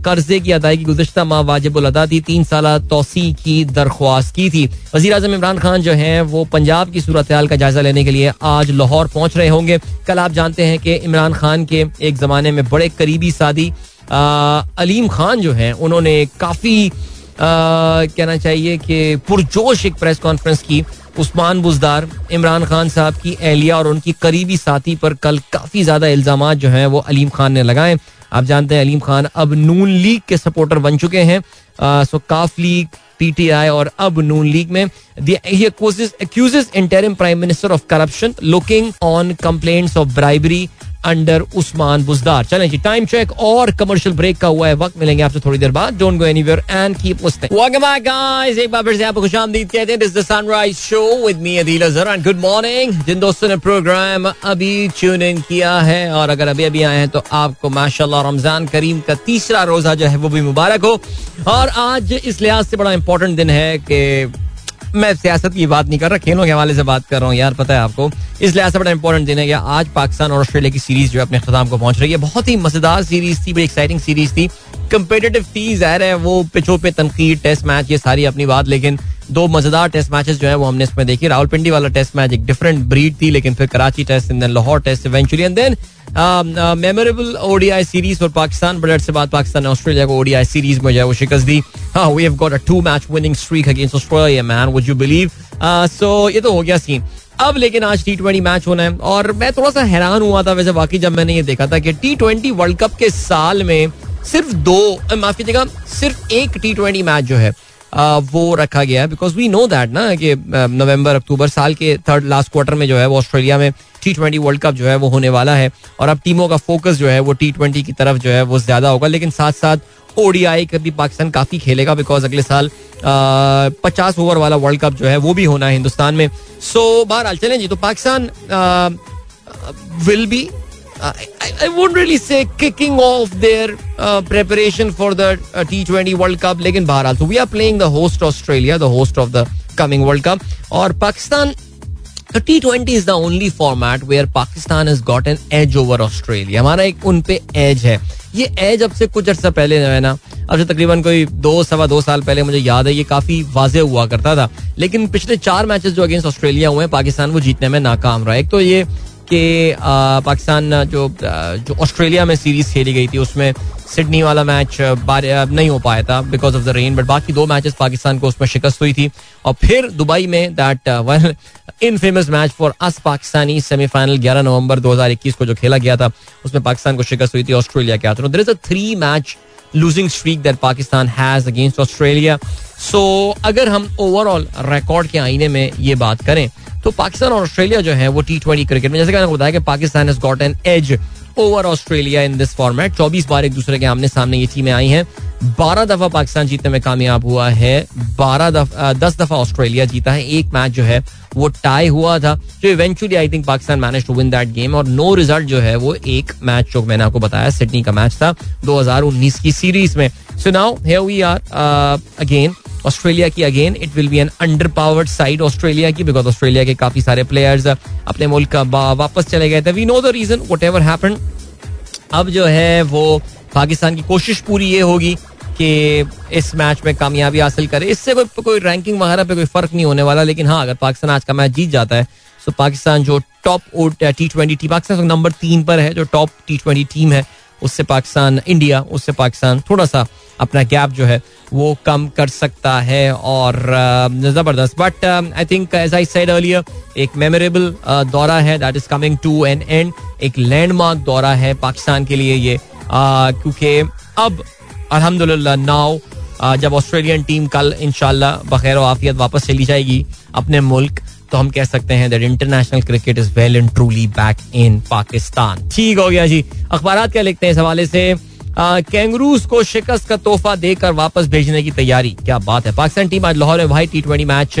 कर्जे 0.00 0.38
की 0.40 0.52
अदायगी 0.52 0.84
गुजशत 0.84 1.18
माह 1.20 1.40
वाजिब 1.42 1.76
अदा 1.78 2.06
थी 2.06 2.20
तीन 2.22 2.44
साल 2.44 2.66
तोसी 2.90 3.32
की 3.34 3.64
दरख्वास्त 3.66 4.34
की 4.34 4.48
थी। 4.50 4.64
वजी 4.94 5.10
अजम 5.10 5.34
इमरान 5.34 5.58
खान 5.58 5.82
जो 5.82 5.92
है, 5.92 6.20
वो 6.22 6.44
पंजाब 6.46 6.90
की 6.90 7.00
सूरत 7.00 7.28
का 7.30 7.56
जायजा 7.56 7.80
लेने 7.80 8.04
के 8.04 8.10
लिए 8.10 8.32
आज 8.42 8.70
लाहौर 8.72 9.08
पहुँच 9.08 9.36
रहे 9.36 9.48
होंगे। 9.48 9.78
कल 10.06 10.18
आप 10.18 10.32
जानते 10.32 10.64
हैं 10.64 10.78
कि 10.78 10.94
इमरान 10.94 11.32
खान 11.34 11.64
के 11.64 11.84
एक 12.00 12.16
जमाने 12.18 12.50
में 12.50 12.64
बड़े 12.68 12.88
करीबी 12.90 13.30
सादी 13.32 13.72
अलीम 14.12 15.08
खान 15.08 15.40
जो 15.40 15.52
है, 15.52 15.72
उन्होंने 15.72 16.24
काफ़ी 16.40 16.90
कहना 17.40 18.36
चाहिए 18.38 18.76
कि 18.78 19.16
पुरजोश 19.28 19.84
एक 19.86 19.94
प्रेस 19.96 20.18
कॉन्फ्रेंस 20.20 20.62
की। 20.62 20.82
उस्मान 21.18 21.60
बुजदार, 21.62 22.08
इमरान 22.32 22.64
खान 22.64 22.88
साहब 22.88 23.14
की 23.14 23.36
एहलिया 23.40 23.76
और 23.78 23.86
उनकी 23.86 24.12
करीबी 24.22 24.56
साथी 24.58 24.94
पर 24.96 25.14
कल 25.16 25.38
काफ़ी 25.52 25.82
ज़्यादा 25.84 26.06
इल्ज़ाम 26.08 26.52
जो 26.54 26.68
हैं, 26.68 26.86
वो 26.86 26.98
अलीम 27.00 27.28
खान 27.28 27.52
ने 27.52 27.62
लगाए। 27.62 27.96
आप 28.32 28.44
जानते 28.44 28.74
हैं 28.74 28.82
अलीम 28.82 29.00
खान 29.00 29.28
अब 29.34 29.52
नून 29.54 29.88
लीग 29.88 30.20
के 30.28 30.36
सपोर्टर 30.36 30.78
बन 30.78 30.98
चुके 30.98 31.22
हैं। 31.22 31.42
सो 32.04 32.18
काफ 32.28 32.58
लीग 32.58 32.88
पीटीआई 33.18 33.68
और 33.68 33.90
अब 33.98 34.20
नून 34.20 34.46
लीग 34.46 34.70
में। 34.70 34.84
Accuses 35.26 36.70
interim 36.76 37.14
prime 37.14 37.38
minister 37.38 37.72
of 37.72 37.82
corruption 37.90 38.34
looking 38.42 38.92
on 39.02 39.34
complaints 39.42 39.96
of 39.96 40.14
bribery 40.14 40.68
under 41.04 41.42
Usman 41.56 42.04
Buzdar. 42.04 42.44
चलें 42.44 42.68
जी 42.70 42.78
टाइम 42.80 43.04
चेक 43.06 43.32
और 43.32 43.70
कमर्शियल 43.76 44.14
ब्रेक 44.16 44.38
का 44.38 44.48
हुआ 44.48 44.68
है, 44.68 44.74
वक्त 44.76 44.98
मिलेंगे 44.98 45.22
आपसे 45.22 45.40
थोड़ी 45.40 45.58
देर 45.58 45.70
बाद। 45.72 45.98
Don't 45.98 46.18
go 46.18 46.24
anywhere 46.26 46.62
and 46.70 46.96
keep 46.96 47.24
welcome 47.24 47.78
back 47.80 48.02
guys 48.04 48.58
एक 48.58 48.70
बार 48.70 48.82
फिर 48.82 48.96
से 48.96 49.04
आपको 49.04 49.20
खुशामदीद 49.20 49.70
कहते 49.70 49.92
हैं। 49.92 49.98
This 50.00 50.14
the 50.16 50.22
Sunrise 50.22 50.76
Show 50.78 51.00
with 51.26 51.40
me 51.42 51.56
Adeel 51.58 51.82
Azhar 51.82 52.08
and 52.08 52.24
good 52.24 52.40
morning 52.40 52.92
जिन 53.04 53.20
दोस्तों 53.20 53.48
ने 53.48 53.56
प्रोग्राम 53.58 54.28
अभी 54.28 54.88
ट्यून 54.98 55.22
इन 55.22 55.40
किया 55.40 55.78
है, 55.80 56.12
और 56.12 56.30
अगर 56.30 56.48
अभी 56.48 56.64
अभी 56.64 56.82
आए 56.82 56.98
हैं 56.98 57.08
तो 57.08 57.22
आपको 57.32 57.68
माशाल्लाह 57.70 58.28
रमज़ान 58.28 58.66
करीम 58.68 59.00
का 59.00 59.14
तीसरा 59.26 59.62
रोजा 59.64 59.94
जो 59.94 60.06
है, 60.06 60.16
वो 60.16 60.28
भी 60.28 60.40
मुबारक 60.42 60.84
हो। 60.84 61.00
और 61.48 61.68
आज 61.78 62.12
इस 62.14 62.40
लिहाज 62.40 62.66
से 62.66 62.76
बड़ा 62.76 62.92
इंपॉर्टेंट 62.92 63.36
दिन 63.36 63.50
है 63.50 63.78
कि 63.80 64.32
मैं 64.94 65.14
सियासत 65.14 65.52
की 65.54 65.66
बात 65.66 65.88
नहीं 65.88 65.98
कर 65.98 66.10
रहा, 66.10 66.18
खेलों 66.18 66.44
के 66.44 66.50
हवाले 66.50 66.74
से 66.74 66.82
बात 66.82 67.06
कर 67.06 67.20
रहा 67.20 67.28
हूँ 67.28 67.36
यार, 67.36 67.54
पता 67.54 67.74
है 67.74 67.80
आपको? 67.80 68.10
इस 68.42 68.54
लिहाज 68.54 68.72
से 68.72 68.78
बड़ा 68.78 68.90
इंपॉर्टेंट 68.90 69.26
दिन 69.26 69.38
है 69.38 69.46
कि 69.46 69.52
आज 69.52 69.88
पाकिस्तान 69.88 70.32
और 70.32 70.40
ऑस्ट्रेलिया 70.40 70.72
की 70.72 70.78
सीरीज़ 70.78 71.12
जो 71.12 71.18
है 71.18 71.26
अपने 71.26 71.40
खत्म 71.40 71.68
को 71.68 71.78
पहुँच 71.78 71.98
रही 72.00 72.10
है। 72.10 72.16
बहुत 72.16 72.48
ही 72.48 72.56
मज़ेदार 72.56 73.02
सीरीज़ 73.02 73.46
थी, 73.46 73.52
बड़ी 73.52 73.64
एक्साइटिंग 73.64 74.00
सीरीज़ 74.00 74.32
थी। 74.32 74.48
कंपेटेटिव 74.92 75.46
थी 75.56 75.74
ज़ाहिर 75.76 76.02
है, 76.02 76.14
वो 76.14 76.42
पिछों 76.54 76.78
पे 76.78 76.90
तनकीद 76.90 77.40
टेस्ट 77.42 77.64
मैच 77.64 77.90
ये 77.90 77.98
सारी 77.98 78.24
अपनी 78.24 78.46
बात, 78.46 78.68
लेकिन 78.68 78.98
दो 79.30 79.46
मज़ेदार 79.48 79.88
टेस्ट 79.88 80.12
मैचेस 80.12 80.40
जो 80.40 80.48
है 80.48 80.54
वो 80.54 80.64
हमने 80.64 80.84
इसमें 80.84 81.06
देखी। 81.06 81.28
रावलपिंडी 81.28 81.70
वाला 81.70 81.88
टेस्ट 81.90 82.16
मैच 82.16 82.32
एक 82.32 82.44
डिफरेंट 82.46 82.84
ब्रीड 82.88 83.14
थी, 83.20 83.30
लेकिन 83.30 83.54
फिर 83.54 83.66
Karachi 83.68 84.04
test 84.04 84.30
and 84.30 84.40
then 84.40 84.50
Lahore 84.50 84.80
test 84.80 85.06
eventually 85.06 85.44
and 85.44 85.56
then 85.56 85.76
memorable 86.78 87.36
ODI 87.44 87.84
series 87.84 88.22
और 88.24 88.28
पाकिस्तान। 88.32 88.80
बट 88.80 89.00
से 89.00 89.12
बाद 89.12 89.30
पाकिस्तान 89.30 89.62
ने 89.62 89.68
ऑस्ट्रेलिया 89.68 90.06
को 90.06 90.18
ओडीआई 90.18 90.44
सीरीज़ 90.44 90.80
में 90.80 90.92
जो 90.92 90.98
है 90.98 91.04
वो 91.06 91.14
शिकस्त 91.14 91.46
दी। 91.46 91.60
We 91.96 92.22
have 92.22 92.34
got 92.36 92.52
a 92.52 92.56
two 92.66 92.80
match 92.82 93.06
winning 93.10 93.34
streak 93.36 93.68
against 93.68 93.94
Australia 93.94 94.42
man 94.44 94.68
would 94.68 94.88
you 94.88 94.94
believe 94.96 95.30
so 95.62 96.28
ये 96.28 96.40
तो 96.40 96.52
हो 96.52 96.62
गया 96.62 96.78
सीन 96.78 97.04
अब 97.40 97.56
लेकिन 97.56 97.84
आज 97.84 98.04
टी 98.04 98.14
ट्वेंटी 98.16 98.40
मैच 98.40 98.66
होना 98.66 98.82
है, 98.82 98.96
और 98.96 99.32
मैं 99.32 99.52
थोड़ा 99.52 99.70
सा 99.70 99.82
हैरान 99.84 100.22
हुआ 100.22 100.42
था 100.42 100.52
वैसे 100.52 100.72
बाकी 100.72 100.98
जब 100.98 101.12
मैंने 101.12 101.34
ये 101.34 101.42
देखा 101.42 101.66
था 101.66 101.78
कि 101.78 101.92
टी 101.94 102.14
ट्वेंटी 102.16 102.50
वर्ल्ड 102.52 102.78
कप 102.78 102.94
के 102.98 103.08
साल 103.10 103.62
में 103.62 103.92
सिर्फ़ 104.24 104.52
दो, 104.54 104.98
माफ़ 105.16 105.36
कीजिएगा, 105.36 105.64
सिर्फ़ 105.90 106.32
एक 106.32 106.58
टी 106.58 106.74
ट्वेंटी 106.74 107.02
मैच 107.02 107.24
जो 107.24 107.36
है 107.36 107.52
वो 107.92 108.54
रखा 108.54 108.82
गया 108.84 109.00
है 109.02 109.08
बिकॉज़ 109.08 109.34
वी 109.36 109.48
नो 109.48 109.66
दैट 109.66 109.90
ना 109.90 110.14
कि 110.14 110.34
नवंबर 110.48 111.14
अक्टूबर 111.14 111.48
साल 111.48 111.74
के 111.74 111.96
थर्ड 112.08 112.24
लास्ट 112.24 112.52
क्वार्टर 112.52 112.74
में 112.74 112.86
जो 112.88 112.96
है 112.96 113.06
वो 113.06 113.18
ऑस्ट्रेलिया 113.18 113.58
में 113.58 113.70
टी 114.02 114.12
ट्वेंटी 114.14 114.38
वर्ल्ड 114.38 114.60
कप 114.60 114.74
जो 114.74 114.86
है 114.86 114.96
वो 114.96 115.08
होने 115.08 115.28
वाला 115.28 115.54
है, 115.54 115.70
और 116.00 116.08
अब 116.08 116.20
टीमों 116.24 116.48
का 116.48 116.56
फोकस 116.58 116.96
जो 116.96 117.08
है 117.08 117.18
वो 117.20 117.32
टी 117.32 117.50
ट्वेंटी 117.52 117.82
की 117.82 117.92
तरफ़ 117.92 118.18
जो 118.18 118.30
है 118.30 118.42
वो 118.42 118.58
ज़्यादा 118.58 118.88
होगा, 118.88 119.08
लेकिन 119.08 119.30
साथ 119.30 119.52
साथ 119.54 120.18
ओडीआई 120.18 120.66
का 120.66 120.78
भी 120.78 120.90
पाकिस्तान 120.92 121.30
काफ़ी 121.30 121.58
खेलेगा 121.58 121.94
बिकॉज़ 121.94 122.24
अगले 122.24 122.42
साल 122.42 122.70
पचास 123.04 124.18
ओवर 124.18 124.36
वाला 124.36 124.56
वर्ल्ड 124.56 124.80
कप 124.80 124.94
जो 124.94 125.06
है 125.06 125.16
वो 125.18 125.34
भी 125.34 125.44
होना 125.44 125.66
है 125.66 125.72
हिंदुस्तान 125.72 126.14
में। 126.14 126.28
सो 126.62 127.04
बहरहाल 127.04 127.36
चलें 127.38 127.58
जी 127.60 127.68
तो 127.68 127.76
Pakistan 127.78 128.30
will 130.06 130.26
be 130.26 130.48
I 131.02 131.68
would 131.68 131.96
really 131.96 132.18
say 132.18 132.44
kicking 132.60 133.00
off 133.00 133.34
their 133.36 133.76
preparation 134.00 134.90
for 134.92 135.14
the 135.14 135.38
T 135.70 135.84
twenty 135.84 136.14
World 136.14 136.40
Cup 136.40 136.60
लेकिन 136.60 136.86
बाहर 136.86 137.06
also 137.06 137.26
we 137.26 137.36
are 137.36 137.46
playing 137.46 137.78
the 137.80 137.90
host 137.96 138.22
Australia 138.22 138.78
the 138.78 138.92
host 138.98 139.18
of 139.18 139.30
the 139.30 139.46
coming 139.78 140.04
World 140.06 140.24
Cup 140.24 140.40
और 140.72 140.92
Pakistan 140.98 141.54
T 142.36 142.58
twenty 142.60 142.92
is 142.92 143.06
the 143.06 143.10
only 143.10 143.50
format 143.50 144.04
where 144.04 144.26
Pakistan 144.34 144.88
is 144.88 145.02
got 145.04 145.26
an 145.28 145.38
edge 145.52 145.76
over 145.76 146.00
Australia 146.00 146.60
हमारा 146.60 146.82
एक 146.82 147.06
उन 147.06 147.22
पे 147.22 147.40
as 147.56 147.84
है। 147.84 147.98
ये 148.34 148.44
as 148.60 148.82
अब 148.82 148.92
से 148.94 149.06
कुछ 149.06 149.28
अर्सा 149.28 149.50
पहले 149.50 149.78
जो 149.80 149.86
है 149.86 150.00
ना? 150.00 150.10
अब 150.50 150.56
से 150.56 150.64
तकरीबन 150.64 151.02
कोई 151.02 151.24
दो, 151.26 151.62
सवा 151.64 151.86
दो 151.86 152.00
साल 152.02 152.22
पहले 152.22 152.42
मुझे 152.42 152.58
याद 152.58 152.86
है, 152.86 152.92
ये 152.94 153.04
काफ़ी 153.04 153.42
वाजे 153.54 153.80
हुआ 153.80 154.06
करता 154.06 154.34
था। 154.36 154.48
लेकिन 154.78 155.06
पिछले 155.08 155.36
चार 155.36 155.66
मैचेस 155.66 155.92
जो 155.92 156.02
अगेंस्ट 156.02 156.26
ऑस्ट्रेलिया 156.26 156.68
हुए 156.68 156.84
हैं, 156.84 156.90
पाकिस्तान 156.90 157.30
वो 157.30 157.40
जीतने 157.40 157.68
में 157.68 157.78
नाकाम 157.80 158.24
रहा 158.24 158.34
है। 158.34 158.40
एक 158.40 158.48
तो 158.50 158.60
ये 158.60 158.84
कि 159.32 159.74
पाकिस्तान, 159.78 160.84
जो 160.84 161.08
जो 161.20 161.74
ऑस्ट्रेलिया 161.74 162.24
में 162.24 162.34
सीरीज़ 162.36 162.72
खेली 162.74 162.92
गई 162.94 163.08
थी, 163.08 163.18
उसमें 163.18 163.52
सिडनी 163.88 164.22
वाला 164.22 164.44
मैच 164.44 164.76
नहीं 164.80 165.68
हो 165.70 165.78
पाया 165.78 166.02
था 166.02 166.20
because 166.22 166.56
of 166.56 166.64
the 166.64 166.68
rain 166.76 166.96
but 166.96 167.04
बाकी 167.04 167.32
दो 167.32 167.46
मैचेस 167.46 167.74
पाकिस्तान 167.78 168.18
को 168.18 168.28
उसमें 168.28 168.46
शिकस्त 168.48 168.80
हुई 168.80 168.92
थी। 168.92 169.10
और 169.44 169.54
फिर 169.64 169.90
दुबई 169.92 170.26
में 170.26 170.54
that 170.54 170.88
one 170.88 171.34
in 171.82 171.98
famous 171.98 172.28
match 172.30 172.50
for 172.50 172.74
us 172.80 172.98
Pakistani 173.04 173.60
semifinal 173.60 174.18
11 174.18 174.42
नवंबर 174.42 174.80
2021 174.80 175.34
को 175.34 175.46
जो 175.46 175.54
खेला 175.54 175.78
गया 175.78 175.96
था, 175.96 176.10
उसमें 176.44 176.62
पाकिस्तान 176.62 176.96
को 176.96 177.02
शिकस्त 177.02 177.34
हुई 177.34 177.44
थी 177.44 177.52
ऑस्ट्रेलिया 177.52 177.96
के 177.96 178.08
हाथों। 178.08 178.30
There 178.30 178.40
is 178.40 178.50
a 178.50 178.54
three 178.66 178.94
match 178.96 179.36
losing 179.76 180.08
streak 180.10 180.40
that 180.42 180.56
Pakistan 180.58 181.08
has 181.08 181.48
against 181.48 181.80
Australia. 181.80 182.38
So 182.80 183.00
अगर 183.44 183.68
हम 183.68 183.96
ओवरऑल 184.00 184.46
रिकॉर्ड 184.66 185.08
के 185.08 185.18
आईने 185.18 185.48
में 185.48 185.70
ये 185.78 185.94
बात 185.96 186.24
करें 186.26 186.48
तो 186.84 186.90
पाकिस्तान 186.90 187.32
और 187.32 187.42
ऑस्ट्रेलिया 187.42 187.80
जो 187.80 187.92
है 187.92 188.08
वो 188.08 188.20
टी 188.22 188.38
ट्वेंटी 188.38 188.64
क्रिकेट 188.64 188.90
में, 188.90 188.98
जैसे 188.98 189.12
मैंने 189.12 189.26
बताया 189.26 189.50
कि 189.50 189.58
Pakistan 189.64 190.08
has 190.08 190.20
got 190.20 190.42
an 190.42 190.56
edge 190.66 190.98
over 191.38 191.66
Australia 191.66 192.22
in 192.22 192.36
this 192.38 192.54
format 192.54 192.94
चौबीस 192.94 193.26
बार 193.28 193.44
एक 193.44 193.52
दूसरे 193.54 193.78
के 193.78 193.86
आमने 193.86 194.08
सामने 194.08 194.38
ये 194.38 194.46
टीमें 194.54 194.70
आई 194.72 194.88
हैं। 194.88 195.06
बारह 195.58 195.84
दफ़ा 195.84 196.08
पाकिस्तान 196.08 196.46
जीतने 196.46 196.70
में 196.70 196.80
कामयाब 196.82 197.24
हुआ 197.24 197.48
है। 197.50 197.86
बारह 198.18 198.50
दफ़ा 198.50 198.92
दस 198.92 199.16
दफ़ा 199.18 199.36
ऑस्ट्रेलिया 199.36 199.84
जीता 199.84 200.12
है। 200.12 200.24
एक 200.28 200.46
मैच 200.54 200.72
जो 200.72 200.82
है 200.84 201.02
वो 201.36 201.48
टाई 201.62 201.88
हुआ 201.88 202.18
था। 202.18 202.34
जो 202.62 202.68
eventually 202.68 203.16
I 203.16 203.28
think 203.28 203.46
Pakistan 203.46 203.80
manage 203.80 204.06
to 204.06 204.14
win 204.14 204.30
that 204.30 204.48
game 204.52 204.74
और 204.74 204.86
नो 204.86 205.14
रिज़ल्ट 205.14 205.46
जो 205.48 205.60
है 205.60 205.76
वो 205.76 205.94
एक 205.94 206.32
मैच 206.42 206.72
जो 206.72 206.82
मैंने 206.82 207.04
आपको 207.04 207.18
बताया 207.18 207.50
सिडनी 207.50 207.82
का 207.82 207.92
मैच 207.92 208.14
था 208.14 208.34
2019 208.64 209.40
की 209.40 209.52
सीरीज़ 209.52 209.96
में। 209.98 210.08
So 210.38 210.50
now 210.50 210.76
here 210.84 211.00
we 211.00 211.20
are 211.20 211.40
again 212.18 212.54
Australia 212.86 213.28
की 213.28 213.42
again 213.42 213.76
it 213.76 213.94
will 213.94 214.08
be 214.08 214.18
an 214.18 214.30
underpowered 214.76 215.08
side 215.08 215.40
Australia 215.42 215.90
की 215.90 216.04
बिकॉज़ 216.04 216.26
ऑस्ट्रेलिया 216.28 216.64
के 216.64 216.74
काफ़ी 216.76 217.02
सारे 217.02 217.24
प्लेयर्स 217.24 217.66
अपने 217.66 218.26
मुल्क 218.26 218.56
वापस 218.68 219.26
चले 219.26 219.48
गए 219.50 219.62
थे. 219.62 219.72
We 219.72 219.84
know 219.84 220.00
the 220.00 220.12
reason 220.12 220.46
whatever 220.62 220.82
happen 220.82 221.16
अब 222.12 222.30
जो 222.30 222.44
है, 222.46 222.82
वो 222.82 223.20
पाकिस्तान 223.54 223.96
की 223.96 224.02
कोशिश 224.02 224.40
पूरी 224.40 224.66
ये 224.66 224.80
होगी 224.82 225.14
कि 225.58 226.04
इस 226.32 226.54
मैच 226.54 226.80
में 226.84 226.94
कामयाबी 226.96 227.38
हासिल 227.40 227.66
करे. 227.66 227.86
इससे 227.88 228.14
कोई 228.14 228.42
कोई 228.42 228.58
रैंकिंग 228.60 229.00
वगैरह 229.00 229.24
पे 229.24 229.34
कोई 229.34 229.44
फ़र्क 229.46 229.74
नहीं 229.74 229.84
होने 229.84 230.02
वाला, 230.02 230.22
लेकिन 230.22 230.46
हाँ 230.46 230.62
अगर 230.62 230.74
पाकिस्तान 230.80 231.10
आज 231.10 231.24
का 231.24 231.32
मैच 231.32 231.50
जीत 231.52 231.70
जाता 231.70 231.96
है 231.96 232.06
तो 232.40 232.52
पाकिस्तान 232.58 233.04
जो 233.04 233.18
top 233.44 233.62
T 234.02 234.28
twenty 234.28 234.56
team 234.56 234.70
Pakistan 234.70 235.04
number 235.06 235.32
तीन 235.40 235.62
पर 235.64 235.78
है, 235.78 235.92
जो 235.94 236.04
टॉप 236.04 236.30
टी 236.46 236.56
ट्वेंटी 236.58 236.84
टीम 236.92 237.12
है 237.12 237.24
उससे 237.62 237.82
पाकिस्तान 237.84 238.40
इंडिया 238.46 238.80
उससे 238.90 239.12
पाकिस्तान 239.12 239.60
थोड़ा 239.70 239.84
सा 239.86 240.06
अपना 240.40 240.62
गैप 240.64 240.90
जो 240.90 241.04
है, 241.04 241.20
वो 241.52 241.76
कम 241.86 242.06
कर 242.16 242.28
सकता 242.28 242.78
है 242.80 243.12
और 243.12 243.56
ज़बरदस्त। 244.26 244.78
But 244.78 245.04
I 245.04 245.44
think 245.44 245.74
as 245.74 245.94
I 245.94 246.04
said 246.04 246.30
earlier 246.30 246.64
एक 246.98 247.16
मेमोरेबल 247.16 247.74
दौरा 248.12 248.38
है 248.40 248.58
that 248.58 248.76
is 248.76 248.88
coming 248.88 249.18
to 249.22 249.44
an 249.46 249.62
end 249.62 249.92
एक 250.22 250.38
लैंडमार्क 250.38 250.98
दौरा 251.04 251.32
है 251.34 251.52
पाकिस्तान 251.60 252.04
के 252.04 252.16
लिए 252.16 252.34
ये। 252.34 252.58
क्योंकि 252.86 253.78
अब, 254.18 254.42
अल्हम्दुलिल्लाह 254.92 255.56
नाव 255.56 256.00
जब 256.58 256.74
ऑस्ट्रेलियन 256.74 257.22
टीम 257.22 257.46
कल, 257.48 257.74
इंशाल्लाह 257.80 258.36
बखैर 258.50 258.76
आफियत 258.78 259.16
वापस 259.16 259.46
चली 259.46 259.64
जाएगी 259.64 260.04
अपने 260.34 260.60
मुल्क 260.62 261.00
तो 261.32 261.38
हम 261.38 261.50
कह 261.50 261.64
सकते 261.64 261.94
हैं 261.94 262.10
that 262.10 262.22
international 262.22 262.82
cricket 262.82 263.18
is 263.18 263.30
well 263.34 263.56
and 263.56 263.70
truly 263.74 264.06
back 264.18 264.36
in 264.54 264.80
Pakistan 264.90 265.68
ठीक 265.68 265.98
हो 265.98 266.08
गया 266.08 266.26
जी। 266.26 266.44
अखबार 266.72 267.06
क्या 267.08 267.22
लिखते 267.22 267.46
हैं 267.46 267.52
इस 267.52 267.58
हवाले 267.58 267.86
से? 267.86 268.14
कैंगरूज 268.58 269.44
को 269.46 269.62
शिकस्त 269.62 270.08
का 270.08 270.16
तोहफा 270.18 270.54
देकर 270.56 270.92
वापस 270.92 271.26
भेजने 271.28 271.62
की 271.62 271.70
तैयारी। 271.70 272.10
क्या 272.24 272.38
बात 272.40 272.66
है। 272.66 272.74
पाकिस्तान 272.76 273.08
टीम 273.08 273.26
आज 273.26 273.36
लाहौर 273.36 273.58
में 273.58 273.68
भाई 273.68 273.86
टी 273.86 274.00
ट्वेंटी 274.02 274.24
मैच 274.24 274.56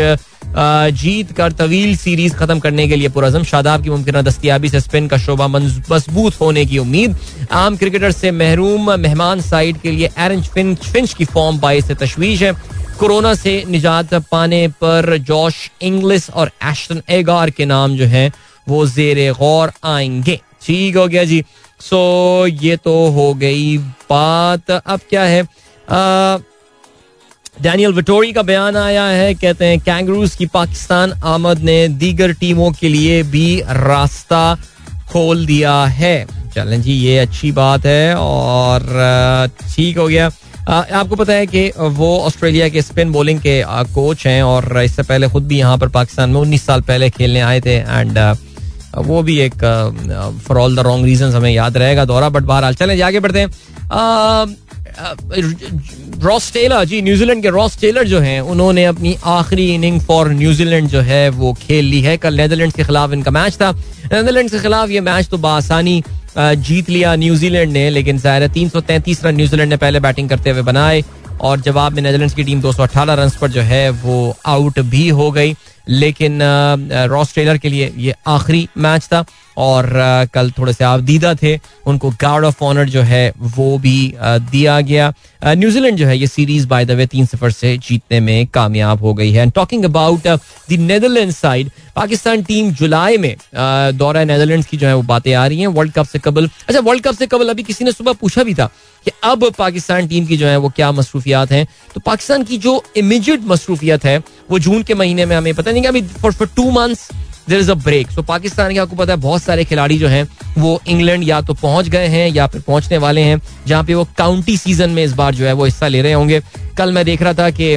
जीत 0.96 1.32
कर 1.32 1.52
तवील 1.52 1.96
सीरीज़ 1.96 2.34
खत्म 2.34 2.58
करने 2.60 2.86
के 2.88 2.96
लिए 2.96 3.08
पुरजम 3.08 3.42
शादाब 3.44 3.82
की 3.82 3.90
मुमकिन 3.90 4.20
दस्तियाबी 4.22 4.68
से 4.68 4.80
स्पिन 4.80 5.08
का 5.08 5.16
शोभा 5.18 5.48
मज़बूत 5.48 6.40
होने 6.40 6.64
की 6.66 6.78
उम्मीद। 6.78 7.16
आम 7.52 7.76
क्रिकेटर 7.76 8.12
से 8.12 8.30
महरूम 8.30 8.90
मेहमान 9.00 9.40
साइड 9.40 9.80
के 9.80 9.90
लिए 9.90 10.10
एरेंज 10.18 10.46
फिंच 10.46 10.78
फिंच 10.82 11.14
की 11.14 11.24
फॉर्म 11.24 11.58
बाईस 11.60 11.86
से 11.86 11.94
तशवीश 11.96 12.42
है। 12.42 12.52
कोरोना 13.00 13.34
से 13.34 13.52
निजात 13.68 14.14
पाने 14.30 14.66
पर 14.68 15.16
जॉश 15.18 15.54
इंग्लिस 15.82 16.30
और 16.30 16.50
एशटन 16.64 17.02
एगार 17.10 17.50
के 17.50 17.64
नाम 17.64 17.96
जो 17.96 18.06
है, 18.06 18.30
वो 18.68 18.86
जेर 18.86 19.32
गौर 19.32 19.72
आएँगे। 19.84 20.40
ठीक 20.62 20.96
हो 20.96 21.06
गया 21.08 21.24
जी। 21.24 21.42
सो 21.80 22.46
ये 22.46 22.76
तो 22.76 22.94
हो 23.10 23.32
गई 23.34 23.78
बात। 23.78 24.70
अब 24.70 25.00
क्या 25.10 25.22
है? 25.22 25.42
डैनियल 27.62 27.92
विटोरी 27.92 28.32
का 28.32 28.42
बयान 28.42 28.76
आया 28.76 29.04
है। 29.04 29.34
कहते 29.34 29.64
हैं 29.64 29.78
कैंगरूज 29.80 30.34
की 30.34 30.46
पाकिस्तान 30.46 31.12
आमद 31.24 31.58
ने 31.58 31.88
दीगर 31.88 32.32
टीमों 32.32 32.70
के 32.72 32.88
लिए 32.88 33.22
भी 33.22 33.60
रास्ता 33.60 34.54
खोल 35.10 35.46
दिया 35.46 35.84
है। 35.84 36.26
चलें 36.54 36.80
जी, 36.82 36.92
ये 36.92 37.18
अच्छी 37.18 37.52
बात 37.52 37.86
है 37.86 38.14
और 38.14 39.48
ठीक 39.74 39.98
हो 39.98 40.08
गया। 40.08 40.30
आपको 40.68 41.16
पता 41.16 41.32
है 41.32 41.46
कि 41.46 41.70
वो 41.78 42.16
ऑस्ट्रेलिया 42.20 42.68
के 42.68 42.82
स्पिन 42.82 43.12
बॉलिंग 43.12 43.40
के 43.40 43.62
कोच 43.94 44.26
हैं 44.26 44.42
और 44.42 44.82
इससे 44.82 45.02
पहले 45.02 45.28
खुद 45.28 45.46
भी 45.46 45.58
यहाँ 45.58 45.78
पर 45.78 45.88
पाकिस्तान 45.90 46.30
में 46.30 46.40
उन्नीस 46.40 46.66
साल 46.66 46.80
पहले 46.82 47.10
खेलने 47.10 47.40
आए 47.40 47.60
थे 47.60 47.74
एंड 47.74 48.18
वो 48.98 49.22
भी 49.22 49.38
एक 49.40 49.54
for 50.46 50.58
all 50.58 50.76
the 50.76 50.80
wrong 50.80 51.04
reason 51.04 51.30
हमें 51.32 51.50
याद 51.50 51.76
रहेगा 51.76 52.04
दौरा 52.04 52.28
बट 52.28 52.42
बहरहाल 52.42 52.74
चलें 52.74 53.00
आगे 53.02 53.20
बढ़ते 53.20 53.40
हैं। 53.40 53.48
Ross 56.22 56.52
Taylor 56.52 56.84
ji 56.84 57.00
New Zealand 57.02 57.42
के 57.42 57.48
रॉस 57.48 57.78
टेलर 57.80 58.06
जो 58.06 58.20
हैं, 58.20 58.40
उन्होंने 58.40 58.84
अपनी 58.84 59.16
आखिरी 59.24 59.68
इनिंग 59.74 60.00
फॉर 60.00 60.28
न्यूजीलैंड 60.30 60.88
जो 60.88 61.00
है, 61.00 61.28
वो 61.30 61.52
खेल 61.60 61.84
ली 61.84 62.00
है। 62.00 62.16
कल 62.16 62.34
नेदरलैंड 62.36 62.72
के 62.72 62.84
खिलाफ 62.84 63.12
इनका 63.12 63.30
मैच 63.30 63.54
था। 63.54 63.70
नेदरलैंड 64.12 64.50
के 64.50 64.58
खिलाफ 64.58 64.90
ये 64.90 65.00
मैच 65.00 65.28
तो 65.28 65.38
बासानी 65.38 66.02
जीत 66.36 66.90
लिया 66.90 67.14
न्यूजीलैंड 67.16 67.72
ने, 67.72 67.88
लेकिन 67.90 68.18
ज़ाहिर 68.18 68.42
है 68.42 68.48
तीन 68.48 68.68
सौ 68.68 68.80
तैंतीस 68.82 69.24
रन 69.24 69.34
न्यूजीलैंड 69.36 69.70
ने 69.70 69.76
पहले 69.76 70.00
बैटिंग 70.00 70.28
करते 70.28 70.50
हुए 70.50 70.62
बनाए 70.62 71.02
और 71.40 71.60
जवाब 71.60 71.92
में 71.92 72.02
नेदरलैंड्स 72.02 72.34
की 72.34 72.44
टीम 72.44 72.60
218 72.62 73.14
रन 73.18 73.30
पर 73.40 73.50
जो 73.50 73.60
है, 73.62 73.88
वो 73.90 74.36
आउट 74.46 74.78
भी 74.80 75.08
हो 75.10 75.30
गई। 75.30 75.54
लेकिन 75.88 76.38
रॉस 77.10 77.34
टेलर 77.34 77.58
के 77.58 77.68
लिए 77.68 77.92
ये 77.96 78.14
आखिरी 78.28 78.68
मैच 78.78 79.04
था 79.04 79.24
और 79.58 79.88
कल 80.34 80.50
थोड़े 80.58 80.72
से 80.72 80.84
आबदीदा 80.84 81.34
थे। 81.34 81.58
उनको 81.86 82.10
गार्ड 82.20 82.44
ऑफ़ 82.44 82.62
ऑनर 82.64 82.88
जो 82.88 83.02
है, 83.02 83.32
वो 83.38 83.78
भी 83.78 84.14
दिया 84.18 84.80
गया। 84.80 85.12
न्यूजीलैंड 85.42 85.96
जो 85.98 86.06
है, 86.06 86.16
ये 86.18 86.26
सीरीज़ 86.26 86.66
बाय 86.68 86.84
द 86.84 86.90
वे 86.90 87.06
तीन 87.06 87.26
सफ़र 87.26 87.50
से 87.50 87.76
जीतने 87.78 88.20
में 88.20 88.46
कामयाब 88.46 89.00
हो 89.02 89.14
गई 89.14 89.30
है। 89.32 89.42
And 89.42 89.52
talking 89.52 89.84
about 89.84 90.26
the 90.26 90.38
Netherland 90.72 91.32
side 91.32 91.70
Pakistan 91.96 92.42
team 92.42 92.70
जुलाई 92.72 93.16
में 93.18 93.34
दौरा 93.54 94.24
नेदरलैंड 94.24 94.64
की, 94.64 94.76
जो 94.76 94.86
है 94.86 94.94
वो 94.96 95.02
बातें 95.02 95.32
आ 95.34 95.46
रही 95.46 95.60
हैं। 95.60 95.66
वर्ल्ड 95.68 95.92
कप 95.92 96.06
से 96.06 96.18
कबल 96.18 96.48
अच्छा 96.68 96.80
वर्ल्ड 96.80 97.04
कप 97.04 97.14
से 97.14 97.26
कबल 97.26 97.48
अभी 97.48 97.62
किसी 97.62 97.84
ने 97.84 97.92
सुबह 97.92 98.12
पूछा 98.12 98.42
भी 98.42 98.54
था 98.54 98.70
कि 99.06 99.10
अब 99.24 99.50
पाकिस्तान 99.58 100.08
टीम 100.08 100.26
की 100.26 100.36
जो 100.36 100.46
है 100.46 100.56
वो 100.56 100.68
क्या 100.76 100.90
मसरूफियात 100.92 101.52
हैं? 101.52 101.66
तो 101.94 102.00
पाकिस्तान 102.00 102.42
की 102.44 102.58
जो 102.58 102.82
इमीजिएट 102.96 103.40
मसरूफियत 103.46 104.04
है, 104.04 104.18
वो 104.50 104.58
जून 104.58 104.82
के 104.82 104.94
महीने 104.94 105.26
में 105.26 105.36
हमें 105.36 105.54
पता 105.54 105.70
नहीं 105.70 105.82
कि 105.82 105.88
अभी 105.88 106.02
for 106.02 106.48
two 106.56 106.70
months 106.70 107.08
there 107.48 107.60
is 107.60 107.70
a 107.70 107.74
break 107.74 108.10
so 108.10 108.22
Pakistan 108.22 108.72
के 108.72 108.78
आपको 108.78 108.96
पता 108.96 109.12
है 109.12 109.18
बहुत 109.20 109.42
सारे 109.42 109.64
खिलाड़ी 109.64 109.98
जो 109.98 110.08
हैं, 110.08 110.26
वो 110.58 110.80
इंग्लैंड 110.88 111.28
या 111.28 111.40
तो 111.40 111.54
पहुँच 111.54 111.88
गए 111.88 112.06
हैं 112.08 112.28
या 112.28 112.46
फिर 112.46 112.60
पहुँचने 112.60 112.98
वाले 112.98 113.20
हैं, 113.20 113.40
जहाँ 113.66 113.84
पे 113.84 113.94
वो 113.94 114.04
काउंटी 114.18 114.56
सीज़न 114.56 114.90
में 114.90 115.02
इस 115.04 115.12
बार 115.12 115.34
जो 115.34 115.46
है 115.46 115.52
वो 115.52 115.64
हिस्सा 115.64 115.88
ले 115.88 116.02
रहे 116.02 116.12
होंगे। 116.12 116.40
कल 116.78 116.92
मैं 116.92 117.04
देख 117.04 117.22
रहा 117.22 117.34
था 117.34 117.50
कि 117.50 117.76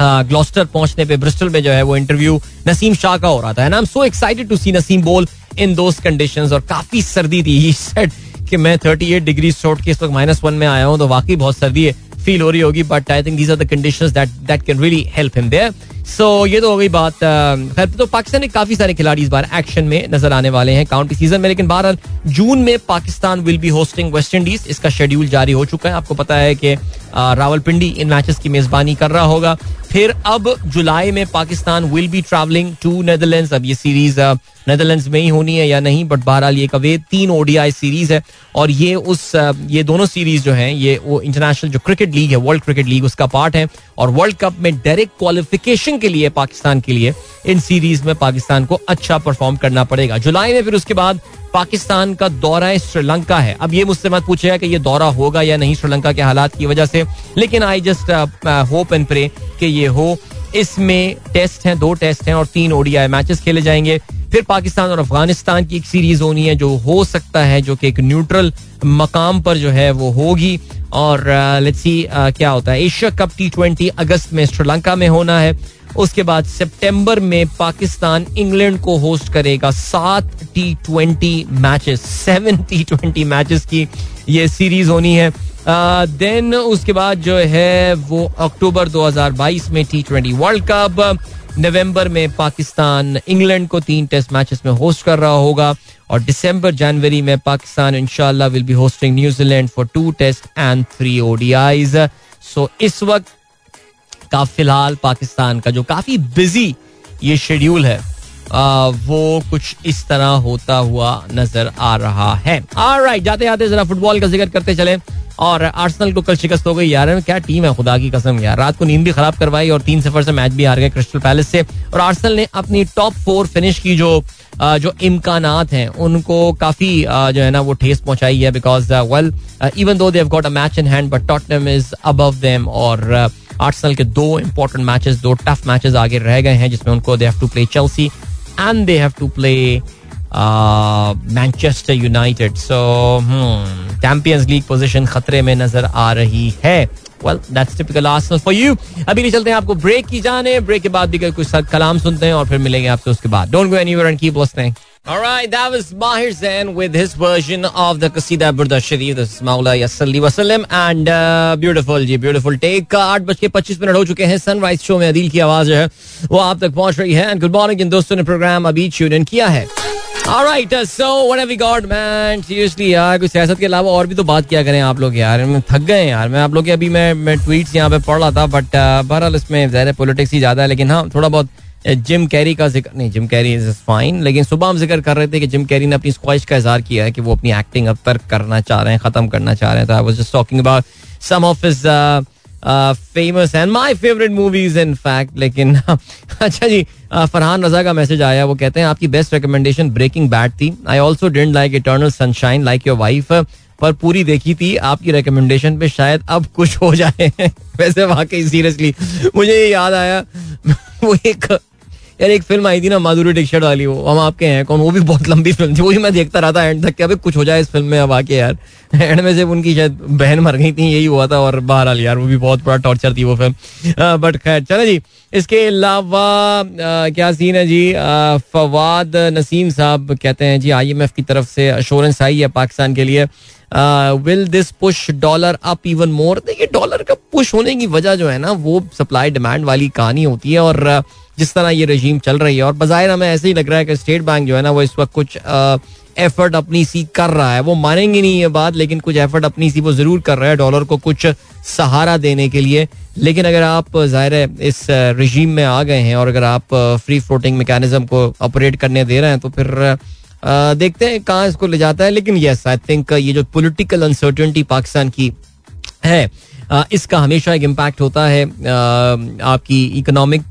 ग्लॉस्टर 0.00 0.64
पहुँचने 0.64 1.04
पे 1.04 1.16
ब्रिस्टल 1.16 1.48
में 1.48 1.62
जो 1.62 1.70
है 1.70 1.82
वो 1.82 1.96
इंटरव्यू 1.96 2.40
नसीम 2.68 2.94
शाह 2.94 3.16
का 3.18 3.28
हो 3.28 3.40
रहा 3.40 3.52
था 3.52 3.64
and 3.64 3.74
I 3.74 3.78
am 3.78 3.86
so 3.86 4.04
excited 4.04 4.48
to 4.48 4.56
see 4.56 4.72
Naseem 4.72 5.02
bowl 5.02 5.26
in 5.58 5.74
those 5.74 6.00
conditions 6.00 6.52
और 6.52 6.60
काफ़ी 6.60 7.02
सर्दी 7.02 7.42
थी 7.42 7.58
ही 7.58 7.72
सेड 7.72 8.12
कि 8.50 8.56
मैं 8.56 8.76
38 8.78 9.24
डिग्री 9.24 9.52
छोड़ 9.52 9.78
के 9.80 9.90
इस 9.90 10.02
वक्त 10.02 10.12
माइनस 10.14 10.44
वन 10.44 10.54
में 10.54 10.66
आया 10.66 10.84
हूँ 10.84 10.98
तो 10.98 11.08
वाकई 11.08 11.36
बहुत 11.36 11.56
सर्दी 11.56 11.84
है 11.84 11.92
फील 12.24 12.40
हो 12.42 12.50
रही 12.50 12.60
होगी 12.60 12.82
but 12.84 13.10
I 13.10 13.22
think 13.22 13.36
these 13.36 13.50
are 13.50 13.56
the 13.56 13.68
conditions 13.68 14.10
that 14.12 14.28
that 14.46 14.62
can 14.62 14.80
really 14.80 15.06
help 15.12 15.36
him 15.36 15.48
there 15.50 15.72
so 16.06 16.46
ये 16.46 16.60
तो 16.60 16.70
हो 16.70 16.76
गई 16.76 16.88
बात 16.88 17.14
खैर 17.14 17.88
तो 17.88 18.06
पाकिस्तान 18.06 18.40
में 18.40 18.50
काफ़ी 18.50 18.76
सारे 18.76 18.94
खिलाड़ी 18.94 19.22
इस 19.22 19.28
बार 19.28 19.48
एक्शन 19.54 19.84
में 19.84 20.08
नज़र 20.10 20.32
आने 20.32 20.50
वाले 20.50 20.72
हैं 20.72 20.84
काउंटी 20.86 21.14
सीज़न 21.14 21.40
में, 21.40 21.48
लेकिन 21.48 21.66
बहरहाल, 21.66 21.98
जून 22.26 22.58
में 22.58 22.78
Pakistan 22.88 23.40
will 23.40 23.58
be 23.58 23.68
hosting 23.68 24.12
West 24.14 24.34
Indies 24.34 24.64
इसका 24.70 24.88
शेड्यूल 24.90 25.28
जारी 25.28 25.52
हो 25.52 25.64
चुका 25.64 25.88
है। 25.88 25.94
आपको 25.94 26.14
पता 26.14 26.36
है 26.36 26.54
कि 26.54 26.74
रावलपिंडी 27.14 27.88
इन 27.88 28.08
मैचेस 28.08 28.38
की 28.38 28.48
मेजबानी 28.48 28.94
कर 28.94 29.10
रहा 29.10 29.24
होगा। 29.24 29.56
फिर 29.90 30.14
अब 30.26 30.54
जुलाई 30.66 31.10
में 31.10 31.26
Pakistan 31.26 31.84
will 31.84 32.08
be 32.08 32.20
travelling 32.22 32.74
to 32.82 33.00
Netherlands 33.02 33.52
अब 33.52 33.64
ये 33.64 33.74
सीरीज़ 33.74 34.20
नेदरलैंड्स 34.68 35.06
में 35.08 35.18
ही 35.20 35.28
होनी 35.28 35.56
है 35.56 35.66
या 35.68 35.80
नहीं 35.80 36.04
बट 36.04 36.24
बहरहाल 36.24 36.58
ये 36.58 36.66
कवे 36.66 36.96
तीन 37.10 37.30
ओडीआई 37.30 37.72
सीरीज़ 37.72 38.12
है 38.12 38.22
और 38.56 38.70
ये 38.70 38.94
उस 38.94 39.30
ये 39.34 39.82
दोनों 39.82 40.06
सीरीज़ 40.06 40.42
जो 40.42 40.52
हैं, 40.52 40.72
ये 40.72 41.00
वो 41.04 41.20
इंटरनेशनल 41.20 41.70
जो 41.70 41.78
क्रिकेट 41.78 42.14
लीग 42.14 42.30
है 42.30 42.36
वर्ल्ड 42.36 42.62
क्रिकेट 42.62 42.86
लीग 42.86 43.04
उसका 43.04 43.26
पार्ट 43.26 43.56
है 43.56 43.66
और 43.98 44.10
वर्ल्ड 44.10 44.36
कप 44.36 44.58
में 44.58 44.72
डायरेक्ट 44.76 45.12
क्वालिफिकेशन 45.18 45.98
के 45.98 46.08
लिए, 46.08 46.28
पाकिस्तान 46.30 46.80
के 46.80 46.92
लिए, 46.92 47.14
इन 47.46 47.60
सीरीज़ 47.60 48.04
में 48.04 48.14
पाकिस्तान 48.14 48.64
को 48.64 48.80
अच्छा 48.88 49.18
परफॉर्म 49.18 49.56
करना 49.56 49.84
पड़ेगा। 49.84 50.18
जुलाई 50.18 50.52
में 50.52 50.62
फिर 50.64 50.74
उसके 50.74 50.94
बाद 50.94 51.20
पाकिस्तान 51.54 52.14
का 52.14 52.28
दौरा 52.28 52.76
श्रीलंका 52.78 53.38
है। 53.38 53.56
अब 53.60 53.74
ये 53.74 53.84
मुझसे 53.84 54.08
मत 54.08 54.24
पूछेगा 54.26 54.56
कि 54.56 54.66
ये 54.66 54.78
दौरा 54.78 55.06
होगा 55.10 55.42
या 55.42 55.56
नहीं 55.56 55.74
श्रीलंका 55.74 56.12
के 56.12 56.22
हालात 56.22 56.56
की 56.56 56.66
वजह 56.66 56.86
से 56.86 57.04
लेकिन 57.38 57.62
I 57.62 57.80
just 57.80 58.10
hope 58.70 58.92
and 58.92 59.06
pray 59.06 59.30
कि 59.60 59.66
ये 59.66 59.86
हो। 59.88 60.16
इसमें 60.56 61.16
टेस्ट 61.32 61.66
हैं 61.66 61.78
दो 61.78 61.92
टेस्ट 61.94 62.28
हैं 62.28 62.34
और 62.34 62.46
तीन 62.46 62.72
ओडीआई 62.72 63.06
मैचेस 63.06 63.40
खेले 63.40 63.62
जाएँगे। 63.62 63.98
फिर 64.32 64.42
पाकिस्तान 64.42 64.90
और 64.90 64.98
अफ़गानिस्तान 64.98 65.66
की 65.66 65.76
एक 65.76 65.84
सीरीज़ 65.84 66.22
होनी 66.22 66.46
है 66.46 66.54
जो 66.54 66.76
हो 66.76 67.04
सकता 67.04 67.44
है 67.44 67.60
जो 67.62 67.76
कि 67.76 67.88
एक 67.88 68.00
न्यूट्रल 68.00 68.52
मकाम 68.84 69.40
पर 69.40 69.56
जो 69.56 69.70
है 69.70 69.90
वो 69.90 70.10
होगी। 70.12 70.60
और 70.92 71.24
लेट्स 71.62 71.78
uh, 71.78 71.82
सी 71.82 72.02
uh, 72.04 72.36
क्या 72.36 72.50
होता 72.50 72.72
है। 72.72 72.82
एशिया 72.82 73.10
कप 73.10 73.30
टी 73.38 73.48
ट्वेंटी 73.50 73.88
अगस्त 73.88 74.32
में 74.32 74.44
श्रीलंका 74.46 74.94
में 74.96 75.08
होना 75.08 75.38
है। 75.40 75.52
उसके 75.96 76.22
बाद 76.22 76.44
सितंबर 76.44 77.20
में 77.20 77.46
पाकिस्तान 77.58 78.26
इंग्लैंड 78.38 78.80
को 78.80 78.96
होस्ट 78.98 79.32
करेगा 79.32 79.70
सात 79.70 80.44
T 80.54 80.74
twenty 80.86 81.46
matches 81.50 82.00
seven 82.00 82.56
T 82.64 82.82
twenty 82.84 83.24
matches 83.24 83.66
की 83.66 83.86
ये 84.28 84.48
सीरीज़ 84.48 84.90
होनी 84.90 85.14
है। 85.14 85.32
देन 86.18 86.54
उसके 86.54 86.92
बाद 86.92 87.18
जो 87.22 87.36
है 87.36 87.94
वो 87.94 88.24
अक्टूबर 88.38 88.88
2022 88.88 89.68
में 89.70 89.84
टी 89.84 90.02
ट्वेंटी 90.02 90.32
वर्ल्ड 90.32 90.64
कप 90.70 91.18
नवंबर 91.58 92.08
में 92.08 92.30
पाकिस्तान 92.32 93.18
इंग्लैंड 93.28 93.68
को 93.68 93.80
तीन 93.80 94.06
टेस्ट 94.06 94.32
मैचेस 94.32 94.60
में 94.66 94.72
होस्ट 94.72 95.04
कर 95.04 95.18
रहा 95.18 95.30
होगा 95.30 95.74
और 96.10 96.20
दिसंबर 96.20 96.74
जनवरी 96.74 97.20
में 97.22 97.38
पाकिस्तान 97.38 97.94
इंशाल्लाह 97.94 98.48
will 98.48 98.62
be 98.62 98.72
hosting 98.72 99.14
New Zealand 99.14 99.68
for 99.68 99.88
two 99.94 100.10
test 100.18 100.46
and 100.58 100.84
three 100.98 101.18
ODIs 101.20 101.96
so 102.54 102.68
इस 102.80 103.02
वक्त 103.02 103.32
का 104.32 104.44
फ़िलहाल 104.46 104.96
पाकिस्तान 105.02 105.60
का 105.60 105.70
जो 105.70 105.82
काफ़ी 105.84 106.18
बिज़ी 106.18 106.74
ये 107.24 107.36
शेड्यूल 107.38 107.86
है 107.86 108.00
आ, 108.52 108.86
वो 108.86 109.42
कुछ 109.50 109.76
इस 109.86 110.06
तरह 110.08 110.26
होता 110.44 110.76
हुआ 110.76 111.22
नज़र 111.32 111.70
आ 111.78 111.94
रहा 111.96 112.34
है। 112.36 112.58
राइट 112.76 113.22
जाते 113.22 113.44
जाते 113.44 113.68
जरा 113.68 113.84
फुटबॉल 113.84 114.20
का 114.20 114.26
ज़िक्र 114.26 114.48
करते 114.50 114.74
चले। 114.74 114.96
और 115.40 115.62
आर्सेनल 115.64 116.12
को 116.12 116.22
कल 116.22 116.36
शिकस्त 116.36 116.66
हो 116.66 116.74
गई 116.74 116.86
यार 116.88 117.20
क्या 117.20 117.36
टीम 117.38 117.64
है? 117.64 117.72
खुदा 117.74 117.96
की 117.98 118.10
कसम 118.10 118.38
यार 118.40 118.58
रात 118.58 118.76
को 118.76 118.84
नींद 118.84 119.04
भी 119.04 119.12
खराब 119.12 119.34
करवाई 119.38 119.70
और 119.70 119.80
तीन 119.82 120.00
सफ़र 120.00 120.22
से 120.22 120.32
मैच 120.32 120.52
भी 120.52 120.64
हार 120.64 120.80
गए 120.80 120.90
क्रिस्टल 120.90 121.18
पैलेस 121.18 121.48
से। 121.48 121.62
और 121.62 122.00
आर्सेनल 122.00 122.36
ने 122.36 122.46
अपनी 122.54 122.84
टॉप 122.86 123.12
फोर 123.24 123.46
फिनिश 123.46 123.78
की 123.78 123.96
जो 123.96 124.22
जो 124.60 124.92
इम्कान 125.02 125.44
हैं 125.72 125.86
उनको 125.88 126.52
काफ़ी 126.60 126.90
जो 127.02 127.42
है 127.42 127.50
ना 127.50 127.60
वो 127.60 127.72
ठेस 127.74 128.00
पहुंचाई 128.00 128.40
है 128.40 128.50
because 128.52 128.92
well 128.92 129.32
even 129.76 129.98
though 129.98 130.10
they've 130.10 130.28
got 130.28 130.46
a 130.46 130.50
match 130.50 130.78
in 130.78 130.86
hand 130.86 131.10
but 131.10 131.26
Tottenham 131.28 131.68
is 131.68 131.92
above 132.04 132.34
them 132.40 132.68
और 132.68 133.30
आर्सेनल 133.60 133.94
के 133.94 134.04
दो 134.04 134.38
इंपॉर्टेंट 134.40 134.84
मैचेस 134.84 135.16
दो 135.22 135.32
टफ 135.46 135.66
मैचेस 135.66 135.94
आगे 135.96 136.18
रह 136.18 136.40
गए 136.40 136.54
हैं, 136.54 136.70
जिसमें 136.70 136.92
उनको 136.92 137.16
they 137.16 137.26
have 137.26 137.40
to 137.40 137.48
play 137.48 137.66
Chelsea 137.68 138.06
and 138.60 138.86
they 138.86 138.98
have 138.98 139.12
to 139.18 139.28
play 139.28 139.80
Manchester 141.34 141.94
United 141.94 142.54
so 142.56 142.76
Champions 144.02 144.46
League 144.48 144.62
position 144.64 145.06
खतरे 145.06 145.40
में 145.42 145.54
नज़र 145.56 145.84
आ 145.84 146.12
रही 146.12 146.52
है। 146.64 146.84
Well 147.24 147.40
that's 147.52 147.76
typical 147.76 148.06
Arsenal 148.06 148.40
for 148.40 148.54
you 148.54 148.76
अभी 149.08 149.22
नहीं 149.22 149.32
चलते 149.32 149.50
हैं 149.50 149.56
आपको 149.56 149.74
ब्रेक 149.76 150.06
की 150.06 150.20
जाने 150.20 150.58
ब्रेक 150.60 150.82
के 150.82 150.88
बाद 150.88 151.10
भी 151.10 151.18
कुछ 151.20 151.50
कलाम 151.72 151.98
सुनते 151.98 152.26
हैं 152.26 152.34
और 152.34 152.48
फिर 152.48 152.58
मिलेंगे 152.58 152.88
आपसे 152.88 153.10
उसके 153.10 153.28
बाद। 153.28 153.50
Don't 153.50 153.70
go 153.70 153.76
anywhere 153.76 154.08
and 154.08 154.18
keep 154.18 154.38
listening 154.38 154.74
Alright, 155.10 155.50
that 155.50 155.72
was 155.72 155.92
Mahir 155.92 156.32
Zain 156.32 156.72
with 156.72 156.94
his 156.94 157.14
version 157.14 157.64
of 157.64 157.98
the 157.98 158.08
Qasida 158.08 158.52
Burda 158.52 158.80
Sharif. 158.80 159.16
This 159.16 159.34
is 159.34 159.40
Maula 159.40 159.72
Yasalli 159.76 160.20
Wasallam 160.20 160.66
and 160.70 161.08
uh, 161.08 161.56
beautiful 161.58 161.98
जी 162.00 162.16
beautiful 162.16 162.56
take. 162.56 162.94
आठ 162.94 163.22
बज 163.22 163.38
के 163.38 163.48
पच्चीस 163.48 163.80
मिनट 163.80 163.96
हो 163.96 164.04
चुके 164.04 164.24
हैं 164.24 164.36
सनराइज 164.38 164.82
शो 164.82 164.98
में 164.98 165.06
अदील 165.08 165.30
की 165.30 165.38
आवाज़ 165.40 165.68
जो 165.68 165.74
है 165.74 165.88
वो 166.30 166.38
आप 166.38 166.60
तक 166.60 166.74
पहुँच 166.74 166.98
रही 166.98 167.14
है 167.14 167.30
एंड 167.30 167.40
गुड 167.40 167.52
मॉर्निंग 167.52 167.80
इन 167.80 167.88
दोस्तों 167.90 168.16
ने 168.16 168.22
प्रोग्राम 168.22 168.68
अभी 168.68 168.88
ट्यून 168.96 169.12
इन 169.12 169.24
किया 169.24 169.46
है 169.48 169.66
Alright, 170.28 170.74
so 170.88 171.08
what 171.24 171.40
have 171.40 171.48
we 171.48 171.56
got, 171.56 171.88
man? 171.92 172.44
Seriously 172.44 172.90
यार 172.90 173.18
कुछ 173.18 173.30
सियासत 173.30 173.58
के 173.58 173.66
अलावा 173.66 173.90
और 173.90 174.06
भी 174.06 174.14
तो 174.14 174.24
बात 174.24 174.48
किया 174.48 174.62
करें 174.64 174.80
आप 174.80 175.00
लोग 175.00 175.16
यार 175.16 175.44
मैं 175.44 175.62
थक 175.70 175.86
गए 175.86 176.04
यार 176.06 176.28
मैं 176.28 176.40
आप 176.40 176.54
लोग 176.54 176.64
के 176.64 176.70
अभी 176.70 176.88
मैं 176.88 177.12
मैं 177.22 177.36
ट्वीट्स 177.38 177.74
यहाँ 177.76 177.90
पे 177.90 177.98
पढ़ 178.06 178.18
रहा 178.18 178.30
था 178.36 178.46
बट 178.52 178.76
बहरहाल 178.76 179.36
इसमें 179.36 179.68
ज़्यादा 179.70 179.92
पॉलिटिक्स 179.98 180.32
ही 180.32 180.38
ज़्यादा 180.38 180.62
है 180.62 180.68
लेकिन 180.68 180.90
हाँ 180.90 181.08
थोड़ा 181.14 181.28
बहुत 181.28 181.48
जिम 181.84 182.26
कैरी 182.26 182.54
का 182.54 182.66
ज़िक्र 182.68 182.90
नहीं 182.96 183.10
जिम 183.10 183.26
कैरी 183.26 183.52
इज़ 183.54 183.70
फाइन 183.86 184.22
लेकिन 184.22 184.44
सुबह 184.44 184.68
हम 184.68 184.78
ज़िक्र 184.78 185.00
कर 185.00 185.16
रहे 185.16 185.28
थे 185.28 185.40
कि 185.40 185.46
जिम 185.46 185.64
कैरी 185.64 185.86
ने 185.86 185.94
अपनी 185.94 186.12
स्क्वाइश 186.12 186.44
का 186.44 186.56
इजहार 186.56 186.80
किया 186.82 187.04
है 187.04 187.12
कि 187.12 187.20
वो 187.20 187.36
अपनी 187.36 187.52
एक्टिंग 187.52 187.86
अब 187.86 187.98
तक 188.06 188.20
करना 188.30 188.60
चाह 188.60 188.82
रहे 188.82 188.92
हैं, 188.92 189.00
खत्म 189.02 189.28
करना 189.28 189.54
चाह 189.54 189.72
रहे 189.72 189.84
हैं। 189.84 190.04
I 190.04 190.12
just 190.14 190.32
talking 190.32 190.60
about 190.60 190.84
some 191.20 191.44
of 191.44 191.66
his 191.66 191.82
famous 193.14 193.54
and 193.54 193.70
my 193.72 193.94
favourite 193.94 194.30
movies 194.30 194.78
in 194.78 194.94
fact 194.96 195.38
लेकिन 195.38 195.74
अच्छा 196.40 196.68
जी 196.68 196.82
फरहान 197.12 197.64
रजा 197.64 197.82
का 197.82 197.92
मैसेज 197.92 198.22
आया, 198.22 198.44
वो 198.44 198.54
कहते 198.54 198.80
हैं, 198.80 198.86
आपकी 198.86 199.08
बेस्ट 199.08 199.34
रिकमेंडेशन 199.34 199.90
ब्रेकिंग 199.90 200.28
बैड 200.30 200.52
थी। 200.60 200.72
I 200.88 200.98
also 200.98 201.28
didn't 201.28 201.54
like 201.54 201.74
Eternal 201.74 202.10
Sunshine 202.10 202.64
like 202.64 202.86
your 202.86 202.96
wife 202.96 203.32
पर 203.80 203.92
पूरी 203.92 204.24
देखी 204.24 204.54
थी, 204.54 204.74
आपकी 204.76 205.12
रिकमेंडेशन 205.12 205.78
पे 205.78 205.88
शायद 205.88 206.24
अब 206.28 206.46
कुछ 206.56 206.76
हो 206.76 206.94
जाए। 206.94 207.30
वैसे 207.78 208.04
वाकई 208.04 208.42
सीरियसली 208.48 208.94
मुझे 209.36 209.52
ये 209.52 209.68
याद 209.68 209.94
आया, 209.94 210.20
वो 211.04 211.16
एक 211.26 211.46
यार, 212.20 212.30
एक 212.30 212.42
फ़िल्म 212.42 212.66
आई 212.66 212.80
थी 212.80 212.88
ना, 212.88 212.98
माधुरी 212.98 213.32
डिक्शट 213.32 213.62
वाली, 213.62 213.86
वो, 213.86 214.04
हम 214.04 214.18
आपके 214.18 214.46
हैं, 214.46 214.64
कौन, 214.64 214.80
वो 214.80 214.90
भी 214.90 215.00
बहुत 215.00 215.28
लंबी 215.28 215.52
फ़िल्म 215.52 215.76
थी 215.76 215.82
वही 215.82 215.98
मैं 215.98 216.12
देखता 216.12 216.40
रहा 216.40 216.52
था 216.52 216.64
एंड 216.64 216.84
तक 216.84 216.96
क्या 216.96 217.06
कुछ 217.08 217.36
हो 217.36 217.44
जाए 217.44 217.60
इस 217.60 217.68
फ़िल्म 217.70 217.86
में 217.86 217.98
अब 217.98 218.12
आके 218.12 218.34
यार। 218.34 218.56
एंड 218.94 219.20
में 219.20 219.34
से 219.36 219.42
उनकी 219.44 219.74
शायद 219.74 219.98
बहन 220.02 220.40
मर 220.40 220.56
गई 220.56 220.72
थी, 220.72 220.82
यही 220.84 221.04
हुआ 221.04 221.26
था 221.26 221.38
और 221.40 221.58
बहरहाल 221.60 222.00
यार, 222.00 222.18
वो 222.18 222.26
भी 222.26 222.36
बहुत 222.36 222.64
बड़ा 222.64 222.76
टॉर्चर 222.78 223.14
थी 223.16 223.24
वो 223.24 223.36
फ़िल्म 223.36 224.16
बट 224.16 224.36
खैर, 224.36 224.62
चलो 224.64 224.84
जी, 224.84 225.00
इसके 225.32 225.64
अलावा 225.66 226.62
क्या 227.10 227.30
सीन 227.32 227.56
है 227.56 227.66
जी? 227.66 227.92
फवाद 228.52 229.16
नसीम 229.32 229.70
साहब 229.70 230.16
कहते 230.22 230.44
हैं, 230.44 230.60
जी 230.60 230.70
आईएमएफ 230.70 231.12
की 231.16 231.22
तरफ़ 231.22 231.46
से 231.48 231.68
अश्योरेंस 231.70 232.20
आई 232.22 232.38
है 232.40 232.48
पाकिस्तान 232.50 232.94
के 232.94 233.04
लिए। 233.04 233.26
Will 234.24 234.46
this 234.48 234.70
push 234.80 235.10
dollar 235.20 235.58
up 235.62 235.86
even 235.86 236.12
more 236.12 236.38
देखिए 236.46 236.66
डॉलर 236.72 237.02
का 237.02 237.14
पुश 237.32 237.52
होने 237.54 237.74
की 237.74 237.86
वजह 237.88 238.14
जो 238.14 238.28
है 238.28 238.38
ना, 238.38 238.50
वो 238.52 238.82
सप्लाई 238.98 239.30
डिमांड 239.30 239.64
वाली 239.64 239.88
कहानी 239.96 240.24
होती 240.24 240.52
है 240.52 240.60
और 240.60 241.02
जिस 241.40 241.54
तरह 241.54 241.70
ये 241.70 241.84
रजीम 241.86 242.18
चल 242.20 242.38
रही 242.38 242.56
है। 242.56 242.62
और 242.62 242.72
बाहर 242.74 243.10
हमें 243.10 243.28
ऐसे 243.28 243.48
ही 243.48 243.54
लग 243.54 243.68
रहा 243.70 243.78
है 243.78 243.84
कि 243.84 243.96
स्टेट 243.96 244.22
बैंक 244.22 244.48
जो 244.48 244.56
है 244.56 244.62
ना, 244.62 244.70
वो 244.70 244.82
इस 244.82 244.98
वक्त 244.98 245.12
कुछ 245.14 245.38
एफर्ट 246.18 246.54
अपनी 246.54 246.84
सी 246.84 247.02
कर 247.14 247.30
रहा 247.30 247.52
है। 247.54 247.60
वो 247.62 247.74
मानेंगे 247.76 248.20
नहीं 248.22 248.40
ये 248.40 248.48
बात, 248.50 248.76
लेकिन 248.76 249.00
कुछ 249.00 249.16
एफर्ट 249.18 249.44
अपनी 249.44 249.70
सी 249.70 249.80
वो 249.80 249.92
ज़रूर 249.94 250.20
कर 250.20 250.38
रहा 250.38 250.48
है 250.50 250.56
डॉलर 250.56 250.84
को 250.84 250.96
कुछ 250.98 251.26
सहारा 251.66 252.16
देने 252.18 252.48
के 252.48 252.60
लिए। 252.60 252.86
लेकिन 253.18 253.44
अगर 253.44 253.62
आप, 253.62 253.96
ज़ाहिर 253.98 254.34
है, 254.34 254.48
इस 254.60 254.86
रजीम 254.90 255.50
में 255.50 255.64
आ 255.64 255.82
गए 255.82 256.00
हैं 256.00 256.16
और 256.16 256.28
अगर 256.28 256.44
आप 256.44 256.74
फ्री 257.04 257.20
फ्लोटिंग 257.20 257.58
मैकेनिज्म 257.58 258.04
को 258.06 258.32
ऑपरेट 258.42 258.76
करने 258.76 259.04
दे 259.04 259.20
रहे 259.20 259.30
हैं 259.30 259.38
तो 259.40 259.48
फिर 259.50 259.96
देखते 260.76 261.06
हैं 261.06 261.22
कहाँ 261.22 261.48
इसको 261.48 261.66
ले 261.66 261.78
जाता 261.78 262.04
है। 262.04 262.10
लेकिन 262.10 262.36
यस 262.38 262.66
आई 262.66 262.76
थिंक 262.88 263.12
ये 263.12 263.32
जो 263.32 263.44
पोलिटिकल 263.54 264.02
अनसर्टनिटी 264.02 264.62
पाकिस्तान 264.66 265.08
की 265.10 265.32
है 266.04 266.30
इसका 266.92 267.18
हमेशा 267.18 267.54
एक 267.54 267.62
इम्पैक्ट 267.62 268.00
होता 268.00 268.26
है 268.26 268.44
आपकी 269.46 269.84
इकोनॉमिक 269.98 270.42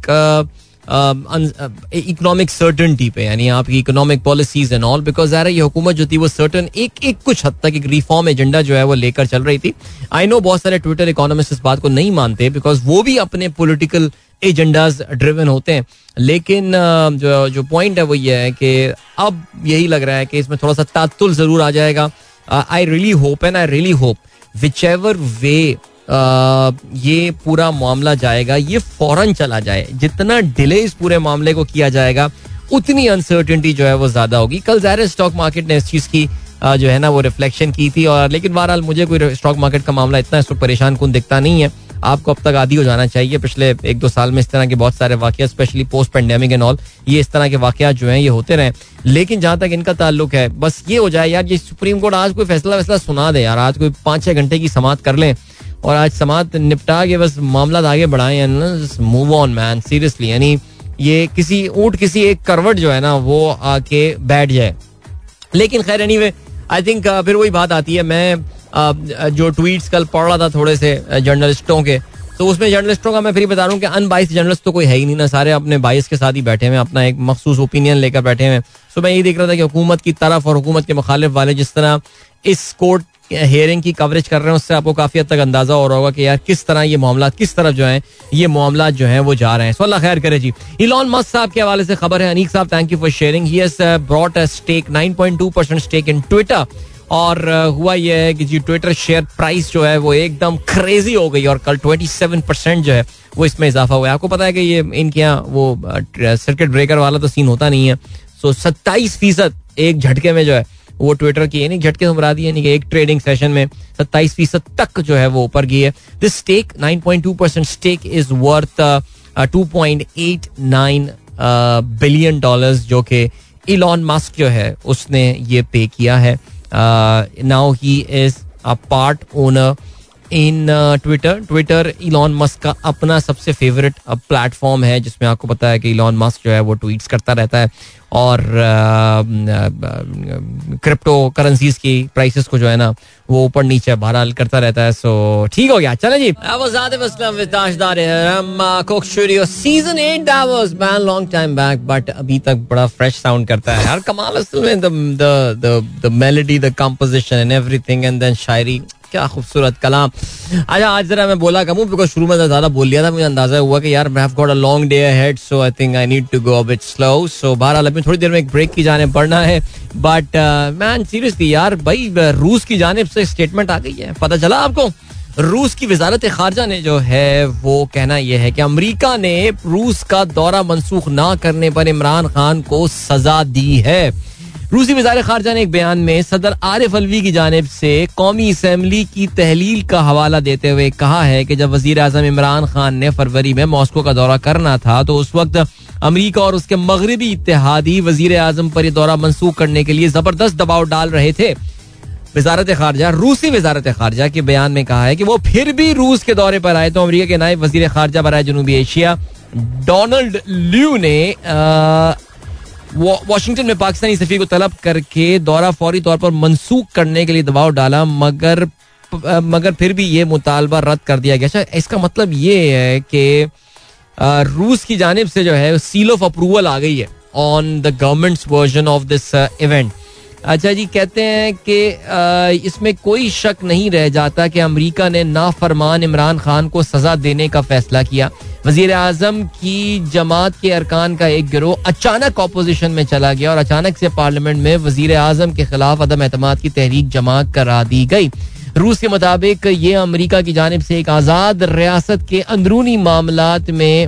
इकोनॉमिक 0.89 2.49
सर्टनटी 2.49 3.09
पे, 3.09 3.23
यानी 3.23 3.47
आपकी 3.49 3.79
economic 3.79 4.21
policies 4.23 4.73
and 4.73 4.83
all 4.83 5.01
because 5.01 5.29
ज़ाहिर 5.29 5.47
ये 5.47 5.61
हुकूमत 5.61 5.95
जो 5.95 6.05
थी 6.05 6.17
वो 6.17 6.27
सर्टन 6.27 6.69
एक 6.77 7.03
एक 7.03 7.17
कुछ 7.25 7.45
हद 7.45 7.59
तक 7.63 7.75
एक 7.75 7.85
रिफॉर्म 7.87 8.29
एजेंडा 8.29 8.61
जो 8.61 8.75
है 8.75 8.83
वो 8.83 8.93
लेकर 8.95 9.25
चल 9.27 9.43
रही 9.43 9.59
थी। 9.59 9.73
आई 10.13 10.27
नो 10.27 10.39
बहुत 10.39 10.61
सारे 10.61 10.79
ट्विटर 10.79 11.09
इकोनॉमिस्ट 11.09 11.51
इस 11.51 11.61
बात 11.61 11.79
को 11.79 11.89
नहीं 11.89 12.11
मानते 12.11 12.49
बिकॉज़ 12.49 12.83
वो 12.85 13.01
भी 13.03 13.17
अपने 13.19 13.49
पोलिटिकल 13.51 14.11
एजेंडाज 14.41 15.01
ड्रिवन 15.13 15.47
होते 15.47 15.73
हैं। 15.73 15.85
लेकिन 16.17 16.71
जो 17.15 17.47
जो 17.49 17.63
पॉइंट 17.65 17.97
है 17.97 18.03
वो 18.03 18.15
ये 18.15 18.35
है 18.35 18.51
कि 18.53 18.93
अब 19.19 19.43
यही 19.65 19.87
लग 19.87 20.03
रहा 20.03 20.15
है 20.15 20.25
कि 20.25 20.39
इसमें 20.39 20.57
थोड़ा 20.63 20.73
सा 20.73 20.83
तातुल 20.85 21.33
ज़रूर 21.35 21.61
आ 21.61 21.69
जाएगा। 21.71 22.09
I 22.47 22.85
really 22.85 23.11
hope 23.13 23.43
and 23.45 23.57
I 23.57 23.65
really 23.67 23.91
hope 23.93 24.17
whichever 24.85 25.17
way 25.41 25.77
ये 26.09 27.31
पूरा 27.45 27.69
मामला 27.71 28.13
जाएगा, 28.15 28.55
ये 28.55 28.77
फ़ौरन 28.79 29.33
चला 29.33 29.59
जाए। 29.59 29.87
जितना 29.93 30.39
डिले 30.41 30.79
इस 30.81 30.93
पूरे 30.93 31.19
मामले 31.19 31.53
को 31.53 31.63
किया 31.65 31.89
जाएगा, 31.89 32.29
उतनी 32.71 33.07
अनसर्टिनिटी 33.07 33.73
जो 33.73 33.85
है 33.85 33.95
वो 33.95 34.07
ज़्यादा 34.07 34.37
होगी। 34.37 34.59
कल 34.59 34.79
ज़ाहिर 34.79 35.07
स्टॉक 35.07 35.35
मार्केट 35.35 35.67
ने 35.67 35.77
इस 35.77 35.85
चीज़ 35.85 36.07
की 36.09 36.27
जो 36.63 36.89
है 36.89 36.97
ना, 36.99 37.09
वो 37.09 37.21
रिफ्लेक्शन 37.21 37.71
की 37.71 37.89
थी 37.89 38.05
और 38.05 38.29
लेकिन 38.29 38.53
बहरहाल 38.53 38.81
मुझे 38.81 39.05
कोई 39.05 39.35
स्टॉक 39.35 39.57
मार्केट 39.57 39.83
का 39.83 39.93
मामला 39.93 40.17
इतना 40.17 40.41
परेशान 40.55 40.95
कौन 40.95 41.11
दिखता 41.11 41.39
नहीं 41.39 41.61
है। 41.61 41.71
आपको 42.03 42.31
अब 42.31 42.37
तक 42.43 42.55
आदि 42.55 42.75
हो 42.75 42.83
जाना 42.83 43.05
चाहिए। 43.07 43.37
पिछले 43.37 43.69
एक 43.69 43.99
दो 43.99 44.09
साल 44.09 44.31
में 44.31 44.39
इस 44.39 44.49
तरह 44.49 44.65
के 44.65 44.75
बहुत 44.75 44.95
सारे 44.95 45.15
वाक्य 45.15 45.47
specially 45.47 45.83
post 45.85 46.11
pandemic 46.11 46.51
and 46.51 46.63
all 46.63 46.77
ये 47.07 47.19
इस 47.19 47.31
तरह 47.31 47.49
के 47.49 47.55
वाकत 47.57 47.91
जो 47.91 48.07
हैं, 48.07 48.17
ये 48.17 48.27
होते 48.27 48.55
रहे। 48.55 48.71
लेकिन 49.05 49.41
जहाँ 49.41 49.57
तक 49.59 49.69
इनका 49.73 49.93
ताल्लुक 49.93 50.35
है, 50.35 50.47
बस 50.49 50.83
ये 50.89 50.97
हो 50.97 51.09
जाए, 51.09 51.29
यार 51.29 51.45
ये 51.45 51.57
सुप्रीम 51.57 51.99
कोर्ट 51.99 52.15
आज 52.15 52.33
कोई 52.33 52.45
फैसला 52.45 52.75
वैसला 52.75 52.97
सुना 52.97 53.31
दे, 53.31 53.41
यार 53.41 53.57
आज 53.57 53.77
कोई 53.77 53.89
पाँच 54.05 54.23
छह 54.23 54.33
घंटे 54.33 54.59
की 54.59 54.69
समाप्त 54.69 55.03
कर 55.03 55.15
लें। 55.15 55.35
और 55.83 55.95
आज 55.95 56.11
समाज 56.11 56.55
निपटा 56.55 57.05
के 57.05 57.17
बस 57.17 57.37
मामला 57.37 57.79
आगे 57.89 58.05
बढ़ाए 58.07 58.47
मूव 59.01 59.33
ऑन 59.35 59.53
मैन 59.53 59.81
सीरियसली 59.81 60.31
यानी 60.31 60.57
ये 60.99 61.27
किसी 61.35 61.67
ऊट 61.67 61.95
किसी 61.95 62.23
एक 62.25 62.41
करवट 62.41 62.77
जो 62.77 62.91
है 62.91 62.99
ना 63.01 63.15
वो 63.17 63.47
आके 63.49 64.03
बैठ 64.17 64.51
जाए। 64.51 64.75
लेकिन 65.55 65.81
खैर 65.81 66.01
एनी 66.01 66.17
आई 66.71 66.81
थिंक 66.83 67.07
फिर 67.07 67.35
वही 67.35 67.49
बात 67.49 67.71
आती 67.71 67.95
है। 67.95 68.03
मैं 68.03 68.35
uh, 68.35 69.29
जो 69.29 69.49
ट्वीट्स 69.49 69.89
कल 69.89 70.05
पढ़ 70.05 70.27
रहा 70.27 70.37
था 70.37 70.49
थोड़े 70.49 70.75
से 70.77 70.95
जर्नलिस्टों 71.11 71.81
के 71.83 71.99
तो 72.37 72.47
उसमें 72.47 72.69
जर्नलिस्टों 72.71 73.11
का 73.13 73.21
मैं 73.21 73.31
फिर 73.33 73.45
बता 73.47 73.65
रहा 73.65 73.73
हूँ 73.73 73.79
कि 73.79 73.85
अनबाइस 73.85 74.31
जर्नलिस्ट 74.33 74.63
तो 74.63 74.71
कोई 74.71 74.85
है 74.85 74.95
ही 74.95 75.05
नहीं 75.05 75.15
ना। 75.15 75.27
सारे 75.27 75.51
अपने 75.51 75.77
बाइस 75.77 76.07
के 76.07 76.17
साथ 76.17 76.33
ही 76.33 76.41
बैठे 76.41 76.67
हुए 76.67 76.77
अपना 76.77 77.03
एक 77.03 77.15
मखसूस 77.19 77.59
ओपिनियन 77.59 77.97
लेकर 77.97 78.21
बैठे 78.21 78.47
हुए 78.47 78.59
सो 78.95 79.01
मैं 79.01 79.11
यही 79.11 79.23
देख 79.23 79.37
रहा 79.37 79.47
था 79.47 79.55
कि 79.55 79.61
हुकूमत 79.61 80.01
की 80.01 80.13
तरफ़ 80.13 80.47
और 80.47 80.55
हुकूमत 80.55 80.85
के 80.85 80.93
मुखालिफ 80.93 81.31
वाले 81.31 81.53
जिस 81.53 81.73
तरह 81.73 82.01
इस 82.45 82.71
कोर्ट 82.79 83.03
हेयरिंग 83.31 83.81
की 83.83 83.91
कवरेज 83.93 84.27
कर 84.27 84.41
रहे 84.41 84.49
हैं 84.49 84.55
उससे 84.55 84.73
आपको 84.73 84.93
काफ़ी 84.93 85.19
हद 85.19 85.27
तक 85.27 85.39
अंदाज़ा 85.39 85.73
हो 85.73 85.87
रहा 85.87 85.97
होगा 85.97 86.11
कि 86.11 86.25
यार 86.25 86.37
किस 86.47 86.65
तरह 86.65 86.81
ये 86.83 86.97
मामला 86.97 87.29
किस 87.29 87.55
तरफ़ 87.55 87.75
जो 87.75 87.85
है 87.85 88.01
ये 88.33 88.47
मामला 88.47 88.89
जो 88.89 89.05
है 89.07 89.19
वो 89.19 89.35
जा 89.35 89.55
रहे 89.57 89.67
हैं। 89.67 89.73
सो 89.73 89.83
अल्लाह 89.83 89.99
खैर 90.01 90.19
करे 90.19 90.39
जी। 90.39 90.53
इलॉन 90.81 91.09
मस्क 91.09 91.29
साहब 91.29 91.51
के 91.51 91.61
हवाले 91.61 91.85
से 91.85 91.95
खबर 91.95 92.21
है 92.21 92.29
Aneeq 92.31 92.49
sahab 92.51 92.71
thank 92.73 92.91
you 92.91 92.97
for 92.97 93.11
sharing 93.11 93.47
he 93.47 93.61
brought 93.81 94.37
a 94.37 94.45
stake 94.45 94.89
9.2 94.91 95.51
percent 95.53 95.81
stake 95.81 96.09
in 96.09 96.21
Twitter 96.21 96.65
और 97.11 97.37
uh, 97.39 97.75
हुआ 97.75 97.93
यह 97.93 98.15
है 98.15 98.33
कि 98.33 98.45
जी 98.45 98.59
ट्विटर 98.59 98.93
शेयर 98.93 99.23
प्राइस 99.37 99.71
जो 99.71 99.83
है 99.83 99.97
वो 99.97 100.13
एकदम 100.13 100.57
क्रेजी 100.69 101.13
हो 101.13 101.29
गई 101.29 101.45
और 101.45 101.57
कल 101.65 101.77
27 101.77 102.41
परसेंट 102.47 102.83
जो 102.85 102.93
है 102.93 103.05
वो 103.37 103.45
इसमें 103.45 103.67
इजाफा 103.67 103.95
हुआ 103.95 104.07
है। 104.07 104.13
आपको 104.13 104.27
पता 104.27 104.45
है 104.45 104.53
कि 104.53 104.59
ये 104.59 104.83
इनके 104.93 105.19
यहाँ 105.19 105.43
वो 105.47 105.81
सर्किट 105.85 106.67
uh, 106.67 106.73
ब्रेकर 106.73 106.97
वाला 106.97 107.19
तो 107.19 107.27
सीन 107.27 107.47
होता 107.47 107.69
नहीं 107.69 107.87
है। 107.87 107.95
सो 108.41 108.53
सत्ताईस 108.53 109.17
फ़ीसद 109.19 109.53
एक 109.79 109.99
झटके 109.99 110.31
में 110.33 110.45
जो 110.45 110.53
है 110.53 110.65
वो 110.99 111.13
ट्विटर 111.13 111.47
की 111.47 111.61
यानी 111.63 111.77
झटके 111.79 112.05
से 112.05 112.11
मरा 112.11 112.33
दिए 112.33 112.51
एक 112.73 112.85
ट्रेडिंग 112.89 113.21
सेशन 113.21 113.51
में 113.51 113.65
सत्ताईस 113.97 114.33
फ़ीसद 114.35 114.61
तक 114.79 114.99
जो 115.01 115.15
है 115.15 115.27
वो 115.27 115.43
ऊपर 115.43 115.65
गई 115.65 115.79
है। 115.79 115.93
This 116.21 116.35
stake 116.37 116.73
nine 116.79 116.99
point 116.99 117.23
two 117.23 117.33
percent 117.33 117.65
stake 117.67 118.05
is 118.05 118.33
worth 118.33 118.81
two 119.51 119.63
point 119.73 120.05
eight 120.17 120.47
nine 120.59 121.09
billion 121.99 122.39
dollar 122.39 122.73
जो 122.73 123.01
कि 123.03 123.29
इलॉन 123.69 124.03
मास्क 124.03 124.37
जो 124.37 124.47
है, 124.47 124.75
उसने 124.85 125.21
ये 125.39 125.61
पे 125.73 125.85
किया 125.87 126.17
है। 126.17 126.37
Now 126.73 127.71
he 127.73 127.99
is 128.01 128.35
a 128.65 128.73
part 128.89 129.23
owner 129.35 129.75
in 130.31 130.67
Twitter 131.03 131.39
Twitter 131.47 131.93
Elon 132.01 132.33
Musk 132.35 132.61
का 132.61 132.73
अपना 132.85 133.19
सबसे 133.19 133.53
फेवरेट 133.53 133.93
प्लेटफॉर्म 134.09 134.83
है 134.83 134.99
जिसमें 134.99 135.29
आपको 135.29 135.47
पता 135.47 135.67
है 135.67 135.79
कि 135.79 135.91
इलॉन 135.91 136.17
मस्क 136.17 136.45
जो 136.45 136.51
है 136.51 136.59
वो 136.59 136.73
ट्वीट्स 136.73 137.07
करता 137.07 137.33
रहता 137.33 137.57
है 137.57 137.69
और 138.13 138.41
क्रिप्टो 140.83 141.13
uh, 141.27 141.35
करेंसीज 141.35 141.73
uh, 141.73 141.79
की 141.81 142.09
प्राइसेस 142.15 142.47
को 142.47 142.57
जो 142.59 142.67
है 142.67 142.75
ना 142.77 142.89
वो 143.29 143.43
ऊपर 143.45 143.63
नीचे 143.63 143.95
बहरहाल 143.95 144.31
करता 144.33 144.59
रहता 144.59 144.81
है। 144.81 144.91
सो 144.91 145.47
ठीक 145.53 145.71
हो 145.71 145.77
गया। 145.77 145.93
चले 145.95 146.17
जी। 146.19 146.31
Season 149.45 149.99
eight 149.99 150.29
man 150.81 151.01
long 151.01 151.31
time 151.31 151.55
back 151.55 151.87
but 151.87 152.09
अभी 152.09 152.39
तक 152.39 152.55
बड़ा 152.69 152.87
फ्रेश 152.87 153.15
साउंड 153.15 153.47
करता 153.47 153.75
है। 153.75 153.85
यार 153.85 153.99
कमाल 154.07 154.35
असल 154.41 154.65
में 154.65 154.79
the 154.81 156.09
melody 156.11 156.59
the 156.59 156.73
composition 156.77 157.35
and 157.35 157.51
everything 157.51 158.05
and 158.05 158.19
then 158.19 158.35
शायरी। 158.35 158.81
क्या 159.11 159.25
खूबसूरत 159.27 159.77
कलाम। 159.77 160.11
अच्छा 160.59 160.89
आज 160.89 161.07
जरा 161.07 161.25
मैं 161.27 161.37
बोला 161.39 161.63
कम 161.63 161.83
बिकॉज़ 161.85 162.09
शुरू 162.09 162.27
में 162.27 162.37
तो 162.37 162.45
ज़्यादा 162.47 162.67
बोल 162.69 162.87
लिया 162.87 163.03
था, 163.03 163.11
मुझे 163.11 163.23
अंदाज़ा 163.23 163.57
हुआ 163.57 163.79
कि 163.79 163.93
यार 163.93 164.09
मैं 164.09 164.21
have 164.21 164.33
got 164.35 164.49
a 164.49 164.53
long 164.55 164.89
day 164.89 165.03
ahead 165.03 165.39
so 165.39 165.61
I 165.61 165.71
think 165.79 165.95
I 165.95 166.05
need 166.07 166.27
to 166.31 166.39
go 166.41 166.63
अ 166.63 166.75
स्लो 166.83 167.27
सो 167.29 167.55
बहरहाल, 167.55 167.87
अभी 167.87 168.01
थोड़ी 168.01 168.17
देर 168.17 168.31
में 168.31 168.39
एक 168.39 168.47
ब्रेक 168.47 168.71
की 168.71 168.83
जाने 168.83 169.05
पड़ना 169.13 169.41
है 169.41 169.59
बट 169.97 170.35
मैन 170.75 171.03
सीरियसली 171.05 171.53
यार, 171.53 171.75
भाई, 171.77 172.13
रूस 172.17 172.65
की 172.65 172.77
जानब 172.77 173.07
से 173.07 173.25
स्टेटमेंट 173.25 173.71
आ 173.71 173.79
गई 173.79 173.95
है। 173.99 174.13
पता 174.13 174.37
चला 174.37 174.57
आपको? 174.59 174.89
रूस 175.39 175.75
की 175.75 175.85
वजारत 175.85 176.25
खारजा 176.27 176.65
ने 176.65 176.81
जो 176.81 176.97
है, 176.99 177.45
वो 177.45 177.89
कहना 177.93 178.17
यह 178.17 178.39
है 178.41 178.51
कि 178.51 178.61
अमरीका 178.61 179.15
ने 179.17 179.49
रूस 179.65 180.03
का 180.03 180.23
दौरा 180.27 180.61
मनसूख 180.63 181.07
ना 181.09 181.33
करने 181.35 181.69
पर 181.69 181.87
इमरान 181.87 182.27
खान 182.27 182.61
को 182.61 182.87
सजा 182.87 183.43
दी 183.45 183.75
है। 183.77 184.11
रूसी 184.71 184.93
वजार 184.93 185.21
खारजा 185.21 185.53
ने 185.53 185.61
एक 185.61 185.69
बयान 185.71 185.97
में 185.97 186.21
सदर 186.21 186.55
आरिफ 186.63 186.95
अलवी 186.95 187.21
की 187.21 187.31
जानब 187.31 187.65
से 187.67 187.93
कौमी 188.17 188.49
असम्बली 188.51 189.03
की 189.13 189.25
तहलील 189.37 189.81
का 189.89 190.01
हवाला 190.01 190.39
देते 190.39 190.69
हुए 190.69 190.89
कहा 190.99 191.21
है 191.23 191.43
कि 191.45 191.55
जब 191.55 191.69
वज़ीर 191.71 191.99
अजम 191.99 192.25
इमरान 192.25 192.65
खान 192.65 192.95
ने 192.95 193.09
फरवरी 193.09 193.53
में 193.53 193.63
मॉस्को 193.65 194.03
का 194.03 194.13
दौरा 194.13 194.37
करना 194.37 194.77
था 194.77 195.01
तो 195.03 195.15
उस 195.17 195.33
वक्त 195.35 195.57
अमरीका 196.03 196.41
और 196.41 196.55
उसके 196.55 196.75
मगरबी 196.75 197.31
इतिहादी 197.31 197.99
वज़ीर 198.01 198.37
आज़म 198.39 198.69
पर 198.69 198.85
यह 198.85 198.91
दौरा 198.93 199.15
मनसूख 199.15 199.57
करने 199.57 199.83
के 199.83 199.93
लिए 199.93 200.07
ज़बरदस्त 200.09 200.55
दबाव 200.55 200.87
डाल 200.89 201.09
रहे 201.09 201.33
थे। 201.33 201.51
वजारत 202.37 202.71
खारजा, 202.71 203.09
रूसी 203.09 203.49
वजारत 203.49 203.87
खारजा 203.89 204.27
के 204.27 204.41
बयान 204.43 204.71
में 204.71 204.83
कहा 204.85 205.05
है 205.05 205.15
कि 205.15 205.23
वो 205.23 205.37
फिर 205.47 205.71
भी 205.73 205.91
रूस 205.93 206.23
के 206.23 206.33
दौरे 206.35 206.59
पर 206.59 206.75
आए 206.75 206.89
तो 206.91 207.03
अमरीका 207.03 207.25
के 207.25 207.37
नायब 207.37 207.63
वज़ीर 207.63 207.87
खारजा 207.89 208.21
बरए 208.21 208.43
जनूबी 208.43 208.73
एशिया 208.75 209.17
डोनाल्ड 209.85 210.37
ल्यू 210.47 210.97
ने 210.97 211.17
वाशिंगटन 212.95 213.65
में 213.65 213.77
पाकिस्तानी 213.77 214.15
सफी 214.17 214.37
को 214.37 214.45
तलब 214.47 214.73
करके 214.83 215.27
दौरा 215.41 215.71
फौरी 215.71 215.99
तौर 216.01 216.17
पर 216.17 216.31
मनसूख 216.33 216.91
करने 216.95 217.25
के 217.25 217.33
लिए 217.33 217.43
दबाव 217.43 217.69
डाला, 217.71 218.03
मगर 218.05 218.67
मगर 219.13 219.73
फिर 219.73 219.93
भी 219.93 220.03
ये 220.05 220.23
मुतालबा 220.25 220.79
रद्द 220.79 221.01
कर 221.05 221.19
दिया 221.19 221.35
गया। 221.35 221.47
अच्छा 221.47 221.77
इसका 221.77 221.97
मतलब 221.97 222.33
ये 222.33 222.57
है 222.71 222.99
कि 223.13 223.49
रूस 224.47 224.83
की 224.85 224.95
जानब 224.97 225.27
से 225.27 225.43
जो 225.43 225.53
है 225.53 225.77
सील 225.79 226.11
ऑफ़ 226.11 226.23
अप्रूवल 226.25 226.67
आ 226.67 226.77
गई 226.79 226.97
है 226.97 227.07
on 227.35 227.79
the 227.81 227.95
government's 227.97 228.47
version 228.47 228.87
of 228.87 229.03
this 229.05 229.33
event 229.35 229.91
अच्छा 230.41 230.71
जी, 230.73 230.85
कहते 230.85 231.21
हैं 231.21 231.53
कि 231.69 232.61
इसमें 232.67 232.93
कोई 232.97 233.29
शक 233.29 233.63
नहीं 233.63 233.89
रह 233.91 234.07
जाता 234.09 234.47
कि 234.47 234.59
अमेरिका 234.59 235.07
ने 235.09 235.23
नाफरमान 235.23 236.03
इमरान 236.03 236.37
खान 236.39 236.69
को 236.69 236.83
सजा 236.83 237.15
देने 237.17 237.47
का 237.49 237.61
फैसला 237.61 238.03
किया। 238.03 238.29
वज़ीर 238.65 238.91
आज़म 238.93 239.43
की 239.49 239.99
जमात 240.13 240.55
के 240.61 240.71
अरकान 240.71 241.15
का 241.15 241.27
एक 241.27 241.47
गिरोह 241.49 241.83
अचानक 241.87 242.39
अपोजिशन 242.39 242.91
में 242.91 243.05
चला 243.05 243.31
गया 243.33 243.51
और 243.51 243.57
अचानक 243.57 243.97
से 243.97 244.09
पार्लियामेंट 244.17 244.57
में 244.63 244.75
वज़ीर 244.77 245.15
आज़म 245.17 245.53
के 245.53 245.65
खिलाफ 245.65 246.01
अदम 246.01 246.23
एतम 246.23 246.53
की 246.61 246.69
तहरीक 246.69 247.09
जमा 247.09 247.43
करा 247.55 247.83
दी 247.83 248.05
गई। 248.05 248.29
रूस 248.77 248.99
के 248.99 249.07
मुताबिक 249.07 249.65
ये 249.65 249.93
अमरीका 249.93 250.41
की 250.41 250.53
जानब 250.53 250.81
से 250.81 250.99
एक 250.99 251.09
आज़ाद 251.09 251.63
रियासत 251.63 252.25
के 252.29 252.41
अंदरूनी 252.41 252.97
मामला 252.99 253.57
में 253.71 254.07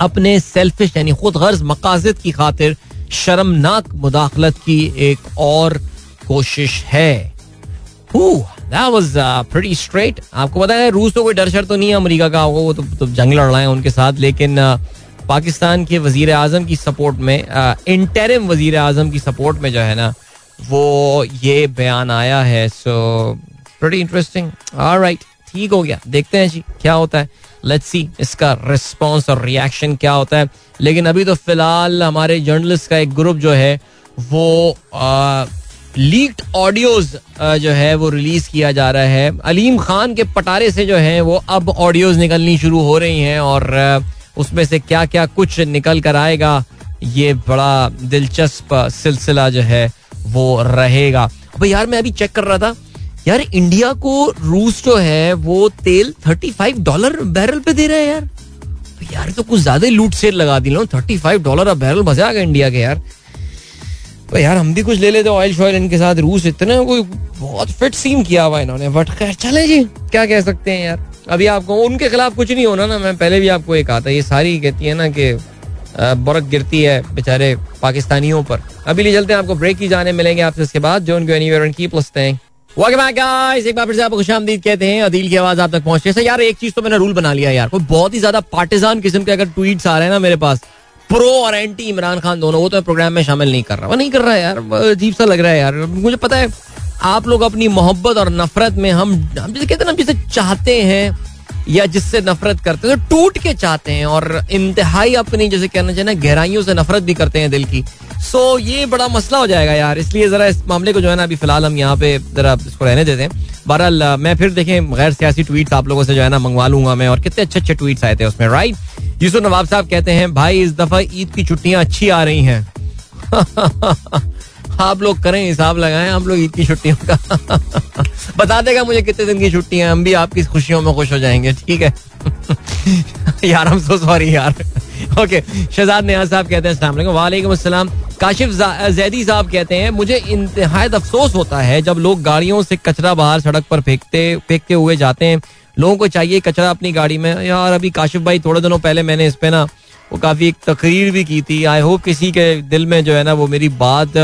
अपने 0.00 0.38
सेल्फिश 0.40 0.96
यानी 0.96 1.12
खुद 1.12 1.36
गर्ज 1.36 1.62
मकासद 1.62 2.18
की 2.22 2.30
खातिर 2.32 2.76
शर्मनाक 3.14 3.92
मुदाखलत 3.94 4.58
की 4.66 4.80
एक 5.10 5.38
और 5.38 5.78
कोशिश 6.28 6.82
है। 6.86 7.32
आपको 8.74 10.60
पता 10.60 10.74
है 10.74 10.90
रूस 10.90 11.12
तो 11.14 11.22
कोई 11.22 11.34
डर 11.34 11.48
शर 11.50 11.64
तो 11.64 11.76
नहीं 11.76 11.88
है 11.88 11.94
अमेरिका 11.94 12.28
का 12.28 12.44
वो 12.46 12.72
तो, 12.72 12.82
तो 12.82 13.06
जंग 13.06 13.32
लड़ 13.32 13.50
रहा 13.50 13.60
है 13.60 13.68
उनके 13.68 13.90
साथ 13.90 14.12
लेकिन 14.18 14.56
पाकिस्तान 15.28 15.84
के 15.84 15.98
वज़ीर 15.98 16.30
आज़म 16.32 16.64
की 16.64 16.76
सपोर्ट 16.76 17.16
में 17.18 17.46
इंटरम 17.88 18.48
वज़ीर 18.48 18.76
आज़म 18.76 19.10
की 19.10 19.18
सपोर्ट 19.18 19.58
में 19.58 19.72
जो 19.72 19.80
है 19.80 19.94
ना 19.94 20.12
वो 20.68 21.24
ये 21.42 21.66
बयान 21.66 22.10
आया 22.10 22.40
है 22.42 22.68
सो 22.68 22.92
वेरी 23.82 24.00
इंटरेस्टिंग 24.00 24.50
राइट 24.74 25.18
ठीक 25.48 25.72
हो 25.72 25.82
गया 25.82 25.98
देखते 26.08 26.38
हैं 26.38 26.48
जी 26.48 26.62
क्या 26.82 26.92
होता 26.92 27.18
है। 27.18 27.28
लेट्स 27.64 27.86
सी 27.86 28.08
इसका 28.20 28.52
रिस्पॉन्स 28.66 29.28
और 29.30 29.44
रिएक्शन 29.44 29.96
क्या 29.96 30.12
होता 30.12 30.38
है। 30.38 30.48
लेकिन 30.80 31.06
अभी 31.06 31.24
तो 31.24 31.34
फ़िलहाल 31.34 32.02
हमारे 32.02 32.38
जर्नलिस्ट 32.40 32.88
का 32.90 32.96
एक 32.98 33.12
ग्रुप 33.14 33.36
जो 33.36 33.52
है 33.52 33.80
वो 34.30 34.76
लीक्ड 35.98 36.42
ऑडियोज 36.56 37.06
जो 37.60 37.70
है, 37.70 37.94
वो 37.94 38.08
रिलीज़ 38.10 38.48
किया 38.50 38.70
जा 38.72 38.90
रहा 38.90 39.02
है। 39.04 39.38
अलीम 39.40 39.76
खान 39.78 40.14
के 40.14 40.24
पटारे 40.26 40.70
से 40.70 40.86
जो 40.86 40.96
है, 40.96 41.20
वो 41.20 41.42
अब 41.48 41.68
ऑडियोज 41.68 42.18
निकलनी 42.18 42.56
शुरू 42.58 42.80
हो 42.80 42.96
रही 42.98 43.20
हैं 43.20 43.40
और 43.40 44.04
उसमें 44.38 44.64
से 44.64 44.78
क्या 44.78 45.04
क्या 45.06 45.26
कुछ 45.28 45.58
निकल 45.60 46.00
कर 46.00 46.16
आएगा, 46.16 46.64
ये 47.04 47.34
बड़ा 47.48 47.88
दिलचस्प 47.90 48.74
सिलसिला 48.92 49.48
जो 49.50 49.62
है, 49.62 49.86
वो 50.26 50.62
रहेगा। 50.64 51.28
अब 51.56 51.64
यार, 51.64 51.86
मैं 51.86 51.98
अभी 51.98 52.10
चेक 52.12 52.32
कर 52.32 52.44
रहा 52.44 52.58
था, 52.58 52.74
यार 53.28 53.40
इंडिया 53.42 53.92
को 53.94 54.30
रूस 54.40 54.84
जो 54.84 54.96
है, 54.96 55.32
वो 55.34 55.68
तेल 55.84 56.14
थर्टी 56.26 56.50
फाइव 56.52 56.82
डॉलर 56.82 57.20
बैरल 57.22 57.60
पे 57.60 57.72
दे 57.72 57.86
रहा 57.86 57.98
है 57.98 58.08
यार। 58.08 58.28
यार 59.12 59.30
तो 59.30 59.42
कुछ 59.42 59.60
ज़्यादा 59.60 59.88
लूट 59.88 60.14
सेल 60.14 60.34
लगा 60.34 60.58
दी 60.58 60.70
लो 60.70 60.84
थर्टी 60.86 61.16
फाइव 61.18 61.42
डॉलर 61.42 61.68
अब 61.68 61.78
बैरल 61.78 62.02
मज़ा 62.02 62.28
आ 62.28 62.32
गया 62.32 62.42
इंडिया 62.42 62.70
के 62.70 62.78
यार। 62.78 63.00
तो 64.32 64.38
यार 64.38 64.56
हम 64.56 64.72
भी 64.74 64.82
कुछ 64.82 64.98
ले 64.98 65.10
लेते 65.10 65.28
ऑयल 65.28 65.54
शॉयल 65.54 65.74
इनके 65.76 65.98
साथ, 65.98 66.14
रूस 66.16 66.44
इतने 66.46 66.76
कोई 66.84 67.02
बहुत 67.38 67.70
फिट 67.70 67.94
सीम 67.94 68.22
किया 68.24 68.42
हुआ 68.44 68.60
इन्होंने 68.60 68.88
बट 68.88 69.10
खैर, 69.10 69.32
चले 69.34 69.66
जी, 69.66 69.82
क्या 69.84 70.24
कह 70.26 70.40
सकते 70.40 70.70
हैं 70.70 70.84
यार। 70.84 71.00
अभी 71.28 71.46
आपको, 71.46 71.74
उनके 71.78 72.08
खिलाफ 72.08 72.36
कुछ 72.36 72.52
नहीं 72.52 72.66
होना 72.66 72.86
ना, 72.86 72.98
मैं 72.98 73.16
पहले 73.16 73.40
भी 73.40 73.48
आपको 73.50 73.76
एक 73.76 73.90
आता, 73.90 74.10
ये 74.10 74.22
सारी 74.22 74.58
कहती 74.60 74.84
है 74.84 74.94
ना 74.94 75.08
कि 75.08 75.32
बर्फ़ 75.98 76.48
गिरती 76.50 76.82
है 76.82 77.00
बेचारे 77.14 77.54
पाकिस्तानियों 77.82 78.42
पर। 78.42 78.62
अभी 78.86 79.02
ले 79.02 79.12
चलते 79.12 79.32
हैं, 79.32 79.40
आपको 79.40 79.54
ब्रेक 79.54 79.78
की 79.78 79.88
जाने 79.88 80.12
मिलेंगे 80.12 80.42
आपसे 80.42 80.62
इसके 80.62 80.78
बाद, 80.78 81.04
जो 81.04 81.16
उनको 81.16 81.32
एनीवेयर 81.32 81.62
एंड 81.62 81.74
कीप 81.74 81.94
लिस्टिंग 81.94 82.36
एक 82.76 82.96
बार 83.76 83.86
फिर 83.86 83.94
से 83.94 84.02
आपको 84.02 84.16
खुशामदीद 84.16 84.62
कहते 84.62 84.86
हैं, 84.86 85.02
अदील 85.02 85.28
की 85.28 85.36
आवाज़ 85.36 85.60
आप 85.60 85.72
तक 85.72 85.84
पहुँचे 85.84 86.12
से 86.12 86.22
यार, 86.22 86.40
एक 86.42 86.56
चीज़ 86.58 86.72
तो 86.74 86.82
मैंने 86.82 86.96
रूल 86.98 87.12
बना 87.14 87.32
लिया 87.32 87.50
यार, 87.50 87.68
कोई 87.68 87.80
बहुत 87.88 88.14
ही 88.14 88.18
ज़्यादा 88.18 88.40
पार्टिजान 88.52 89.00
किस्म 89.00 89.24
के 89.24 89.32
अगर 89.32 89.48
ट्वीट्स 89.50 89.86
आ 89.86 89.98
रहे 89.98 90.06
हैं 90.06 90.12
ना 90.12 90.18
मेरे 90.18 90.36
पास 90.36 90.60
प्रो 91.10 91.30
और 91.36 91.54
एंटी 91.54 91.84
इमरान 91.84 92.20
खान 92.20 92.40
दोनों, 92.40 92.60
वो 92.60 92.68
तो 92.68 92.76
मैं 92.76 92.84
प्रोग्राम 92.84 93.12
में 93.12 93.22
शामिल 93.22 93.50
नहीं 93.52 93.62
कर 93.62 93.78
रहा। 93.78 93.88
वो 93.88 93.94
नहीं 93.94 94.10
कर 94.10 94.22
रहा 94.22 94.36
यार 94.36 94.58
अजीब 94.82 95.14
सा 95.14 95.24
लग 95.24 95.40
रहा 95.40 95.52
है 95.52 95.58
यार। 95.58 95.74
मुझे 95.74 96.16
पता 96.18 96.36
है, 96.36 96.48
आप 97.04 97.26
लोग 97.28 97.42
अपनी 97.42 97.68
मोहब्बत 97.70 98.16
और 98.16 98.30
नफरत 98.32 98.74
में 98.74 98.90
हम 98.90 99.12
हम 99.38 99.52
जैसे 99.52 99.66
कहते 99.66 99.74
हैं 99.74 99.86
ना 99.86 99.92
जिसे 99.94 100.14
चाहते 100.28 100.80
हैं, 100.82 101.16
या 101.68 101.84
जिससे 101.86 102.20
नफरत 102.20 102.60
करते 102.60 102.88
हैं, 102.88 102.98
टूट 103.08 103.38
के 103.38 103.52
चाहते 103.54 103.92
हैं, 103.92 104.06
और 104.06 104.40
इंतहाई 104.50 105.14
अपनी, 105.14 105.48
जैसे 105.48 105.68
कहना 105.68 105.88
चाहिए 105.88 106.04
ना, 106.04 106.12
गहराइयों 106.20 106.62
से 106.62 106.74
नफरत 106.74 107.02
भी 107.02 107.14
करते 107.14 107.40
हैं 107.40 107.50
दिल 107.50 107.64
की। 107.64 107.84
सो 108.22 108.58
ये 108.58 108.86
बड़ा 108.86 109.06
मसला 109.08 109.38
हो 109.38 109.46
जाएगा 109.46 109.72
यार। 109.72 109.98
इसलिए 109.98 110.28
जरा 110.28 110.46
इस 110.46 110.62
मामले 110.68 110.92
को 110.92 111.00
जो 111.00 111.10
है 111.10 111.16
ना, 111.16 111.22
अभी 111.22 111.36
फ़िलहाल 111.36 111.66
हम 111.66 111.76
यहाँ 111.76 111.96
पे 111.96 112.18
जरा 112.34 112.52
इसको 112.66 112.84
रहने 112.84 113.04
देते 113.04 113.22
हैं। 113.22 113.30
बहरहाल, 113.66 114.02
मैं 114.18 114.34
फिर 114.36 114.50
देखें, 114.50 114.92
गैर 114.92 115.12
सियासी 115.12 115.42
ट्वीट 115.42 115.72
आप 115.72 115.88
लोगों 115.88 116.04
से 116.04 116.14
जो 116.14 116.22
है 116.22 116.28
ना, 116.28 116.38
मंगवा 116.38 116.66
लूँगा 116.66 116.94
मैं, 116.94 117.08
और 117.08 117.20
कितने 117.20 117.44
अच्छे 117.44 117.60
अच्छे 117.60 117.74
ट्वीट 117.74 118.04
आए 118.04 118.16
थे 118.16 118.24
उसमें 118.24 118.48
राइट 118.48 119.11
यूसुफ 119.22 119.42
नवाब 119.42 119.66
साहब 119.66 119.88
कहते 119.88 120.10
हैं, 120.10 120.34
भाई, 120.34 120.60
इस 120.60 120.76
दफ़ा 120.76 121.00
ईद 121.00 121.32
की 121.34 121.44
छुट्टियाँ 121.44 121.84
अच्छी 121.84 122.08
आ 122.08 122.24
रही 122.24 122.42
हैं। 122.42 122.72
आप 124.80 125.02
लोग 125.02 125.22
करें 125.22 125.48
हिसाब 125.48 125.78
लगाएँ, 125.78 126.10
आप 126.10 126.26
लोग 126.26 126.38
ईद 126.38 126.52
की 126.52 126.64
छुट्टियों 126.64 126.96
का। 127.10 127.14
बता 128.36 128.62
देगा 128.62 128.84
मुझे 128.84 129.02
कितने 129.02 129.26
दिन 129.26 129.38
की 129.38 129.50
छुट्टियाँ 129.50 129.92
हम 129.92 130.04
भी 130.04 130.12
आपकी 130.12 130.44
खुशियों 130.44 130.82
में 130.82 130.94
खुश 130.94 131.12
हो 131.12 131.18
जाएँगे, 131.18 131.52
ठीक 131.52 131.82
है? 131.82 131.94
यार 133.44 133.68
हम 133.68 133.80
सो 133.80 133.98
सॉरी 133.98 134.34
यार। 134.36 134.54
ओके 135.20 135.42
शहजाद 135.72 136.04
नियाज 136.04 136.30
साहब 136.30 136.48
कहते 136.48 136.68
हैं 136.68 137.06
वालेकुम। 137.06 137.52
अस्सलाम। 137.52 137.90
काशिफ 138.20 138.50
जैदी 138.90 139.24
साहब 139.24 139.50
कहते 139.50 139.74
हैं, 139.74 139.90
मुझे 139.90 140.16
इंतहायत 140.16 140.94
अफसोस 140.94 141.34
होता 141.34 141.60
है 141.60 141.82
जब 141.82 141.96
लोग 141.98 142.22
गाड़ियों 142.22 142.62
से 142.62 142.76
कचरा 142.76 143.14
बाहर 143.14 143.40
सड़क 143.40 143.64
पर 143.70 143.80
फेंकते 143.80 144.36
फेंकते 144.48 144.74
हुए 144.74 144.96
जाते 144.96 145.26
हैं। 145.26 145.40
लोगों 145.76 145.96
को 145.96 146.08
चाहिए 146.08 146.40
कचरा 146.40 146.70
अपनी 146.70 146.92
गाड़ी 146.92 147.18
में। 147.18 147.34
यार, 147.44 147.72
अभी 147.72 147.90
काशिफ 147.90 148.22
भाई 148.22 148.38
थोड़े 148.38 148.60
दिनों 148.60 148.78
पहले 148.78 149.02
मैंने 149.02 149.26
इस 149.26 149.34
पे 149.34 149.50
ना, 149.50 149.62
वो 150.12 150.18
काफ़ी 150.18 150.48
एक 150.48 150.56
तकरीर 150.66 151.10
भी 151.10 151.24
की 151.24 151.42
थी। 151.42 151.64
आई 151.64 151.80
होप 151.80 152.02
किसी 152.02 152.30
के 152.32 152.54
दिल 152.62 152.86
में 152.86 153.04
जो 153.04 153.14
है 153.14 153.22
ना, 153.24 153.32
वो 153.32 153.46
मेरी 153.46 153.68
बात 153.68 154.16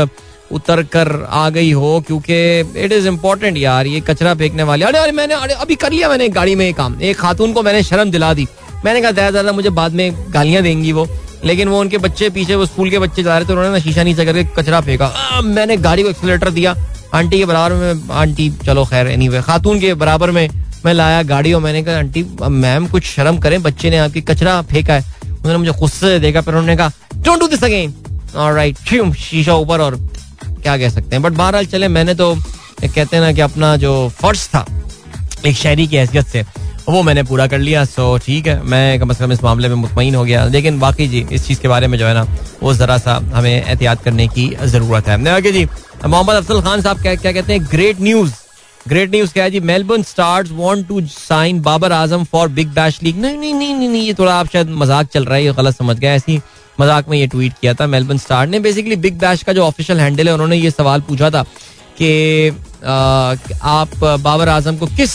उतर 0.51 0.81
कर 0.83 1.27
आ 1.29 1.49
गई 1.49 1.71
हो, 1.71 2.03
क्योंकि 2.07 2.59
इट 2.59 2.91
इज़ 2.91 3.07
इम्पोर्टेंट 3.07 3.57
यार, 3.57 3.87
ये 3.87 3.99
कचरा 3.99 4.33
फेंकने 4.35 4.63
वाले। 4.63 4.85
अरे 4.85 4.97
अरे, 4.97 5.11
मैंने, 5.11 5.33
अरे, 5.33 5.53
अभी 5.53 5.75
कर 5.75 5.91
लिया 5.91 6.09
मैंने 6.09 6.25
एक 6.25 6.33
गाड़ी 6.33 6.55
में 6.55 6.67
एक 6.67 6.75
काम। 6.75 7.01
एक 7.01 7.17
खातून 7.17 7.53
को 7.53 7.63
मैंने 7.63 7.83
शर्म 7.83 8.11
दिला 8.11 8.33
दी। 8.33 8.47
मैंने 8.85 9.01
कहा 9.01 9.11
ज़्यादा 9.11 9.31
ज़्यादा 9.31 9.51
मुझे 9.51 9.69
बाद 9.69 9.93
में 9.93 10.33
गालियाँ 10.33 10.63
देंगी 10.63 10.91
वो। 10.91 11.07
लेकिन 11.45 11.67
वो 11.67 11.79
उनके 11.79 11.97
बच्चे 11.97 12.29
पीछे, 12.29 12.55
वो 12.55 12.65
स्कूल 12.65 12.89
के 12.89 12.99
बच्चे 12.99 13.23
जा 13.23 13.37
रहे 13.37 13.47
थे, 13.47 13.53
उन्होंने 13.53 13.71
ना 13.71 13.79
शीशा 13.79 14.03
नीचे 14.03 14.25
करके 14.25 14.43
कचरा 14.55 14.81
फेंका। 14.81 15.41
मैंने 15.41 15.77
गाड़ी 15.77 16.03
को 16.03 16.09
एक्सीटर 16.09 16.49
दिया। 16.49 16.75
आंटी 17.13 17.37
के 17.37 17.45
बराबर 17.45 17.73
में, 17.73 18.09
आंटी, 18.11 18.49
चलो 18.65 18.85
खैर 18.85 19.07
एनी 19.07 19.27
वे 19.27 19.41
खातून 19.41 19.79
के 19.79 19.93
बराबर 19.93 20.31
में 20.31 20.47
मैं 20.85 20.93
लाया 20.93 21.21
गाड़ी 21.23 21.53
और 21.53 21.61
मैंने 21.61 21.83
कहा, 21.83 21.97
आंटी 21.97 22.23
मैम 22.41 22.87
कुछ 22.87 23.03
शर्म 23.05 23.37
करें, 23.39 23.61
बच्चे 23.63 23.89
ने 23.89 23.97
आपकी 23.97 24.21
कचरा 24.23 24.61
फेंका 24.63 24.93
है। 24.93 25.17
उन्होंने 25.23 25.57
मुझे 25.57 25.71
गुस्से 25.79 26.07
से 26.07 26.19
देखा, 26.19 26.41
फिर 26.41 26.53
उन्होंने 26.53 26.75
कहा 26.77 26.91
don't 27.15 27.39
do 27.39 27.47
this 27.47 27.63
again 27.63 27.93
alright 28.37 28.77
शीशा 29.17 29.55
ऊपर 29.55 29.81
और 29.81 29.95
क्या 30.63 30.77
कह 30.77 30.89
सकते 30.89 31.15
हैं। 31.15 31.21
बट 31.23 31.33
बहरहाल 31.33 31.65
चले, 31.65 31.87
मैंने 31.87 32.13
तो 32.15 32.35
कहते 32.35 33.15
हैं 33.15 33.23
ना 33.23 33.31
कि 33.31 33.41
अपना 33.41 33.75
जो 33.77 33.91
फ़र्ज़ 34.11 34.47
था, 34.47 34.65
एक 35.45 35.55
शहरी 35.55 35.87
की 35.87 35.97
हैसियत 35.97 36.27
से, 36.27 36.43
वो 36.89 37.01
मैंने 37.03 37.23
पूरा 37.23 37.45
कर 37.47 37.57
लिया। 37.59 37.83
सो 37.85 38.17
ठीक 38.17 38.47
है, 38.47 38.61
मैं 38.63 38.99
कम 38.99 39.09
अज 39.09 39.17
कम 39.17 39.31
इस 39.31 39.43
मामले 39.43 39.67
में 39.67 39.75
मुतमिन 39.75 40.15
हो 40.15 40.23
गया। 40.23 40.45
लेकिन 40.45 40.79
बाकी 40.79 41.07
जी, 41.07 41.25
इस 41.31 41.47
चीज़ 41.47 41.59
के 41.59 41.67
बारे 41.67 41.87
में 41.87 41.97
जो 41.97 42.07
है 42.07 42.13
ना, 42.13 42.25
वो 42.63 42.73
ज़रा 42.73 42.97
सा 42.97 43.19
हमें 43.33 43.51
एहतियात 43.51 44.03
करने 44.03 44.27
की 44.27 44.47
ज़रूरत 44.63 45.07
है। 45.07 45.41
जी, 45.41 45.65
मोहम्मद 46.07 46.35
अफसल 46.35 46.61
खान 46.61 46.81
साहब, 46.81 47.01
क्या 47.01 47.15
क्या 47.15 47.31
कहते 47.31 47.53
हैं? 47.53 47.65
ग्रेट 47.71 48.01
न्यूज़ 48.01 48.33
ग्रेट 48.85 49.11
न्यूज़ 49.11 49.33
क्या 49.33 49.43
है 49.43 49.51
जी? 49.51 49.59
Melbourne 49.61 50.03
Stars 50.03 50.51
want 50.51 50.87
to 50.87 51.01
sign 51.07 51.61
Babar 51.61 51.91
Azam 51.91 52.23
for 52.23 52.47
Big 52.49 52.67
Bash 52.73 53.01
League 53.03 53.17
नहीं 53.21 53.37
नहीं 53.37 53.53
नहीं 53.53 53.89
नहीं 53.89 54.01
ये 54.03 54.13
थोड़ा 54.13 54.33
आप 54.33 54.47
शायद 54.53 54.69
मज़ाक 54.71 55.07
चल 55.07 55.25
रहा 55.25 55.35
है, 55.35 55.43
ये 55.43 55.53
गलत 55.53 55.75
समझ 55.75 55.97
गया 55.97 56.13
ऐसी 56.13 56.39
मज़ाक 56.79 57.09
में 57.09 57.17
ये 57.17 57.27
ट्वीट 57.27 57.53
किया 57.61 57.73
था 57.73 57.87
मेलबर्न 57.87 58.17
स्टार 58.17 58.47
ने। 58.47 58.59
बेसिकली 58.59 58.95
बिग 58.97 59.17
बैश 59.19 59.43
का 59.43 59.53
जो 59.53 59.63
ऑफिशियल 59.63 59.99
हैंडल 59.99 60.27
है, 60.27 60.33
उन्होंने 60.33 60.55
ये 60.55 60.71
सवाल 60.71 61.01
पूछा 61.01 61.29
था 61.29 61.43
कि 61.97 62.49
आप, 62.49 63.95
बाबर 64.21 64.49
आज़म 64.49 64.77
को 64.77 64.85
किस 64.87 65.11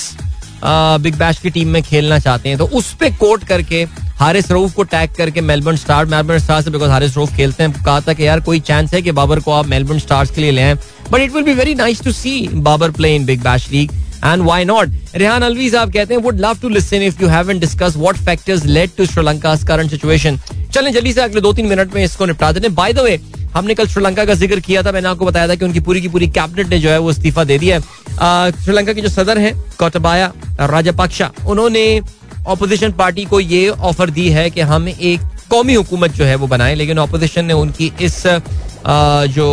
बिग 0.66 1.14
बैश 1.18 1.38
की 1.38 1.50
टीम 1.50 1.68
में 1.68 1.82
खेलना 1.82 2.18
चाहते 2.18 2.48
हैं 2.48 2.58
तो 2.58 2.66
उस 2.68 2.92
पर 2.94 3.16
कोट 3.16 3.44
करके, 3.44 3.82
हारिस 4.18 4.50
रऊफ 4.50 4.74
को 4.74 4.82
टैग 4.84 5.10
करके 5.14 5.40
मेलबर्न 5.40 5.76
स्टार 5.76 6.06
मेलबर्न 6.06 6.38
स्टार 6.38 6.62
से 6.62 6.70
बिकॉज़ 6.70 6.90
हारिस 6.90 7.16
रऊफ 7.16 7.34
खेलते 7.36 7.62
हैं, 7.62 7.72
कहा 7.74 8.00
था 8.00 8.12
कि 8.12 8.26
यार 8.26 8.40
कोई 8.40 8.60
चांस 8.60 8.94
है 8.94 9.02
कि 9.02 9.12
बाबर 9.12 9.40
को 9.40 9.52
आप 9.52 9.66
मेलबर्न 9.66 9.98
स्टार्स 9.98 10.30
के 10.30 10.40
लिए 10.40 10.50
ले 10.50 10.62
आए 10.62 10.74
but 11.10 11.20
it 11.20 11.32
will 11.32 11.44
be 11.44 11.54
very 11.54 11.74
nice 11.74 12.02
to 12.02 12.12
see 12.12 12.48
Babar 12.48 12.90
play 12.90 13.14
in 13.16 13.26
Big 13.26 13.42
Bash 13.44 13.68
League 13.70 13.92
and 14.24 14.42
why 14.42 14.64
not 14.64 14.90
Rehan 15.16 15.42
Alvi 15.42 15.70
साहब 15.70 15.92
कहते 15.92 16.14
हैं 16.14 16.20
would 16.22 16.40
love 16.40 16.58
to 16.62 16.68
listen 16.68 17.02
if 17.02 17.22
you 17.22 17.28
haven't 17.28 17.60
discuss 17.60 17.96
what 17.96 18.16
factors 18.26 18.64
led 18.66 18.90
to 18.98 19.06
Sri Lanka 19.06 19.54
current 19.68 19.90
situation 19.90 20.38
चलें, 20.74 20.92
जल्दी 20.92 21.12
से 21.12 21.20
अगले 21.20 21.40
दो 21.40 21.52
तीन 21.52 21.66
minute 21.66 21.94
में 21.94 22.04
इसको 22.04 22.26
निपटा 22.26 22.52
देते 22.52 22.66
हैं। 22.66 22.74
बाय 22.74 22.92
द 22.92 22.98
वे 22.98 23.20
हमने 23.54 23.74
कल 23.74 23.86
श्रीलंका 23.86 24.24
का 24.24 24.34
ज़िक्र 24.34 24.60
किया 24.60 24.82
था, 24.82 24.92
मैंने 24.92 25.08
आपको 25.08 25.26
बताया 25.26 25.48
था 25.48 25.54
कि 25.54 25.64
उनकी 25.64 25.80
पूरी 25.80 26.00
की 26.00 26.08
पूरी 26.08 26.28
कैबिनेट 26.30 26.68
ने 26.68 26.78
जो 26.78 26.90
है 26.90 26.98
वो 26.98 27.10
इस्तीफा 27.10 27.44
दे 27.44 27.58
दिया 27.58 27.76
है। 27.76 28.52
श्रीलंका 28.54 28.92
के 28.92 29.00
जो 29.00 29.08
सदर 29.10 29.38
हैं 29.38 29.54
कोटबाया 29.78 30.32
राजापक्षा 30.62 31.30
उन्होंने 31.46 32.00
ऑपोजिशन 32.48 32.92
पार्टी 32.94 33.24
को 33.24 33.40
ये 33.40 33.68
ऑफ़र 33.68 34.10
दी 34.10 34.28
है 34.30 34.48
कि 34.50 34.60
हम 34.62 34.88
एक 34.88 35.20
कौमी 35.50 35.74
हुकूमत 35.74 36.12
जो 36.12 36.24
है 36.24 36.34
वो 36.36 36.46
बनाए, 36.46 36.74
लेकिन 36.74 36.98
ऑपोजिशन 36.98 37.44
ने 37.44 37.52
उनकी 37.54 37.92
इस 38.00 38.22
जो 39.30 39.46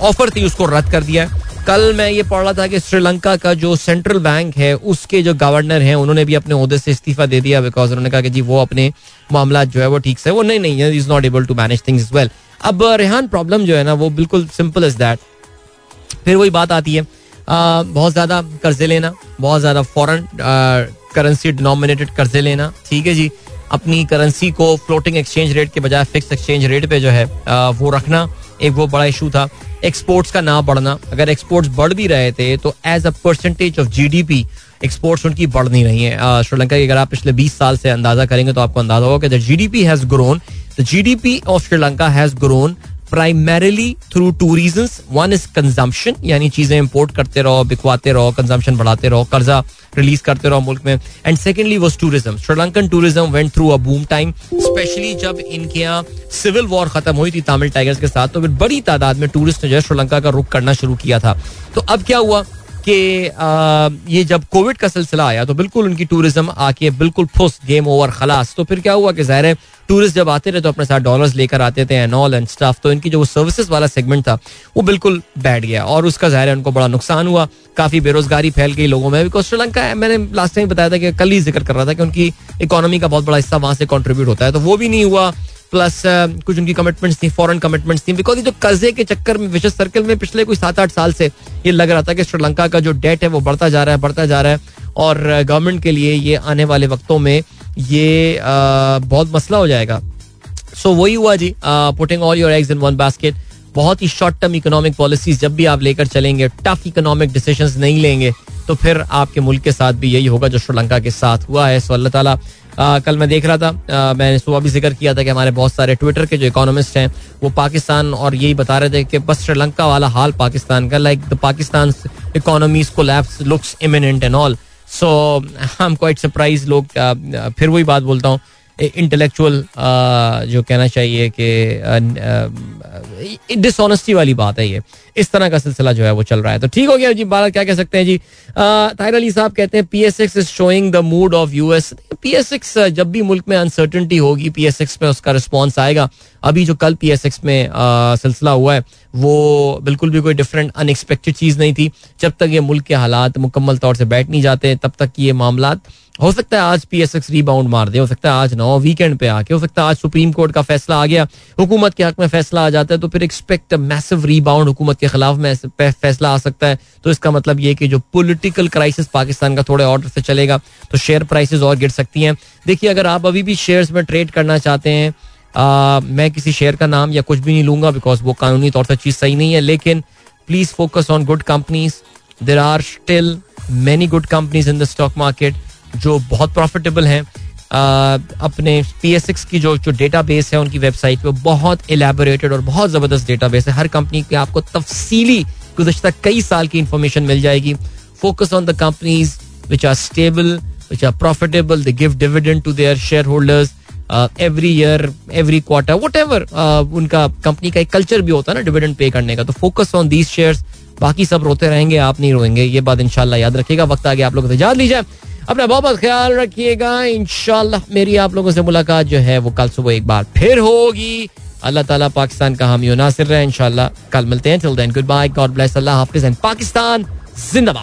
ऑफ़र 0.00 0.30
थी 0.30 0.44
उसको 0.44 0.66
रद्द 0.66 0.90
कर 0.92 1.02
दिया 1.04 1.28
कल 1.66 1.92
मैं 1.96 2.08
ये 2.10 2.22
पढ़ 2.22 2.42
रहा 2.42 2.52
था 2.52 2.66
कि 2.66 2.78
श्रीलंका 2.80 3.34
का 3.36 3.52
जो 3.54 3.74
सेंट्रल 3.76 4.18
बैंक 4.20 4.56
है, 4.56 4.74
उसके 4.74 5.22
जो 5.22 5.34
गवर्नर 5.34 5.82
हैं, 5.82 5.94
उन्होंने 5.94 6.24
भी 6.24 6.34
अपने 6.34 6.78
से 6.78 6.90
इस्तीफा 6.90 7.26
दे 7.26 7.40
दिया 7.40 7.60
बिकॉज़ 7.60 7.90
उन्होंने 7.90 8.10
कहा 8.10 8.20
कि 8.20 8.30
जी, 8.30 8.40
वो 8.40 8.60
अपने 8.62 8.92
मामला 9.30 9.64
जो 9.66 9.80
है 9.80 9.86
वो 9.88 9.98
ठीक 9.98 10.18
से, 10.18 10.30
वो 10.30 10.42
नहीं 10.42 10.60
नहीं 10.60 10.90
is 10.90 11.08
not 11.08 11.24
able 11.24 11.46
to 11.46 11.54
manage 11.54 11.82
things 11.88 12.12
well 12.12 12.30
अब 12.60 12.82
रेहान 12.94 13.28
प्रॉब्लम 13.28 13.64
जो 13.64 13.76
है 13.76 13.84
ना, 13.84 13.92
वो 13.94 14.10
बिल्कुल 14.12 14.46
सिंपल 14.48 14.84
इज़ 14.84 14.96
दैट 14.98 15.18
फिर 16.24 16.36
वही 16.36 16.50
बात 16.50 16.72
आती 16.72 16.94
है 16.94 17.06
बहुत 17.48 18.12
ज़्यादा 18.12 18.40
कर्जे 18.62 18.86
लेना, 18.86 19.12
बहुत 19.40 19.60
ज़्यादा 19.60 19.82
फॉरन 19.84 20.26
करेंसी 21.14 21.52
डिनोमिनेटेड 21.52 22.10
कर्जे 22.16 22.40
लेना, 22.40 22.72
ठीक 22.90 23.06
है 23.06 23.14
जी? 23.14 23.30
अपनी 23.72 24.04
करेंसी 24.04 24.50
को 24.52 24.74
फ्लोटिंग 24.76 25.16
एक्सचेंज 25.16 25.52
रेट 25.52 25.72
के 25.72 25.80
बजाय 25.80 26.04
फिक्स 26.06 26.32
एक्सचेंज 26.32 26.64
रेट 26.64 26.86
पे 26.90 27.00
जो 27.00 27.10
है 27.10 27.24
वो 27.72 27.90
रखना, 27.90 28.28
एक 28.62 28.72
वो 28.72 28.86
बड़ा 28.86 29.04
इशू 29.04 29.30
था। 29.30 29.48
एक्सपोर्ट्स 29.84 30.30
का 30.32 30.40
ना 30.40 30.60
बढ़ना, 30.60 30.98
अगर 31.12 31.28
एक्सपोर्ट्स 31.28 31.68
बढ़ 31.76 31.92
भी 31.94 32.06
रहे 32.06 32.30
थे 32.32 32.56
तो 32.56 32.74
as 32.86 33.06
a 33.06 33.10
percentage 33.24 33.78
of 33.80 33.88
GDP 33.90 34.46
exports 34.84 35.26
उनकी 35.26 35.46
बढ़ 35.48 35.68
नहीं 35.68 35.84
रही 35.84 36.02
है। 36.02 36.42
श्रीलंका 36.42 36.76
की 36.76 36.84
अगर 36.84 36.96
आप 36.96 37.10
पिछले 37.10 37.32
20 37.34 37.58
साल 37.58 37.76
से 37.78 37.90
अंदाज़ा 37.90 38.26
करेंगे 38.26 38.52
तो 38.52 38.60
आपको 38.60 38.80
अंदाज़ा 38.80 39.06
होगा 39.06 39.28
कि 39.28 39.38
GDP 39.38 39.84
has 39.84 40.06
grown 40.06 40.40
the 40.78 40.82
GDP 40.82 41.40
of 41.46 41.62
Sri Lanka 41.62 42.08
has 42.10 42.34
grown 42.36 42.76
primarily 43.10 43.94
through 44.12 44.30
two 44.32 44.54
reason 44.54 44.88
one 45.12 45.32
is 45.32 45.46
consumption 45.54 46.14
यानी 46.24 46.48
चीज़ें 46.50 46.76
इंपोर्ट 46.78 47.14
करते 47.16 47.42
रहो 47.42 47.64
बिकवाते 47.64 48.12
रहो 48.12 48.30
कंजम्पशन 48.32 48.76
बढ़ाते 48.76 49.08
रहो 49.08 49.24
कर्जा 49.32 49.62
रिलीज़ 49.96 50.22
करते 50.22 50.48
रहो 50.48 50.60
मुल्क 50.60 50.84
में 50.84 50.98
and 51.26 51.38
secondly 51.38 51.78
was 51.78 51.98
tourism 51.98 52.36
Sri Lankan 52.38 52.88
tourism 52.88 53.30
went 53.32 53.52
through 53.54 53.68
a 53.68 53.76
boom 53.84 54.04
time 54.10 54.32
specially 54.54 55.14
जब 55.16 55.40
इनके 55.40 55.80
यहाँ 55.80 56.02
सिविल 56.32 56.66
वॉर 56.66 56.88
खत्म 56.88 57.16
हुई 57.16 57.30
थी 57.30 57.40
तमिल 57.44 57.70
टाइगर्स 57.70 58.00
के 58.00 58.08
साथ 58.08 58.28
तो 58.28 58.40
फिर 58.40 58.50
बड़ी 58.58 58.80
तादाद 58.82 59.16
में 59.16 59.28
टूरिस्ट 59.28 59.64
ने 59.64 59.70
जो 59.70 59.76
है 59.76 59.82
श्रीलंका 59.82 60.20
का 60.20 60.30
रुख 60.30 60.48
करना 60.48 60.72
शुरू 60.74 60.94
किया 60.96 61.18
था 61.20 61.36
तो 61.74 61.80
अब 61.82 62.02
क्या 62.02 62.18
हुआ 62.20 62.44
कि 62.88 62.94
ये 64.08 64.24
जब 64.24 64.44
कोविड 64.52 64.76
का 64.76 64.88
सिलसिला 64.88 65.26
आया 65.26 65.44
तो 65.44 65.54
बिल्कुल 65.54 65.84
उनकी 65.84 66.04
टूरिज़्म 66.06 66.50
आके 66.58 66.90
बिल्कुल 66.96 67.26
फुस 67.36 67.58
गेम 67.66 67.86
ओवर 67.88 68.10
खलास 68.12 68.54
तो 68.56 68.64
फिर 68.64 68.80
क्या 68.80 68.92
हुआ 68.92 69.12
कि 69.12 69.22
ज़ाहिर 69.22 69.46
है 69.46 69.56
टूरिस्ट 69.88 70.14
जब 70.16 70.28
आते 70.28 70.50
रहे 70.50 70.62
तो 70.62 70.68
अपने 70.68 70.84
साथ 70.84 71.00
डॉलर्स 71.00 71.34
लेकर 71.34 71.62
आते 71.62 71.84
थे 71.86 71.94
एंड 71.94 72.14
ऑल 72.14 72.34
एंड 72.34 72.46
स्टाफ 72.48 72.80
तो 72.82 72.92
इनकी 72.92 73.10
जो 73.10 73.24
सर्विसेज़ 73.24 73.70
वाला 73.70 73.86
सेगमेंट 73.86 74.26
था 74.28 74.38
वो 74.76 74.82
बिल्कुल 74.82 75.22
बैठ 75.38 75.64
गया 75.64 75.84
और 75.84 76.06
उसका 76.06 76.28
ज़ाहिर 76.28 76.48
है 76.48 76.54
उनको 76.56 76.72
बड़ा 76.72 76.86
नुकसान 76.88 77.26
हुआ। 77.26 77.46
काफ़ी 77.76 78.00
बेरोजगारी 78.00 78.50
फैल 78.50 78.72
गई 78.72 78.86
लोगों 78.86 79.10
में 79.10 79.22
बिकॉज़ 79.24 79.46
श्रीलंका 79.46 79.94
मैंने 79.94 80.16
लास्ट 80.34 80.54
टाइम 80.54 80.68
बताया 80.68 80.90
था 80.90 80.98
कि 80.98 81.12
कल 81.12 81.30
ही 81.30 81.40
ज़िक्र 81.40 81.64
कर 81.64 81.74
रहा 81.74 81.86
था 81.86 81.92
कि 81.92 82.02
उनकी 82.02 82.32
इकोनॉमी 82.62 82.98
का 82.98 83.08
बहुत 83.08 83.24
बड़ा 83.24 83.36
हिस्सा 83.36 83.56
वहाँ 83.56 83.74
से 83.74 83.86
कॉन्ट्रीब्यूट 83.86 84.28
होता 84.28 84.44
है 84.44 84.52
तो 84.52 84.60
वो 84.60 84.76
भी 84.76 84.88
नहीं 84.88 85.04
हुआ। 85.04 85.32
प्लस 85.72 85.94
uh, 85.98 86.42
कुछ 86.44 86.58
उनकी 86.58 86.72
कमिटमेंट्स 86.74 87.22
थी 87.22 87.28
फॉरेन 87.28 87.58
कमिटमेंट्स 87.58 88.06
थी 88.08 88.12
बिकॉज़ 88.12 88.40
जो 88.40 88.52
कर्जे 88.62 88.90
के 88.92 89.04
चक्कर 89.04 89.38
में 89.38 89.46
विशेष 89.48 89.72
सर्कल 89.72 90.02
में 90.02 90.18
पिछले 90.18 90.44
कुछ 90.44 90.58
सात 90.58 90.78
आठ 90.78 90.90
साल 90.90 91.12
से 91.12 91.26
ये 91.66 91.72
लग 91.72 91.90
रहा 91.90 92.02
था 92.02 92.14
कि 92.14 92.24
श्रीलंका 92.24 92.66
का 92.68 92.80
जो 92.80 92.92
डेट 92.92 93.22
है 93.22 93.28
वो 93.28 93.40
बढ़ता 93.40 93.68
जा 93.68 93.82
रहा 93.84 93.94
है 93.94 94.00
बढ़ता 94.00 94.26
जा 94.26 94.42
रहा 94.42 94.52
है 94.52 94.60
और 94.96 95.18
गवर्नमेंट 95.42 95.78
uh, 95.78 95.82
के 95.84 95.92
लिए 95.92 96.12
ये 96.12 96.34
आने 96.34 96.64
वाले 96.64 96.86
वक्तों 96.86 97.18
में 97.18 97.42
ये 97.78 98.38
बहुत 98.42 99.34
मसला 99.34 99.58
हो 99.58 99.66
जाएगा। 99.68 100.00
सो 100.82 100.92
वही 100.94 101.14
हुआ 101.14 101.36
जी 101.36 101.54
putting 101.64 102.22
all 102.22 102.38
your 102.38 102.52
eggs 102.52 102.70
in 102.70 102.78
one 102.78 102.96
basket 102.96 103.34
बहुत 103.74 104.02
ही 104.02 104.08
शॉर्ट 104.08 104.40
टर्म 104.40 104.54
इकोनॉमिक 104.54 104.94
पॉलिसीज़ 104.96 105.40
जब 105.40 105.54
भी 105.56 105.64
आप 105.66 105.82
लेकर 105.82 106.06
चलेंगे 106.06 106.48
टफ 106.64 106.86
इकोनॉमिक 106.86 107.32
डिसीज़न 107.32 107.80
नहीं 107.80 108.00
लेंगे 108.02 108.32
तो 108.66 108.74
फिर 108.74 109.00
आपके 109.00 109.40
मुल्क 109.40 109.62
के 109.62 109.72
साथ 109.72 109.92
भी 109.92 110.10
यही 110.10 110.26
होगा 110.26 110.48
जो 110.48 110.58
श्रीलंका 110.58 110.98
के 110.98 111.10
साथ 111.10 111.48
हुआ 111.48 111.66
है। 111.68 111.80
सो 111.80 111.94
अल्लाह 111.94 112.12
ताला 112.12 112.38
आ, 112.78 112.98
कल 112.98 113.16
मैं 113.18 113.28
देख 113.28 113.44
रहा 113.46 113.56
था 113.58 113.68
आ, 113.68 114.12
मैंने 114.14 114.38
सुबह 114.38 114.60
भी 114.60 114.68
ज़िक्र 114.68 114.92
किया 114.94 115.14
था 115.14 115.22
कि 115.22 115.28
हमारे 115.28 115.50
बहुत 115.50 115.72
सारे 115.72 115.94
ट्विटर 115.94 116.26
के 116.26 116.36
जो 116.38 116.46
इकोनॉमिस्ट 116.46 116.96
हैं 116.96 117.06
वो 117.42 117.50
पाकिस्तान 117.56 118.14
और 118.14 118.34
यही 118.34 118.54
बता 118.54 118.78
रहे 118.78 118.90
थे 118.90 119.04
कि 119.04 119.18
बस 119.28 119.44
श्रीलंका 119.44 119.86
वाला 119.86 120.08
हाल 120.08 120.32
पाकिस्तान 120.38 120.88
का 120.88 120.98
like 120.98 121.28
the 121.28 121.38
Pakistan 121.42 121.92
economy's 122.36 122.88
collapse 122.96 123.40
looks 123.42 123.76
imminent 123.82 124.24
and 124.24 124.34
all 124.34 124.56
so 124.98 125.08
I 125.40 125.84
am 125.86 125.94
quite 125.94 126.18
surprise 126.18 126.66
लोग 126.68 126.86
फिर 127.58 127.68
वही 127.68 127.84
बात 127.84 128.02
बोलता 128.02 128.28
हूँ 128.28 128.40
इंटेलेक्चुअल 128.78 129.64
जो 130.48 130.62
कहना 130.62 130.86
चाहिए 130.88 131.28
कि 131.30 131.48
डिसऑनेस्टी 133.56 134.14
वाली 134.14 134.34
बात 134.34 134.58
है 134.58 134.68
ये। 134.68 134.80
इस 135.16 135.30
तरह 135.30 135.48
का 135.48 135.58
सिलसिला 135.58 135.92
जो 135.92 136.04
है 136.04 136.12
वो 136.12 136.22
चल 136.22 136.42
रहा 136.42 136.52
है। 136.52 136.58
तो 136.58 136.68
ठीक 136.68 136.88
हो 136.88 136.96
गया 136.96 137.12
जी 137.12 137.24
बारह 137.24 137.50
क्या 137.50 137.64
कह 137.64 137.74
सकते 137.74 137.98
हैं 137.98 138.04
जी? 138.04 138.16
ताहिर 138.58 139.14
अली 139.14 139.30
साहब 139.30 139.52
कहते 139.52 139.78
हैं 139.78 139.86
P 139.86 140.02
S 140.04 140.20
X 140.20 140.36
is 140.36 140.46
showing 140.46 140.92
the 140.92 140.96
mood 141.04 141.34
of 141.34 141.52
US 141.52 141.92
P 142.22 142.32
S 142.32 142.52
X 142.52 142.76
जब 142.78 143.10
भी 143.12 143.22
मुल्क 143.22 143.44
में 143.48 143.56
अनसर्टनटी 143.56 144.16
होगी 144.16 144.50
पी 144.50 144.66
एस 144.66 144.80
एक्स 144.80 144.98
में 145.02 145.08
उसका 145.08 145.32
रिस्पॉन्स 145.32 145.78
आएगा। 145.78 146.08
अभी 146.42 146.64
जो 146.64 146.74
कल 146.74 146.94
पी 146.94 147.10
एस 147.10 147.26
एक्स 147.26 147.40
में 147.44 147.70
सिलसिला 148.16 148.50
हुआ 148.50 148.74
है, 148.74 148.84
वो 149.14 149.78
बिल्कुल 149.82 150.10
भी 150.10 150.20
कोई 150.20 150.34
डिफरेंट 150.34 150.72
अनएक्सपेक्टेड 150.72 151.34
चीज़ 151.34 151.58
नहीं 151.58 151.74
थी। 151.74 151.90
जब 152.20 152.32
तक 152.40 152.48
ये 152.50 152.60
मुल्क 152.60 152.84
के 152.84 152.94
हालात 152.94 153.38
मुकम्मल 153.38 153.78
तौर 153.78 153.96
से 153.96 154.04
बैठ 154.04 154.30
नहीं 154.30 154.42
जाते, 154.42 154.74
तब 154.76 154.92
तक 154.98 155.12
ये 155.18 155.32
मामला 155.34 155.74
हो 156.14 156.30
सकता 156.32 156.56
है 156.56 156.62
आज 156.62 156.84
पी 156.84 157.00
एस 157.02 157.14
एक्स 157.16 157.30
रीबाउंड 157.30 157.68
मार 157.68 157.88
दे 157.88 157.98
हो 157.98 158.06
सकता 158.06 158.32
है 158.32 158.40
आज 158.40 158.52
नौ 158.54 158.78
वीकेंड 158.80 159.16
पे 159.18 159.28
आके 159.28 159.54
हो 159.54 159.58
सकता 159.60 159.82
है 159.82 159.88
आज 159.88 159.96
सुप्रीम 159.96 160.32
कोर्ट 160.32 160.52
का 160.52 160.62
फैसला 160.62 160.96
आ 160.96 161.06
गया। 161.06 161.26
हुकूमत 161.60 161.94
के 161.94 162.04
हक 162.04 162.20
में 162.20 162.26
फैसला 162.28 162.64
आ 162.66 162.70
जाता 162.70 162.94
है 162.94 163.00
तो 163.00 163.08
फिर 163.08 163.22
एक्सपेक्ट 163.22 163.74
मैसिव 163.74 164.24
रीबाउंड 164.26 164.68
हुकूमत 164.68 164.98
के 164.98 165.08
खिलाफ 165.08 165.38
में 165.38 165.54
फैसला 165.80 166.32
आ 166.34 166.38
सकता 166.38 166.66
है। 166.66 166.78
तो 167.04 167.10
इसका 167.10 167.30
मतलब 167.30 167.60
ये 167.60 167.74
कि 167.74 167.88
जो 167.88 167.98
पोलिटिकल 168.12 168.68
क्राइसिस 168.68 169.06
पाकिस्तान 169.14 169.56
का 169.56 169.62
थोड़े 169.68 169.84
ऑर्डर 169.84 170.08
से 170.08 170.20
चलेगा 170.20 170.58
तो 170.90 170.98
शेयर 170.98 171.24
प्राइसेस 171.24 171.62
और 171.62 171.76
गिर 171.76 171.90
सकती 171.90 172.22
हैं। 172.22 172.36
देखिए 172.66 172.90
अगर 172.90 173.06
आप 173.06 173.26
अभी 173.26 173.42
भी 173.42 173.54
शेयर्स 173.56 173.90
में 173.92 174.04
ट्रेड 174.04 174.30
करना 174.30 174.58
चाहते 174.58 174.90
हैं 174.90 175.12
आ, 175.56 176.00
मैं 176.00 176.30
किसी 176.30 176.52
शेयर 176.52 176.76
का 176.76 176.86
नाम 176.86 177.10
या 177.12 177.22
कुछ 177.22 177.38
भी 177.38 177.52
नहीं 177.52 177.64
लूँगा 177.64 177.90
बिकॉज़ 177.90 178.22
वो 178.22 178.32
कानूनी 178.40 178.70
तौर 178.70 178.84
से 178.84 178.96
चीज़ 178.96 179.16
सही 179.16 179.34
नहीं 179.34 179.52
है 179.52 179.60
लेकिन 179.60 180.02
please 180.48 180.74
focus 180.74 181.10
on 181.10 181.24
good 181.24 181.42
companies 181.42 181.94
there 182.44 182.58
are 182.58 182.82
still 182.84 183.38
many 183.70 184.06
good 184.06 184.26
companies 184.28 184.70
in 184.70 184.78
the 184.78 184.84
stock 184.84 185.18
market 185.18 185.54
जो 185.96 186.18
बहुत 186.30 186.54
प्रॉफिटेबल 186.54 187.06
हैं 187.06 187.22
अपने 188.40 188.82
पी 189.02 189.12
एस 189.14 189.28
एक्स 189.30 189.44
की 189.44 189.60
जो 189.60 189.76
जो 189.78 189.90
डेटा 189.92 190.22
बेस 190.22 190.52
है, 190.54 190.60
उनकी 190.60 190.78
वेबसाइट 190.78 191.20
पे 191.20 191.30
बहुत 191.42 191.90
एलेबोरेटेड 191.90 192.52
और 192.52 192.60
बहुत 192.62 192.90
ज़बरदस्त 192.90 193.26
डेटा 193.26 193.48
बेस 193.48 193.68
है। 193.68 193.74
हर 193.74 193.88
कंपनी 193.88 194.22
की 194.22 194.34
आपको 194.36 194.60
तफसीली 194.62 195.42
गुजशत 195.76 196.14
कई 196.24 196.42
साल 196.42 196.68
की 196.68 196.78
इंफॉर्मेशन 196.78 197.22
मिल 197.22 197.40
जाएगी। 197.40 197.74
Focus 198.20 198.52
on 198.52 198.66
the 198.66 198.76
companies 198.78 199.38
which 199.68 199.86
are 199.86 199.94
stable 199.94 200.58
which 200.90 201.04
are 201.04 201.12
profitable 201.16 201.84
they 201.84 201.92
give 201.94 202.14
dividend 202.18 202.62
to 202.62 202.72
their 202.72 202.96
shareholders 203.26 203.72
every 204.40 204.68
year 204.70 205.12
every 205.32 205.60
quarter 205.62 205.94
whatever 206.16 206.42
उनका 206.94 207.26
कंपनी 207.44 207.70
का 207.70 207.80
एक 207.80 207.90
कल्चर 207.92 208.20
भी 208.20 208.32
होता 208.32 208.52
है 208.52 208.58
ना 208.58 208.64
डिविडेंड 208.64 208.96
पे 208.96 209.10
करने 209.10 209.36
का। 209.36 209.44
तो 209.44 209.52
फोकस 209.52 209.94
ऑन 209.94 210.08
दीज 210.08 210.26
शेयर 210.28 210.56
बाकी 211.00 211.24
सब 211.26 211.44
रोते 211.44 211.68
रहेंगे, 211.68 211.96
आप 211.98 212.20
नहीं 212.20 212.32
रोएँगे। 212.32 212.64
ये 212.64 212.80
बात 212.80 213.00
इंशाल्लाह 213.00 213.38
याद 213.40 213.56
रखिएगा। 213.56 213.84
वक्त 213.84 214.06
आगे 214.06 214.22
आप 214.22 214.34
लोग 214.34 214.52
इजाज़त 214.52 214.78
लीजिए। 214.78 215.00
अपना 215.48 215.66
बहुत 215.66 215.82
बहुत 215.82 215.98
ख्याल 216.00 216.32
रखिएगा। 216.32 217.02
इनशाला 217.04 217.80
मेरी 217.90 218.16
आप 218.16 218.34
लोगों 218.34 218.52
से 218.52 218.62
मुलाकात 218.62 219.06
जो 219.06 219.18
है 219.18 219.38
वो 219.38 219.50
कल 219.50 219.68
सुबह 219.68 219.94
एक 219.94 220.06
बार 220.06 220.24
फिर 220.36 220.58
होगी। 220.58 221.28
अल्लाह 221.64 221.84
ताला 221.84 222.08
पाकिस्तान 222.10 222.54
का 222.54 222.66
हामी 222.66 222.94
नासिर 222.94 223.26
रहे, 223.26 223.42
इंशाल्लाह 223.44 223.88
कल 224.12 224.26
मिलते 224.26 224.50
हैं। 224.50 224.60
Till 224.60 224.76
then 224.76 224.90
goodbye 225.06 225.28
God 225.30 225.50
bless 225.50 225.76
अल्लाह 225.76 225.96
हाफिज 225.96 226.24
एंड 226.24 226.36
पाकिस्तान, 226.36 227.04
जिंदाबाद। 227.52 227.82